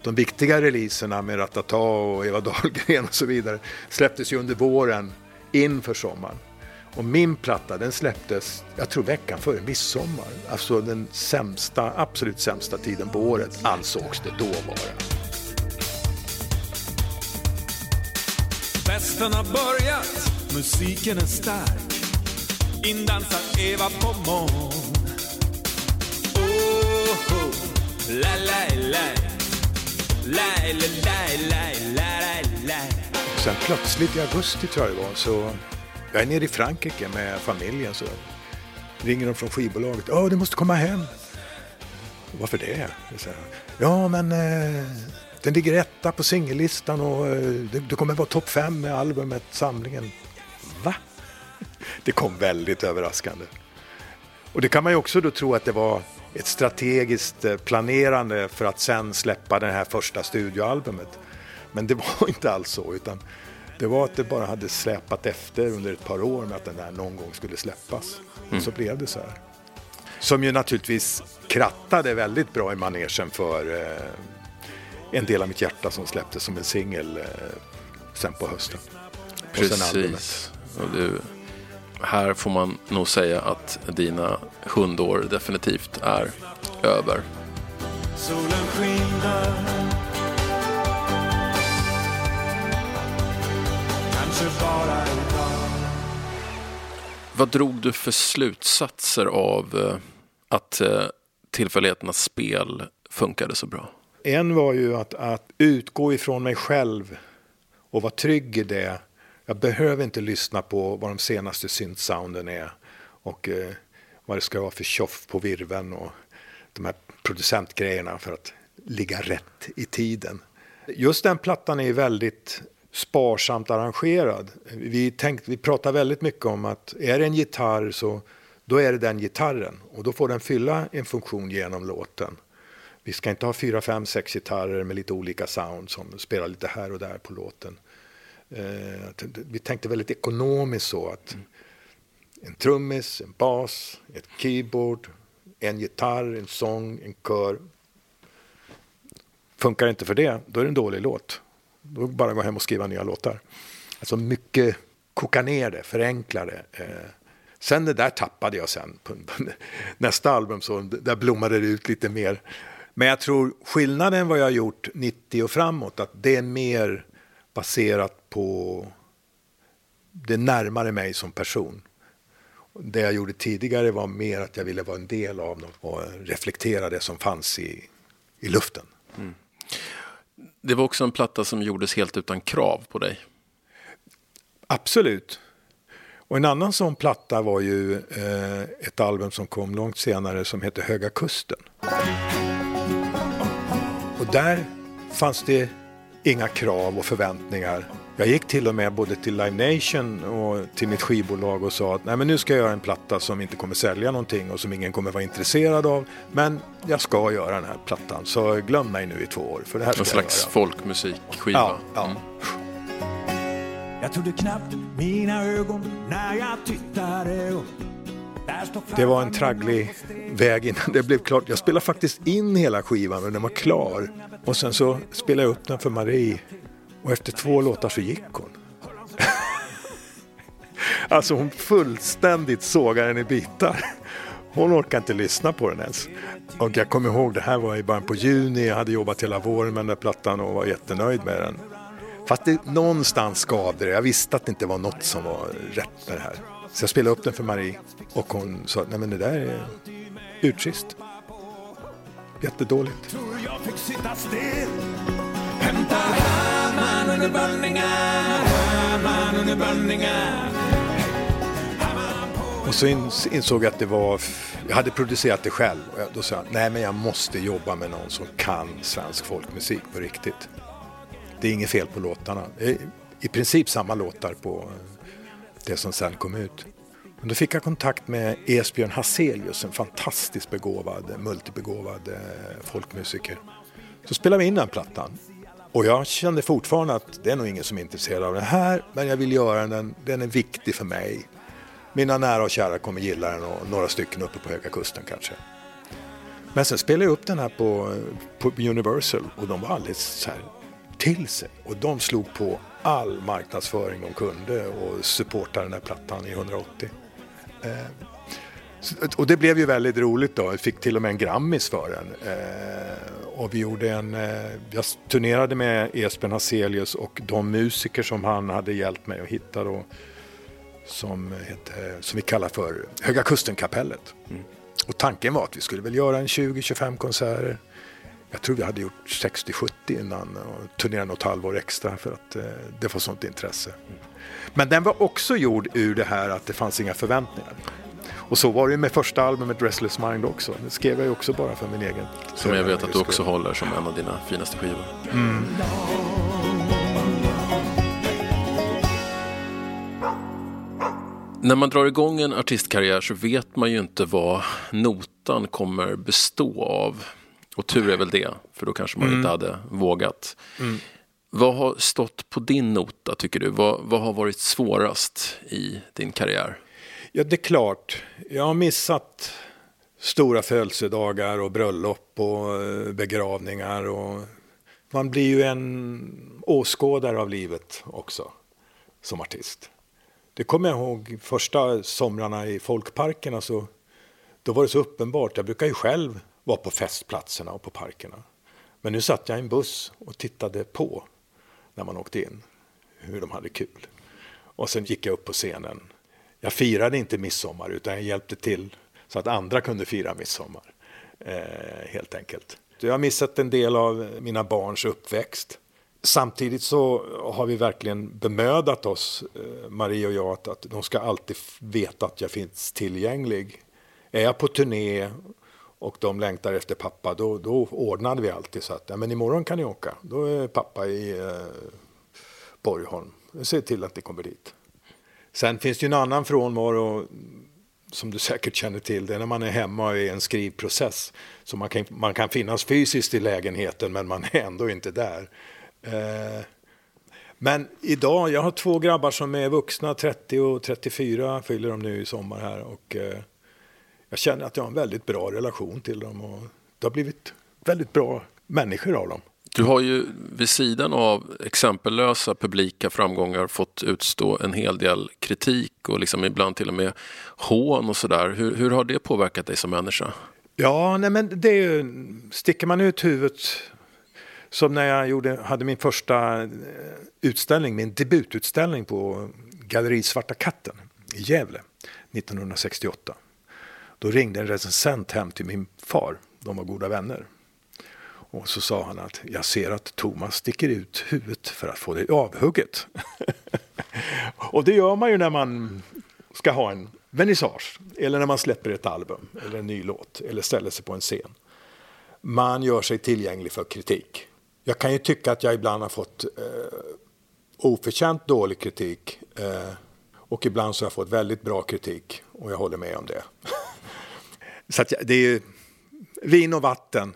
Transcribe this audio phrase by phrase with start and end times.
[0.04, 5.14] de viktiga releaserna med Ratata och Eva Dahlgren och så vidare släpptes ju under våren
[5.52, 6.38] inför sommaren.
[6.96, 10.28] Och min platta den släpptes, jag tror veckan före midsommar.
[10.50, 14.94] Alltså den sämsta, absolut sämsta tiden på året alltså ansågs det då vara.
[18.86, 22.02] Festen har börjat, musiken är stark.
[22.86, 24.72] Indansar Eva på moln.
[26.36, 27.54] Oh, oh.
[28.10, 29.39] La la la.
[33.44, 35.52] Sen plötsligt i augusti tror jag det var så
[36.14, 38.06] jag är nere i Frankrike med familjen så
[38.98, 40.06] ringer de från skivbolaget.
[40.08, 41.04] Ja, du måste komma hem.
[42.40, 42.88] Varför det?
[43.78, 44.86] Ja, men eh,
[45.42, 49.44] den ligger etta på singellistan och eh, det, det kommer vara topp fem med albumet,
[49.52, 50.12] samlingen.
[50.84, 50.96] Va?
[52.04, 53.46] Det kom väldigt överraskande.
[54.54, 56.02] Och det kan man ju också då tro att det var
[56.34, 61.20] ett strategiskt eh, planerande för att sen släppa det här första studioalbumet.
[61.72, 63.20] Men det var inte alls så, utan
[63.80, 66.76] det var att det bara hade släpat efter under ett par år med att den
[66.76, 68.20] där någon gång skulle släppas.
[68.52, 69.34] Och så blev det så här.
[70.20, 75.92] Som ju naturligtvis krattade väldigt bra i manegen för eh, en del av mitt hjärta
[75.92, 77.24] som släpptes som en singel eh,
[78.14, 78.80] sen på hösten.
[79.50, 80.12] Och sen albumet.
[80.12, 80.52] Precis.
[80.78, 81.22] Och du,
[82.02, 86.32] här får man nog säga att dina hundår definitivt är
[86.84, 87.22] över.
[88.16, 89.54] Solen skiner.
[94.14, 95.70] Kanske bara idag.
[97.38, 99.96] Vad drog du för slutsatser av eh,
[100.50, 101.04] att eh,
[101.52, 103.90] tillfälligheternas spel funkade så bra?
[104.24, 107.18] En var ju att, att utgå ifrån mig själv
[107.92, 109.02] och vara trygg i det.
[109.50, 112.72] Jag behöver inte lyssna på vad de senaste syntsounden är
[113.24, 113.70] och eh,
[114.26, 116.12] vad det ska vara för tjoff på virven och
[116.74, 116.94] de här
[117.24, 118.54] producentgrejerna för att
[118.86, 120.42] ligga rätt i tiden.
[120.88, 124.52] Just den plattan är väldigt sparsamt arrangerad.
[124.74, 128.22] Vi, tänkt, vi pratar väldigt mycket om att är det en gitarr så
[128.66, 132.38] då är det den gitarren och då får den fylla en funktion genom låten.
[133.04, 136.68] Vi ska inte ha fyra, fem, sex gitarrer med lite olika sound som spelar lite
[136.68, 137.78] här och där på låten.
[138.50, 141.38] Eh, vi tänkte väldigt ekonomiskt så att
[142.42, 145.08] en trummis, en bas, ett keyboard,
[145.60, 147.60] en gitarr, en sång, en kör.
[149.58, 151.42] Funkar inte för det, då är det en dålig låt.
[151.82, 153.40] Då är det bara att gå hem och skriva nya låtar.
[154.00, 154.76] Alltså mycket
[155.14, 156.66] koka ner det, förenkla det.
[156.72, 157.10] Eh,
[157.60, 159.00] sen det där tappade jag sen.
[159.04, 159.14] På
[159.98, 162.42] nästa album så där blommade det ut lite mer.
[162.94, 167.06] Men jag tror skillnaden vad jag har gjort 90 och framåt, att det är mer
[167.54, 168.86] baserat på
[170.12, 171.82] det är närmare mig som person.
[172.74, 176.02] Det jag gjorde tidigare var mer att jag ville vara en del av något och
[176.20, 177.90] reflektera det som fanns i,
[178.40, 178.86] i luften.
[180.62, 183.20] Det var också en platta som gjordes helt utan krav på dig.
[184.68, 185.40] Absolut.
[186.18, 190.62] Och en annan sån platta var ju eh, ett album som kom långt senare som
[190.62, 191.60] heter Höga Kusten.
[194.20, 194.66] Och där
[195.12, 195.70] fanns det
[196.24, 197.86] inga krav och förväntningar.
[198.20, 201.96] Jag gick till och med både till Live Nation och till mitt skivbolag och sa
[201.96, 204.60] att Nej, men nu ska jag göra en platta som inte kommer sälja någonting och
[204.60, 206.06] som ingen kommer vara intresserad av.
[206.32, 209.62] Men jag ska göra den här plattan, så glöm mig nu i två år.
[209.66, 210.68] För det här ska En slags jag göra.
[210.68, 211.60] folkmusikskiva.
[211.60, 212.06] Ja, ja.
[212.06, 212.18] Mm.
[214.02, 217.66] Jag trodde knappt mina ögon när jag tittade upp.
[218.96, 219.94] Det var en tragglig
[220.32, 221.44] väg innan det blev klart.
[221.50, 224.12] Jag spelade faktiskt in hela skivan och den var klar.
[224.46, 226.40] Och sen så spelade jag upp den för Marie.
[227.04, 228.50] Och efter två låtar så gick hon.
[231.10, 233.86] alltså hon fullständigt sågade den i bitar.
[234.52, 236.08] Hon orkade inte lyssna på den ens.
[236.58, 238.68] Och jag kommer ihåg, det här var i början på juni.
[238.68, 241.60] Jag hade jobbat hela våren med den där plattan och var jättenöjd med den.
[242.28, 243.90] Fast det, någonstans gav det.
[243.90, 246.36] Jag visste att det inte var något som var rätt med det här.
[246.74, 247.80] Så jag spelade upp den för Marie
[248.14, 249.66] och hon sa, nej men det där är
[250.42, 250.98] urtrist.
[252.42, 253.10] Jättedåligt.
[253.10, 254.70] tror jag fick sitta still.
[255.60, 255.96] Hämta
[256.70, 260.50] hammaren under bönningar, hammaren under bönningar.
[262.68, 262.88] Och så
[263.32, 264.22] insåg jag att det var,
[264.68, 265.80] jag hade producerat det själv.
[265.94, 269.82] Och då sa jag, nej men jag måste jobba med någon som kan svensk folkmusik
[269.94, 270.50] på riktigt.
[271.42, 272.44] Det är inget fel på låtarna.
[273.22, 275.10] I princip samma låtar på eh,
[275.66, 276.66] det som sen kom ut.
[277.20, 283.40] Men då fick jag kontakt med Esbjörn Hazelius, en fantastiskt begåvad, multibegåvad eh, folkmusiker.
[284.06, 285.12] Så spelade vi in den plattan.
[285.72, 288.84] Och jag kände fortfarande att det är nog ingen som är intresserad av den här,
[288.94, 291.28] men jag vill göra den, den är viktig för mig.
[291.94, 295.34] Mina nära och kära kommer gilla den och några stycken uppe på Höga Kusten kanske.
[296.54, 297.94] Men sen spelade jag upp den här på,
[298.40, 300.40] på Universal och de var alldeles så här
[300.98, 301.50] till sig.
[301.64, 306.90] Och de slog på all marknadsföring de kunde och supportade den här plattan i 180.
[307.64, 307.72] Eh,
[309.16, 310.44] och det blev ju väldigt roligt då.
[310.44, 312.34] Jag fick till och med en Grammis för den.
[312.34, 318.24] Eh, och vi gjorde en, eh, jag turnerade med Espen Hazelius och de musiker som
[318.24, 319.84] han hade hjälpt mig att hitta då.
[320.86, 324.16] Som, hette, som vi kallar för Höga Kusten-kapellet.
[324.88, 327.58] Och tanken var att vi skulle väl göra en 20-25 konserter.
[328.32, 332.44] Jag tror vi hade gjort 60-70 innan och turnerade något halvår extra för att eh,
[332.80, 333.74] det var sånt intresse.
[334.54, 337.54] Men den var också gjord ur det här att det fanns inga förväntningar.
[338.30, 340.54] Och så var det ju med första albumet Restless Mind också.
[340.64, 342.06] Det skrev jag ju också bara för min egen.
[342.36, 344.86] Som jag vet att du också håller som en av dina finaste skivor.
[351.42, 356.64] När man drar igång en artistkarriär så vet man ju inte vad notan kommer bestå
[356.64, 357.04] av.
[357.56, 360.36] Och tur är väl det, för då kanske man inte hade vågat.
[361.30, 363.50] Vad har stått på din nota tycker du?
[363.50, 366.58] Vad, vad har varit svårast i din karriär?
[367.12, 368.04] Ja, det är klart.
[368.30, 369.34] Jag har missat
[369.98, 373.90] stora födelsedagar och bröllop och eh, begravningar.
[373.90, 374.22] Och
[374.92, 378.32] man blir ju en åskådare av livet också
[379.02, 379.70] som artist.
[380.34, 383.42] Det kommer jag ihåg första somrarna i folkparkerna.
[383.42, 383.68] Så,
[384.44, 385.38] då var det så uppenbart.
[385.38, 388.24] Jag brukar ju själv vara på festplatserna och på parkerna.
[388.82, 391.04] Men nu satt jag i en buss och tittade på
[391.76, 392.44] när man åkte in.
[393.00, 393.88] Hur de hade kul.
[394.32, 395.80] Och sen gick jag upp på scenen.
[396.40, 398.76] Jag firade inte midsommar utan jag hjälpte till
[399.08, 400.74] så att andra kunde fira midsommar.
[401.20, 402.58] Eh, helt enkelt.
[402.80, 405.60] Jag har missat en del av mina barns uppväxt.
[406.02, 411.00] Samtidigt så har vi verkligen bemödat oss, eh, Marie och jag, att, att de ska
[411.00, 413.64] alltid veta att jag finns tillgänglig.
[414.12, 415.10] Är jag på turné
[415.80, 419.44] och de längtar efter pappa, då, då ordnade vi alltid så att ja, men imorgon
[419.44, 419.96] kan ni åka.
[420.02, 421.26] Då är pappa i eh,
[422.62, 423.12] Borgholm.
[423.44, 424.54] Se till att ni kommer dit.
[425.34, 427.08] Sen finns det ju en annan frånvaro
[427.92, 429.06] som du säkert känner till.
[429.06, 431.14] Det är när man är hemma i en skrivprocess.
[431.44, 435.30] Så man kan, man kan finnas fysiskt i lägenheten men man är ändå inte där.
[435.82, 436.46] Eh,
[437.38, 442.02] men idag, jag har två grabbar som är vuxna, 30 och 34 fyller de nu
[442.02, 442.60] i sommar här.
[442.62, 443.18] Och eh,
[444.10, 446.22] jag känner att jag har en väldigt bra relation till dem.
[446.22, 446.42] Och
[446.80, 447.34] det har blivit
[447.66, 449.22] väldigt bra människor av dem.
[449.56, 455.90] Du har ju vid sidan av exempellösa publika framgångar fått utstå en hel del kritik
[455.90, 456.94] och liksom ibland till och med
[457.26, 458.30] hån och sådär.
[458.30, 460.14] Hur, hur har det påverkat dig som människa?
[460.56, 461.86] Ja, nej men det är ju,
[462.32, 463.40] sticker man ut huvudet
[464.50, 466.50] som när jag gjorde, hade min första eh,
[467.22, 470.76] utställning, min debututställning på Galleri Svarta katten
[471.16, 471.62] i Gävle
[472.12, 473.14] 1968.
[474.00, 477.26] Då ringde en recensent hem till min far, de var goda vänner.
[478.32, 481.94] Och så sa han att jag ser att Thomas sticker ut huvudet för att få
[481.94, 482.88] det avhugget.
[484.36, 485.84] och det gör man ju när man
[486.34, 490.42] ska ha en vernissage eller när man släpper ett album eller en ny låt eller
[490.42, 491.34] ställer sig på en scen.
[492.22, 494.28] Man gör sig tillgänglig för kritik.
[494.64, 496.80] Jag kan ju tycka att jag ibland har fått eh,
[497.58, 499.74] oförtjänt dålig kritik eh,
[500.16, 503.24] och ibland så har jag fått väldigt bra kritik och jag håller med om det.
[504.70, 505.42] så att det är ju
[506.22, 507.14] vin och vatten.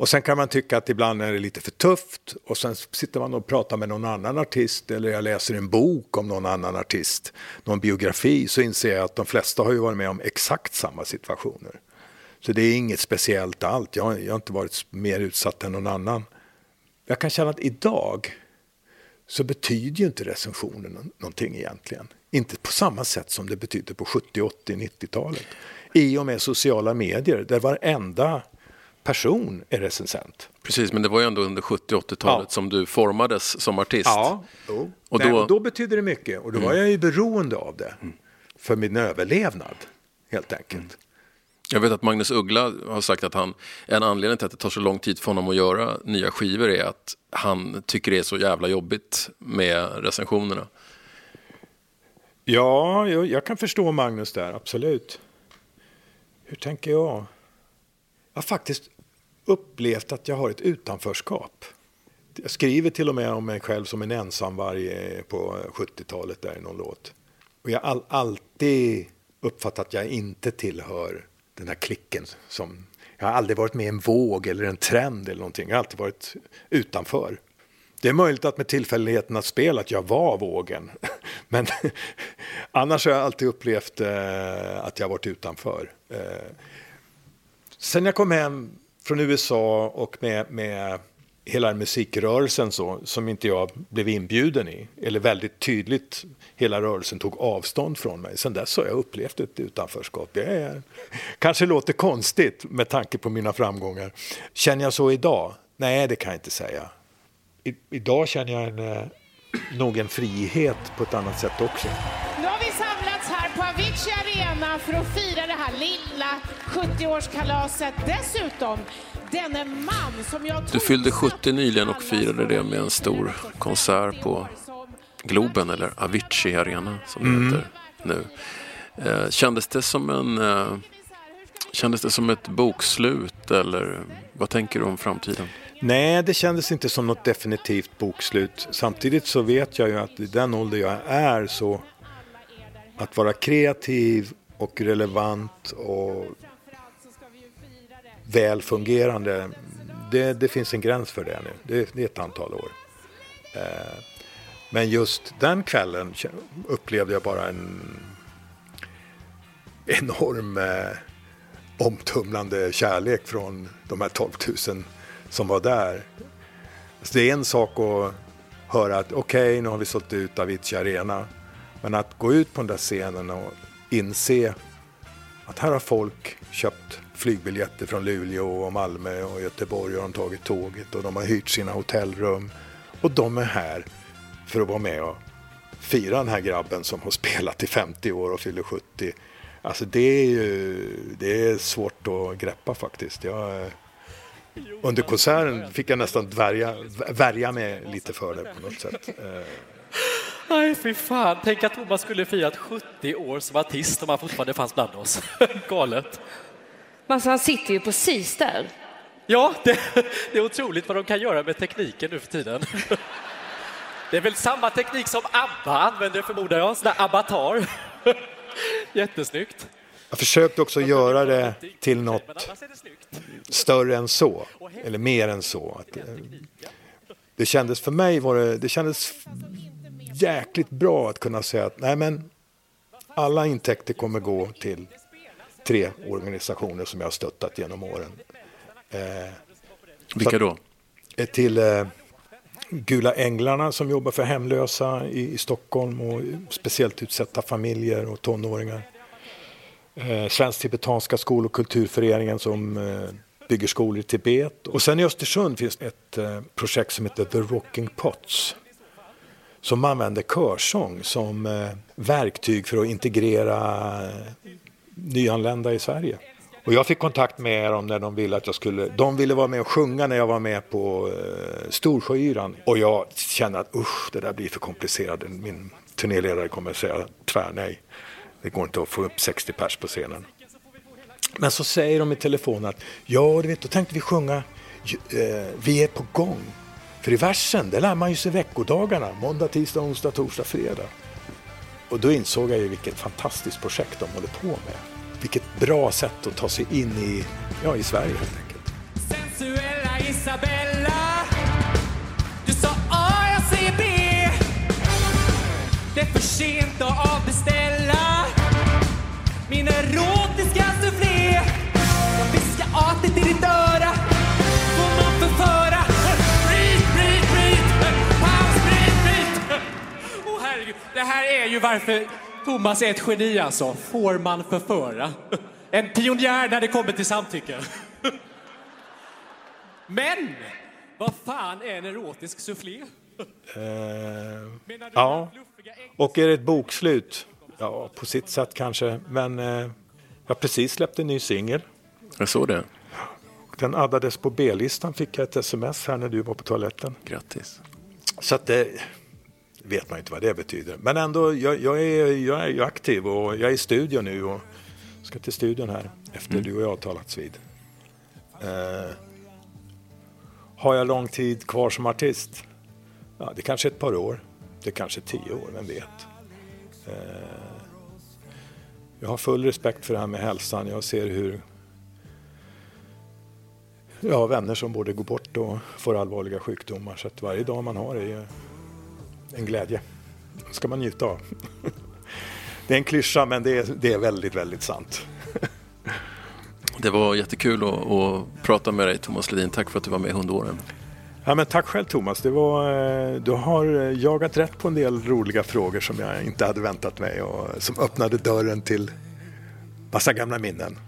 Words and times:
Och 0.00 0.08
sen 0.08 0.22
kan 0.22 0.36
man 0.36 0.48
tycka 0.48 0.76
att 0.76 0.88
ibland 0.88 1.22
är 1.22 1.32
det 1.32 1.38
lite 1.38 1.60
för 1.60 1.70
tufft 1.70 2.34
och 2.46 2.58
sen 2.58 2.74
sitter 2.76 3.20
man 3.20 3.34
och 3.34 3.46
pratar 3.46 3.76
med 3.76 3.88
någon 3.88 4.04
annan 4.04 4.38
artist 4.38 4.90
eller 4.90 5.10
jag 5.10 5.24
läser 5.24 5.54
en 5.54 5.68
bok 5.68 6.16
om 6.16 6.28
någon 6.28 6.46
annan 6.46 6.76
artist, 6.76 7.32
någon 7.64 7.80
biografi, 7.80 8.48
så 8.48 8.60
inser 8.60 8.94
jag 8.94 9.04
att 9.04 9.16
de 9.16 9.26
flesta 9.26 9.62
har 9.62 9.72
ju 9.72 9.78
varit 9.78 9.96
med 9.96 10.08
om 10.10 10.20
exakt 10.20 10.74
samma 10.74 11.04
situationer. 11.04 11.80
Så 12.40 12.52
det 12.52 12.62
är 12.62 12.76
inget 12.76 13.00
speciellt 13.00 13.62
allt, 13.62 13.96
jag, 13.96 14.04
har- 14.04 14.18
jag 14.18 14.32
har 14.32 14.36
inte 14.36 14.52
varit 14.52 14.86
mer 14.90 15.20
utsatt 15.20 15.64
än 15.64 15.72
någon 15.72 15.86
annan. 15.86 16.24
Jag 17.06 17.18
kan 17.18 17.30
känna 17.30 17.50
att 17.50 17.60
idag 17.60 18.32
så 19.26 19.44
betyder 19.44 20.00
ju 20.00 20.06
inte 20.06 20.24
recensionen 20.24 21.12
någonting 21.18 21.56
egentligen. 21.56 22.08
Inte 22.30 22.56
på 22.56 22.72
samma 22.72 23.04
sätt 23.04 23.30
som 23.30 23.48
det 23.48 23.56
betydde 23.56 23.94
på 23.94 24.04
70, 24.04 24.40
80, 24.42 24.74
90-talet. 24.74 25.46
I 25.94 26.18
och 26.18 26.26
med 26.26 26.42
sociala 26.42 26.94
medier 26.94 27.44
där 27.48 27.60
varenda 27.60 28.42
person 29.04 29.64
är 29.68 29.78
recensent. 29.80 30.48
Precis, 30.62 30.92
men 30.92 31.02
det 31.02 31.08
var 31.08 31.20
ju 31.20 31.26
ändå 31.26 31.42
under 31.42 31.62
70 31.62 31.94
80-talet 31.94 32.46
Ja. 32.48 32.52
som 32.52 32.68
du 32.68 32.86
formades 32.86 33.60
som 33.60 33.78
artist. 33.78 34.06
Ja, 34.06 34.44
jo. 34.68 34.92
Och 35.08 35.18
Nej, 35.18 35.30
då- 35.30 35.38
och 35.38 35.46
då 35.48 35.60
betyder 35.60 35.96
det 35.96 36.02
mycket 36.02 36.40
och 36.40 36.52
då 36.52 36.60
var 36.60 36.74
jag 36.74 36.90
ju 36.90 36.98
beroende 36.98 37.56
av 37.56 37.76
det. 37.76 37.94
För 38.56 38.76
min 38.76 38.96
överlevnad, 38.96 39.76
helt 40.30 40.52
enkelt. 40.52 40.98
Jag 41.72 41.80
vet 41.80 41.92
att 41.92 42.02
Magnus 42.02 42.30
Uggla 42.30 42.72
har 42.88 43.00
sagt 43.00 43.24
att 43.24 43.34
han, 43.34 43.54
en 43.86 44.02
anledning 44.02 44.36
till 44.38 44.44
att 44.46 44.50
det 44.50 44.56
tar 44.56 44.70
så 44.70 44.80
lång 44.80 44.98
tid 44.98 45.18
för 45.18 45.26
honom 45.26 45.48
att 45.48 45.56
göra 45.56 45.96
nya 46.04 46.30
skivor 46.30 46.70
är 46.70 46.84
att 46.84 47.14
han 47.30 47.82
tycker 47.86 48.10
det 48.10 48.18
är 48.18 48.22
så 48.22 48.36
jävla 48.38 48.68
jobbigt 48.68 49.30
med 49.38 50.04
recensionerna. 50.04 50.66
Ja, 52.44 53.08
jag, 53.08 53.26
jag 53.26 53.46
kan 53.46 53.56
förstå 53.56 53.92
Magnus 53.92 54.32
där, 54.32 54.52
absolut. 54.52 55.20
Hur 56.44 56.56
tänker 56.56 56.90
jag? 56.90 57.24
Har 58.34 58.42
faktiskt 58.42 58.89
upplevt 59.50 60.12
att 60.12 60.28
jag 60.28 60.36
har 60.36 60.50
ett 60.50 60.60
utanförskap. 60.60 61.64
Jag 62.34 62.50
skriver 62.50 62.90
till 62.90 63.08
och 63.08 63.14
med 63.14 63.32
om 63.32 63.46
mig 63.46 63.60
själv 63.60 63.84
som 63.84 64.02
en 64.02 64.10
ensamvarg 64.10 65.22
på 65.28 65.56
70-talet 65.74 66.42
där 66.42 66.58
i 66.58 66.60
någon 66.60 66.76
låt. 66.76 67.14
Och 67.62 67.70
jag 67.70 67.80
har 67.80 67.90
all, 67.90 68.04
alltid 68.08 69.06
uppfattat 69.40 69.86
att 69.86 69.92
jag 69.92 70.06
inte 70.06 70.50
tillhör 70.50 71.26
den 71.54 71.68
här 71.68 71.74
klicken 71.74 72.24
som... 72.48 72.86
Jag 73.18 73.26
har 73.26 73.32
aldrig 73.32 73.56
varit 73.56 73.74
med 73.74 73.84
i 73.84 73.88
en 73.88 73.98
våg 73.98 74.46
eller 74.46 74.64
en 74.64 74.76
trend 74.76 75.28
eller 75.28 75.38
någonting. 75.38 75.68
Jag 75.68 75.76
har 75.76 75.78
alltid 75.78 75.98
varit 75.98 76.34
utanför. 76.70 77.40
Det 78.00 78.08
är 78.08 78.12
möjligt 78.12 78.44
att 78.44 78.56
med 78.56 78.66
tillfälligheternas 78.66 79.46
spel 79.46 79.78
att 79.78 79.90
jag 79.90 80.08
var 80.08 80.38
vågen. 80.38 80.90
Men 81.48 81.66
annars 82.70 83.06
har 83.06 83.12
jag 83.12 83.22
alltid 83.22 83.48
upplevt 83.48 84.00
eh, 84.00 84.84
att 84.84 84.98
jag 84.98 85.08
varit 85.08 85.26
utanför. 85.26 85.92
Eh, 86.08 86.18
sen 87.78 88.04
jag 88.04 88.14
kom 88.14 88.30
hem 88.30 88.70
från 89.10 89.20
USA 89.20 89.86
och 89.86 90.16
med, 90.20 90.50
med 90.50 91.00
hela 91.44 91.74
musikrörelsen 91.74 92.72
så, 92.72 93.00
som 93.04 93.28
inte 93.28 93.48
jag 93.48 93.70
blev 93.88 94.08
inbjuden 94.08 94.68
i, 94.68 94.88
eller 95.02 95.20
väldigt 95.20 95.58
tydligt 95.58 96.24
hela 96.56 96.82
rörelsen 96.82 97.18
tog 97.18 97.40
avstånd 97.40 97.98
från 97.98 98.20
mig. 98.20 98.38
Sen 98.38 98.52
dess 98.52 98.76
har 98.76 98.84
jag 98.84 98.92
upplevt 98.92 99.40
ett 99.40 99.60
utanförskap. 99.60 100.28
Det 100.32 100.42
är, 100.42 100.82
kanske 101.38 101.66
låter 101.66 101.92
konstigt 101.92 102.64
med 102.64 102.88
tanke 102.88 103.18
på 103.18 103.30
mina 103.30 103.52
framgångar. 103.52 104.12
Känner 104.52 104.84
jag 104.84 104.92
så 104.92 105.10
idag? 105.10 105.54
Nej, 105.76 106.08
det 106.08 106.16
kan 106.16 106.30
jag 106.30 106.36
inte 106.36 106.50
säga. 106.50 106.90
I, 107.64 107.74
idag 107.90 108.28
känner 108.28 108.52
jag 108.52 108.62
en, 108.62 108.78
eh, 108.78 109.04
nog 109.78 109.98
en 109.98 110.08
frihet 110.08 110.92
på 110.96 111.02
ett 111.02 111.14
annat 111.14 111.40
sätt 111.40 111.60
också. 111.60 111.88
No! 112.42 112.49
Arena 114.70 114.78
för 114.78 114.92
att 114.92 115.14
fira 115.14 115.46
det 115.46 115.52
här 115.52 115.72
lilla 115.78 116.40
70-årskalaset. 116.66 117.92
Dessutom 118.06 118.78
denne 119.30 119.64
man 119.64 120.24
som 120.30 120.46
jag 120.46 120.62
Du 120.72 120.80
fyllde 120.80 121.10
70 121.10 121.52
nyligen 121.52 121.88
och 121.88 122.02
firade 122.02 122.46
det 122.46 122.62
med 122.62 122.78
en 122.78 122.90
stor 122.90 123.32
konsert 123.58 124.22
på 124.22 124.46
Globen, 125.22 125.70
eller 125.70 125.92
Avicii 125.96 126.56
Arena 126.56 126.98
som 127.06 127.22
det 127.22 127.28
Mm. 127.28 127.46
heter 127.46 127.66
nu. 128.02 128.24
Eh, 129.10 129.30
kändes 129.30 129.66
det 129.66 129.82
som 129.82 130.10
en... 130.10 130.38
Eh, 130.38 130.76
kändes 131.72 132.00
det 132.00 132.10
som 132.10 132.30
ett 132.30 132.48
bokslut 132.48 133.50
eller 133.50 134.00
vad 134.32 134.48
tänker 134.50 134.80
du 134.80 134.86
om 134.86 134.98
framtiden? 134.98 135.48
Nej, 135.82 136.22
det 136.22 136.34
kändes 136.34 136.72
inte 136.72 136.88
som 136.88 137.06
något 137.06 137.24
definitivt 137.24 137.98
bokslut. 137.98 138.68
Samtidigt 138.70 139.26
så 139.26 139.42
vet 139.42 139.78
jag 139.78 139.88
ju 139.88 139.98
att 139.98 140.20
i 140.20 140.26
den 140.26 140.54
ålder 140.54 140.78
jag 140.78 140.96
är 141.06 141.46
så 141.46 141.82
att 142.98 143.16
vara 143.16 143.32
kreativ 143.32 144.32
och 144.60 144.80
relevant 144.80 145.72
och 145.76 146.26
väl 148.24 148.62
fungerande, 148.62 149.50
det, 150.10 150.32
det 150.32 150.48
finns 150.48 150.74
en 150.74 150.80
gräns 150.80 151.10
för 151.10 151.24
det 151.24 151.40
nu. 151.44 151.50
Det, 151.62 151.94
det 151.94 152.02
är 152.02 152.06
ett 152.06 152.18
antal 152.18 152.54
år. 152.54 152.68
Eh, 153.54 153.98
men 154.70 154.90
just 154.90 155.34
den 155.40 155.62
kvällen 155.62 156.14
upplevde 156.68 157.12
jag 157.12 157.22
bara 157.22 157.48
en 157.48 157.80
enorm 159.86 160.58
eh, 160.58 160.96
omtumlande 161.78 162.72
kärlek 162.72 163.26
från 163.26 163.68
de 163.88 164.00
här 164.00 164.08
12 164.08 164.30
000 164.68 164.84
som 165.28 165.48
var 165.48 165.60
där. 165.60 166.02
Så 167.02 167.18
det 167.18 167.30
är 167.30 167.32
en 167.32 167.44
sak 167.44 167.70
att 167.78 168.14
höra 168.68 168.98
att 168.98 169.12
okej, 169.12 169.60
nu 169.60 169.68
har 169.68 169.78
vi 169.78 169.84
sålt 169.84 170.12
ut 170.12 170.38
Avicii 170.38 170.78
Arena. 170.78 171.26
Men 171.82 171.94
att 171.94 172.18
gå 172.18 172.34
ut 172.34 172.52
på 172.54 172.60
den 172.60 172.66
där 172.66 172.76
scenen 172.76 173.30
och 173.30 173.52
inse 173.90 174.54
att 175.46 175.58
här 175.58 175.72
har 175.72 175.78
folk 175.78 176.36
köpt 176.50 177.00
flygbiljetter 177.14 177.86
från 177.86 178.04
Luleå 178.04 178.62
och 178.62 178.72
Malmö 178.72 179.22
och 179.22 179.40
Göteborg 179.40 179.96
och 179.96 180.02
de 180.02 180.06
har 180.06 180.12
tagit 180.12 180.44
tåget 180.44 180.94
och 180.94 181.02
de 181.02 181.16
har 181.16 181.22
hyrt 181.22 181.48
sina 181.48 181.72
hotellrum. 181.72 182.50
Och 183.00 183.10
de 183.10 183.38
är 183.38 183.44
här 183.44 183.84
för 184.46 184.60
att 184.60 184.68
vara 184.68 184.78
med 184.78 185.02
och 185.02 185.16
fira 185.80 186.18
den 186.18 186.28
här 186.28 186.40
grabben 186.40 186.84
som 186.84 187.00
har 187.00 187.10
spelat 187.10 187.62
i 187.62 187.66
50 187.66 188.12
år 188.12 188.32
och 188.32 188.40
fyller 188.40 188.62
70. 188.62 189.12
Alltså 189.62 189.84
det 189.84 190.00
är 190.00 190.24
ju 190.24 190.76
det 191.18 191.50
är 191.50 191.58
svårt 191.58 192.08
att 192.08 192.38
greppa 192.38 192.74
faktiskt. 192.74 193.24
Jag, 193.24 193.70
under 194.82 195.02
konserten 195.02 195.72
fick 195.72 195.90
jag 195.90 195.98
nästan 195.98 196.30
dvärja, 196.30 196.76
värja 197.10 197.52
mig 197.52 197.82
lite 197.92 198.12
för 198.12 198.34
det 198.34 198.54
på 198.54 198.60
något 198.60 198.80
sätt. 198.80 199.08
Eh, 199.18 199.42
Nej, 200.50 200.74
fy 200.74 200.94
fan. 200.94 201.36
Tänk 201.44 201.64
att 201.64 201.74
Thomas 201.74 202.00
skulle 202.00 202.24
firat 202.24 202.56
70 202.56 203.14
år 203.14 203.40
som 203.40 203.56
artist 203.56 204.02
om 204.02 204.08
han 204.08 204.18
fortfarande 204.18 204.54
fanns 204.54 204.74
bland 204.74 204.94
oss. 204.94 205.22
Galet. 205.68 206.20
Alltså 207.06 207.28
han 207.28 207.38
sitter 207.38 207.74
ju 207.74 207.80
precis 207.80 208.36
där. 208.36 208.68
Ja, 209.26 209.54
det, 209.64 209.78
det 210.32 210.38
är 210.38 210.44
otroligt 210.44 210.88
vad 210.88 210.96
de 210.96 211.04
kan 211.04 211.20
göra 211.20 211.42
med 211.42 211.58
tekniken 211.58 212.10
nu 212.10 212.18
för 212.18 212.26
tiden. 212.26 212.60
Det 214.10 214.16
är 214.16 214.20
väl 214.20 214.34
samma 214.34 214.70
teknik 214.70 215.08
som 215.08 215.22
ABBA 215.32 215.78
använder 215.78 216.22
förmodar 216.22 216.58
jag, 216.58 216.76
sån 216.76 216.84
där 216.84 217.04
avatar. 217.04 217.66
Jättesnyggt. 218.92 219.68
Jag 220.10 220.18
försökte 220.18 220.62
också 220.62 220.80
göra 220.80 221.24
det 221.24 221.54
till 221.80 222.00
något 222.00 222.50
större 223.48 223.96
än 223.96 224.08
så, 224.08 224.46
eller 224.84 224.98
mer 224.98 225.28
än 225.28 225.42
så. 225.42 225.80
Det 227.36 227.46
kändes 227.46 227.80
för 227.80 227.90
mig 227.90 228.20
var 228.20 228.36
det, 228.36 228.58
det 228.58 228.68
kändes 228.68 229.14
jäkligt 230.12 230.70
bra 230.70 231.10
att 231.10 231.18
kunna 231.18 231.42
säga 231.42 231.66
att 231.66 231.80
nej 231.80 231.96
men 231.96 232.30
alla 233.08 233.46
intäkter 233.46 233.94
kommer 233.94 234.20
gå 234.20 234.48
till 234.60 234.86
tre 235.66 235.90
organisationer 236.08 236.84
som 236.84 237.00
jag 237.00 237.06
har 237.06 237.10
stöttat 237.10 237.58
genom 237.58 237.84
åren. 237.84 238.12
Eh, 238.90 239.32
Vilka 240.16 240.38
då? 240.38 240.56
eh, 241.16 241.26
Till 241.26 241.58
eh, 241.58 241.86
Gula 242.70 243.14
Änglarna 243.14 243.72
som 243.72 243.90
jobbar 243.90 244.12
för 244.12 244.22
hemlösa 244.22 245.06
i, 245.06 245.32
i 245.34 245.38
Stockholm 245.38 246.00
och 246.00 246.20
speciellt 246.50 247.02
utsatta 247.02 247.42
familjer 247.42 248.06
och 248.12 248.22
tonåringar. 248.22 248.82
Eh, 249.94 250.28
Svensk-tibetanska 250.28 251.16
skol 251.18 251.46
och 251.46 251.52
kulturföreningen 251.52 252.38
som 252.38 252.76
eh, 252.76 253.08
bygger 253.48 253.66
skolor 253.66 253.98
i 253.98 254.02
Tibet. 254.02 254.66
Och 254.66 254.82
sen 254.82 255.00
i 255.00 255.04
Östersund 255.04 255.58
finns 255.58 255.78
ett 255.80 256.18
eh, 256.18 256.40
projekt 256.54 256.92
som 256.92 257.06
heter 257.06 257.24
The 257.24 257.38
Rocking 257.38 257.88
Pots. 257.96 258.56
Som 259.60 259.84
använder 259.84 260.22
körsång 260.22 261.02
som 261.02 261.46
eh, 261.46 261.68
verktyg 261.94 262.66
för 262.66 262.78
att 262.78 262.86
integrera 262.86 263.58
eh, 264.04 264.50
nyanlända 264.94 265.72
i 265.72 265.78
Sverige. 265.78 266.18
Och 266.64 266.72
jag 266.72 266.86
fick 266.86 266.98
kontakt 266.98 267.38
med 267.38 267.72
dem 267.72 267.86
när 267.86 267.98
de 267.98 268.14
ville 268.14 268.36
att 268.36 268.46
jag 268.46 268.54
skulle, 268.54 268.88
de 268.88 269.16
ville 269.16 269.34
vara 269.34 269.46
med 269.46 269.60
och 269.60 269.68
sjunga 269.68 270.06
när 270.06 270.16
jag 270.16 270.26
var 270.26 270.38
med 270.38 270.70
på 270.70 271.08
eh, 271.08 271.70
Storsjöyran. 271.70 272.56
Och 272.66 272.78
jag 272.78 273.06
kände 273.14 273.58
att 273.58 273.74
usch, 273.74 274.10
det 274.12 274.20
där 274.20 274.32
blir 274.32 274.48
för 274.48 274.60
komplicerat. 274.60 275.20
Min 275.28 275.70
turnéledare 275.94 276.48
kommer 276.48 276.70
att 276.70 276.76
säga 276.76 277.06
tvärnej. 277.24 277.80
Det 278.42 278.50
går 278.50 278.64
inte 278.64 278.82
att 278.82 278.88
få 278.88 279.04
upp 279.04 279.20
60 279.20 279.52
pers 279.52 279.76
på 279.76 279.86
scenen. 279.86 280.26
Men 281.38 281.50
så 281.50 281.64
säger 281.64 281.98
de 281.98 282.12
i 282.12 282.16
telefonen 282.16 282.64
att 282.64 282.82
ja, 283.06 283.40
du 283.42 283.48
vet, 283.48 283.60
då 283.60 283.68
tänkte 283.68 283.94
vi 283.94 284.00
sjunga 284.00 284.34
eh, 284.36 284.42
Vi 285.64 285.82
är 285.82 285.86
på 285.86 286.06
gång. 286.12 286.38
För 287.00 287.12
i 287.12 287.16
versen, 287.16 287.70
där 287.70 287.80
lär 287.80 287.94
man 287.94 288.10
ju 288.10 288.16
sig 288.16 288.32
veckodagarna. 288.32 289.08
Måndag, 289.20 289.48
tisdag, 289.48 289.80
onsdag, 289.80 290.10
torsdag, 290.10 290.44
fredag. 290.44 290.86
Och 291.88 292.00
då 292.00 292.12
insåg 292.12 292.50
jag 292.50 292.58
ju 292.58 292.68
vilket 292.68 292.94
fantastiskt 292.94 293.60
projekt 293.60 294.00
de 294.00 294.08
håller 294.14 294.28
på 294.28 294.46
med. 294.46 294.76
Vilket 295.20 295.42
bra 295.60 295.90
sätt 295.92 296.26
att 296.26 296.36
ta 296.36 296.48
sig 296.48 296.66
in 296.70 296.92
i, 296.98 297.24
ja, 297.64 297.76
i 297.76 297.82
Sverige 297.82 298.14
helt 298.14 298.38
enkelt. 298.42 298.74
Sensuella 299.08 299.98
Isabella 300.10 300.69
det 321.00 321.04
här 321.04 321.24
är 321.24 321.46
ju 321.46 321.58
varför 321.58 322.06
Thomas 322.44 322.82
är 322.82 322.90
ett 322.90 323.02
geni 323.08 323.38
alltså. 323.38 323.74
Får 323.74 324.18
man 324.18 324.44
förföra? 324.44 325.12
En 325.70 325.92
pionjär 325.92 326.48
när 326.48 326.60
det 326.60 326.68
kommer 326.68 326.92
till 326.92 327.04
samtycke. 327.04 327.60
Men, 329.86 330.34
vad 330.98 331.12
fan 331.24 331.62
är 331.62 331.74
en 331.74 331.84
erotisk 331.84 332.40
soufflé? 332.40 332.82
Eh, 333.54 333.62
ja, 334.92 335.30
och 335.96 336.18
är 336.18 336.28
det 336.28 336.34
ett 336.34 336.40
bokslut? 336.40 337.26
Ja, 337.58 337.90
på 337.94 338.06
sitt 338.06 338.28
sätt 338.28 338.54
kanske. 338.54 339.00
Men 339.08 339.38
eh, 339.38 339.44
jag 339.46 339.70
har 340.26 340.34
precis 340.34 340.72
släppt 340.72 340.98
en 340.98 341.06
ny 341.06 341.18
singel. 341.18 341.62
Jag 342.18 342.28
såg 342.28 342.48
det. 342.48 342.64
Den 343.58 343.74
addades 343.74 344.16
på 344.16 344.30
B-listan 344.30 344.94
fick 344.94 345.18
jag 345.18 345.24
ett 345.24 345.36
sms 345.36 345.86
här 345.86 345.96
när 345.96 346.08
du 346.08 346.22
var 346.22 346.34
på 346.34 346.44
toaletten. 346.44 346.94
Grattis. 347.04 347.60
Så 348.18 348.34
att 348.34 348.46
det 348.46 348.80
vet 349.64 349.90
man 349.90 349.98
inte 349.98 350.12
vad 350.12 350.22
det 350.22 350.34
betyder. 350.34 350.76
Men 350.82 350.96
ändå, 350.96 351.34
jag, 351.34 351.60
jag, 351.60 351.82
är, 351.82 352.06
jag 352.26 352.40
är 352.40 352.48
ju 352.48 352.62
aktiv 352.62 353.06
och 353.06 353.36
jag 353.36 353.50
är 353.50 353.54
i 353.54 353.58
studion 353.58 354.04
nu 354.04 354.24
och 354.24 354.40
ska 355.02 355.18
till 355.18 355.32
studion 355.32 355.68
här 355.68 355.90
efter 356.12 356.32
Mm. 356.32 356.44
du 356.44 356.56
och 356.56 356.62
jag 356.62 356.68
har 356.68 356.76
talats 356.76 357.18
vid. 357.18 357.38
Eh, 358.40 358.90
har 360.56 360.74
jag 360.74 360.86
lång 360.86 361.08
tid 361.08 361.46
kvar 361.46 361.70
som 361.70 361.86
artist? 361.86 362.44
Ja, 363.18 363.32
det 363.36 363.40
är 363.40 363.42
kanske 363.42 363.68
ett 363.68 363.78
par 363.78 363.94
år. 363.96 364.24
Det 364.62 364.70
är 364.70 364.74
kanske 364.74 365.00
tio 365.00 365.32
år, 365.32 365.50
vem 365.54 365.66
vet. 365.66 366.06
Eh, 366.86 366.94
jag 369.00 369.08
har 369.08 369.16
full 369.16 369.44
respekt 369.44 369.86
för 369.86 369.94
det 369.94 370.00
här 370.00 370.06
med 370.06 370.20
hälsan. 370.20 370.66
Jag 370.68 370.84
ser 370.84 371.06
hur 371.06 371.40
jag 374.00 374.18
har 374.18 374.28
vänner 374.28 374.54
som 374.54 374.72
både 374.72 374.92
går 374.92 375.04
bort 375.04 375.36
och 375.36 375.58
får 375.78 375.96
allvarliga 375.96 376.38
sjukdomar. 376.38 376.96
Så 376.96 377.06
att 377.06 377.22
varje 377.22 377.42
dag 377.44 377.64
man 377.64 377.76
har 377.76 377.96
är 377.96 378.06
ju 378.06 378.22
en 379.32 379.44
glädje. 379.44 379.80
Det 380.48 380.54
ska 380.54 380.68
man 380.68 380.78
njuta 380.78 381.04
av. 381.04 381.20
Det 382.66 382.74
är 382.74 382.78
en 382.78 382.84
klyscha 382.84 383.26
men 383.26 383.42
det 383.42 383.58
är, 383.58 383.66
det 383.80 383.92
är 383.92 383.98
väldigt, 383.98 384.34
väldigt 384.34 384.62
sant. 384.62 385.06
Det 386.78 386.90
var 386.90 387.14
jättekul 387.14 387.64
att, 387.64 387.90
att 387.90 388.42
prata 388.42 388.72
med 388.72 388.86
dig 388.86 388.98
Thomas 388.98 389.32
Ledin. 389.32 389.50
Tack 389.50 389.70
för 389.70 389.78
att 389.78 389.84
du 389.84 389.90
var 389.90 389.98
med 389.98 390.10
i 390.10 390.12
Hundåren. 390.12 390.58
Ja, 391.24 391.34
men 391.34 391.46
tack 391.46 391.66
själv 391.66 391.84
Thomas. 391.84 392.20
Det 392.20 392.30
var, 392.30 392.72
eh, 393.12 393.20
du 393.20 393.32
har 393.32 393.80
eh, 393.80 393.98
jagat 393.98 394.36
rätt 394.36 394.58
på 394.58 394.68
en 394.68 394.74
del 394.74 395.02
roliga 395.02 395.42
frågor 395.42 395.80
som 395.80 395.98
jag 395.98 396.24
inte 396.24 396.46
hade 396.46 396.60
väntat 396.60 396.98
mig 396.98 397.22
och 397.22 397.62
som 397.62 397.78
öppnade 397.78 398.16
dörren 398.16 398.62
till 398.62 398.90
massa 399.92 400.12
gamla 400.12 400.38
minnen. 400.38 400.78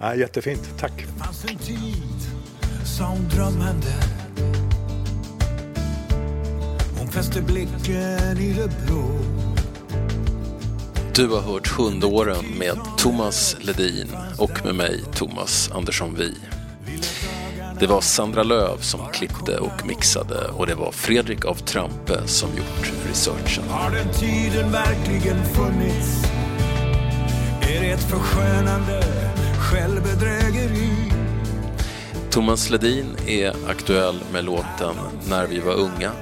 Ja, 0.00 0.14
jättefint, 0.14 0.74
tack. 0.78 1.06
fanns 1.18 1.44
en 1.44 1.58
tid 1.58 2.04
hon 3.00 3.28
drömmande 3.28 3.86
Hon 7.14 7.22
fäste 7.22 7.42
blicken 7.42 8.38
i 8.38 8.52
det 8.52 8.86
blå 8.86 9.04
Du 11.14 11.28
har 11.28 11.40
hört 11.40 11.68
Hundåren 11.68 12.44
med 12.58 12.78
Thomas 12.98 13.56
Ledin 13.60 14.08
och 14.38 14.64
med 14.64 14.74
mig 14.74 15.00
Thomas 15.14 15.70
Andersson 15.74 16.14
Vi. 16.18 16.34
Det 17.80 17.86
var 17.86 18.00
Sandra 18.00 18.42
Löv 18.42 18.78
som 18.80 19.00
klippte 19.12 19.58
och 19.58 19.86
mixade 19.86 20.48
och 20.48 20.66
det 20.66 20.74
var 20.74 20.92
Fredrik 20.92 21.44
av 21.44 21.54
Trampe 21.54 22.26
som 22.26 22.48
gjort 22.56 22.92
researchen. 23.08 23.64
Har 23.68 23.90
den 23.90 24.12
tiden 24.12 24.72
verkligen 24.72 25.44
funnits? 25.44 26.24
Är 27.62 27.80
det 27.80 27.90
ett 27.90 28.10
förskönande 28.10 29.02
självbedrägeri? 29.58 31.12
Thomas 32.30 32.70
Ledin 32.70 33.16
är 33.26 33.54
aktuell 33.68 34.20
med 34.32 34.44
låten 34.44 34.94
När 35.28 35.46
vi 35.46 35.60
var 35.60 35.74
unga 35.74 36.12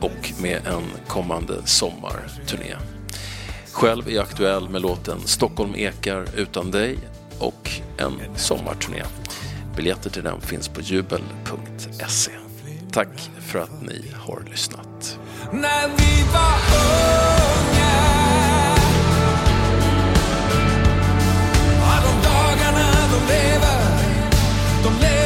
och 0.00 0.32
med 0.42 0.66
en 0.66 0.82
kommande 1.06 1.66
sommarturné. 1.66 2.76
Själv 3.72 4.08
är 4.08 4.12
jag 4.12 4.22
aktuell 4.22 4.68
med 4.68 4.82
låten 4.82 5.20
Stockholm 5.24 5.74
ekar 5.74 6.26
utan 6.36 6.70
dig 6.70 6.98
och 7.38 7.70
en 7.96 8.20
sommarturné. 8.36 9.02
Biljetter 9.76 10.10
till 10.10 10.22
den 10.22 10.40
finns 10.40 10.68
på 10.68 10.80
jubel.se. 10.80 12.32
Tack 12.92 13.30
för 13.40 13.58
att 13.58 13.82
ni 13.82 14.04
har 14.14 14.42
lyssnat. 14.50 15.18
När 15.52 15.88
vi 15.88 16.22
var 16.32 16.56
unga 16.74 18.00
Ja, 21.80 22.02
de 22.04 22.28
dagarna 22.28 22.92
de 23.12 23.32
lever, 23.32 23.80
de 24.84 24.92
lever 25.00 25.19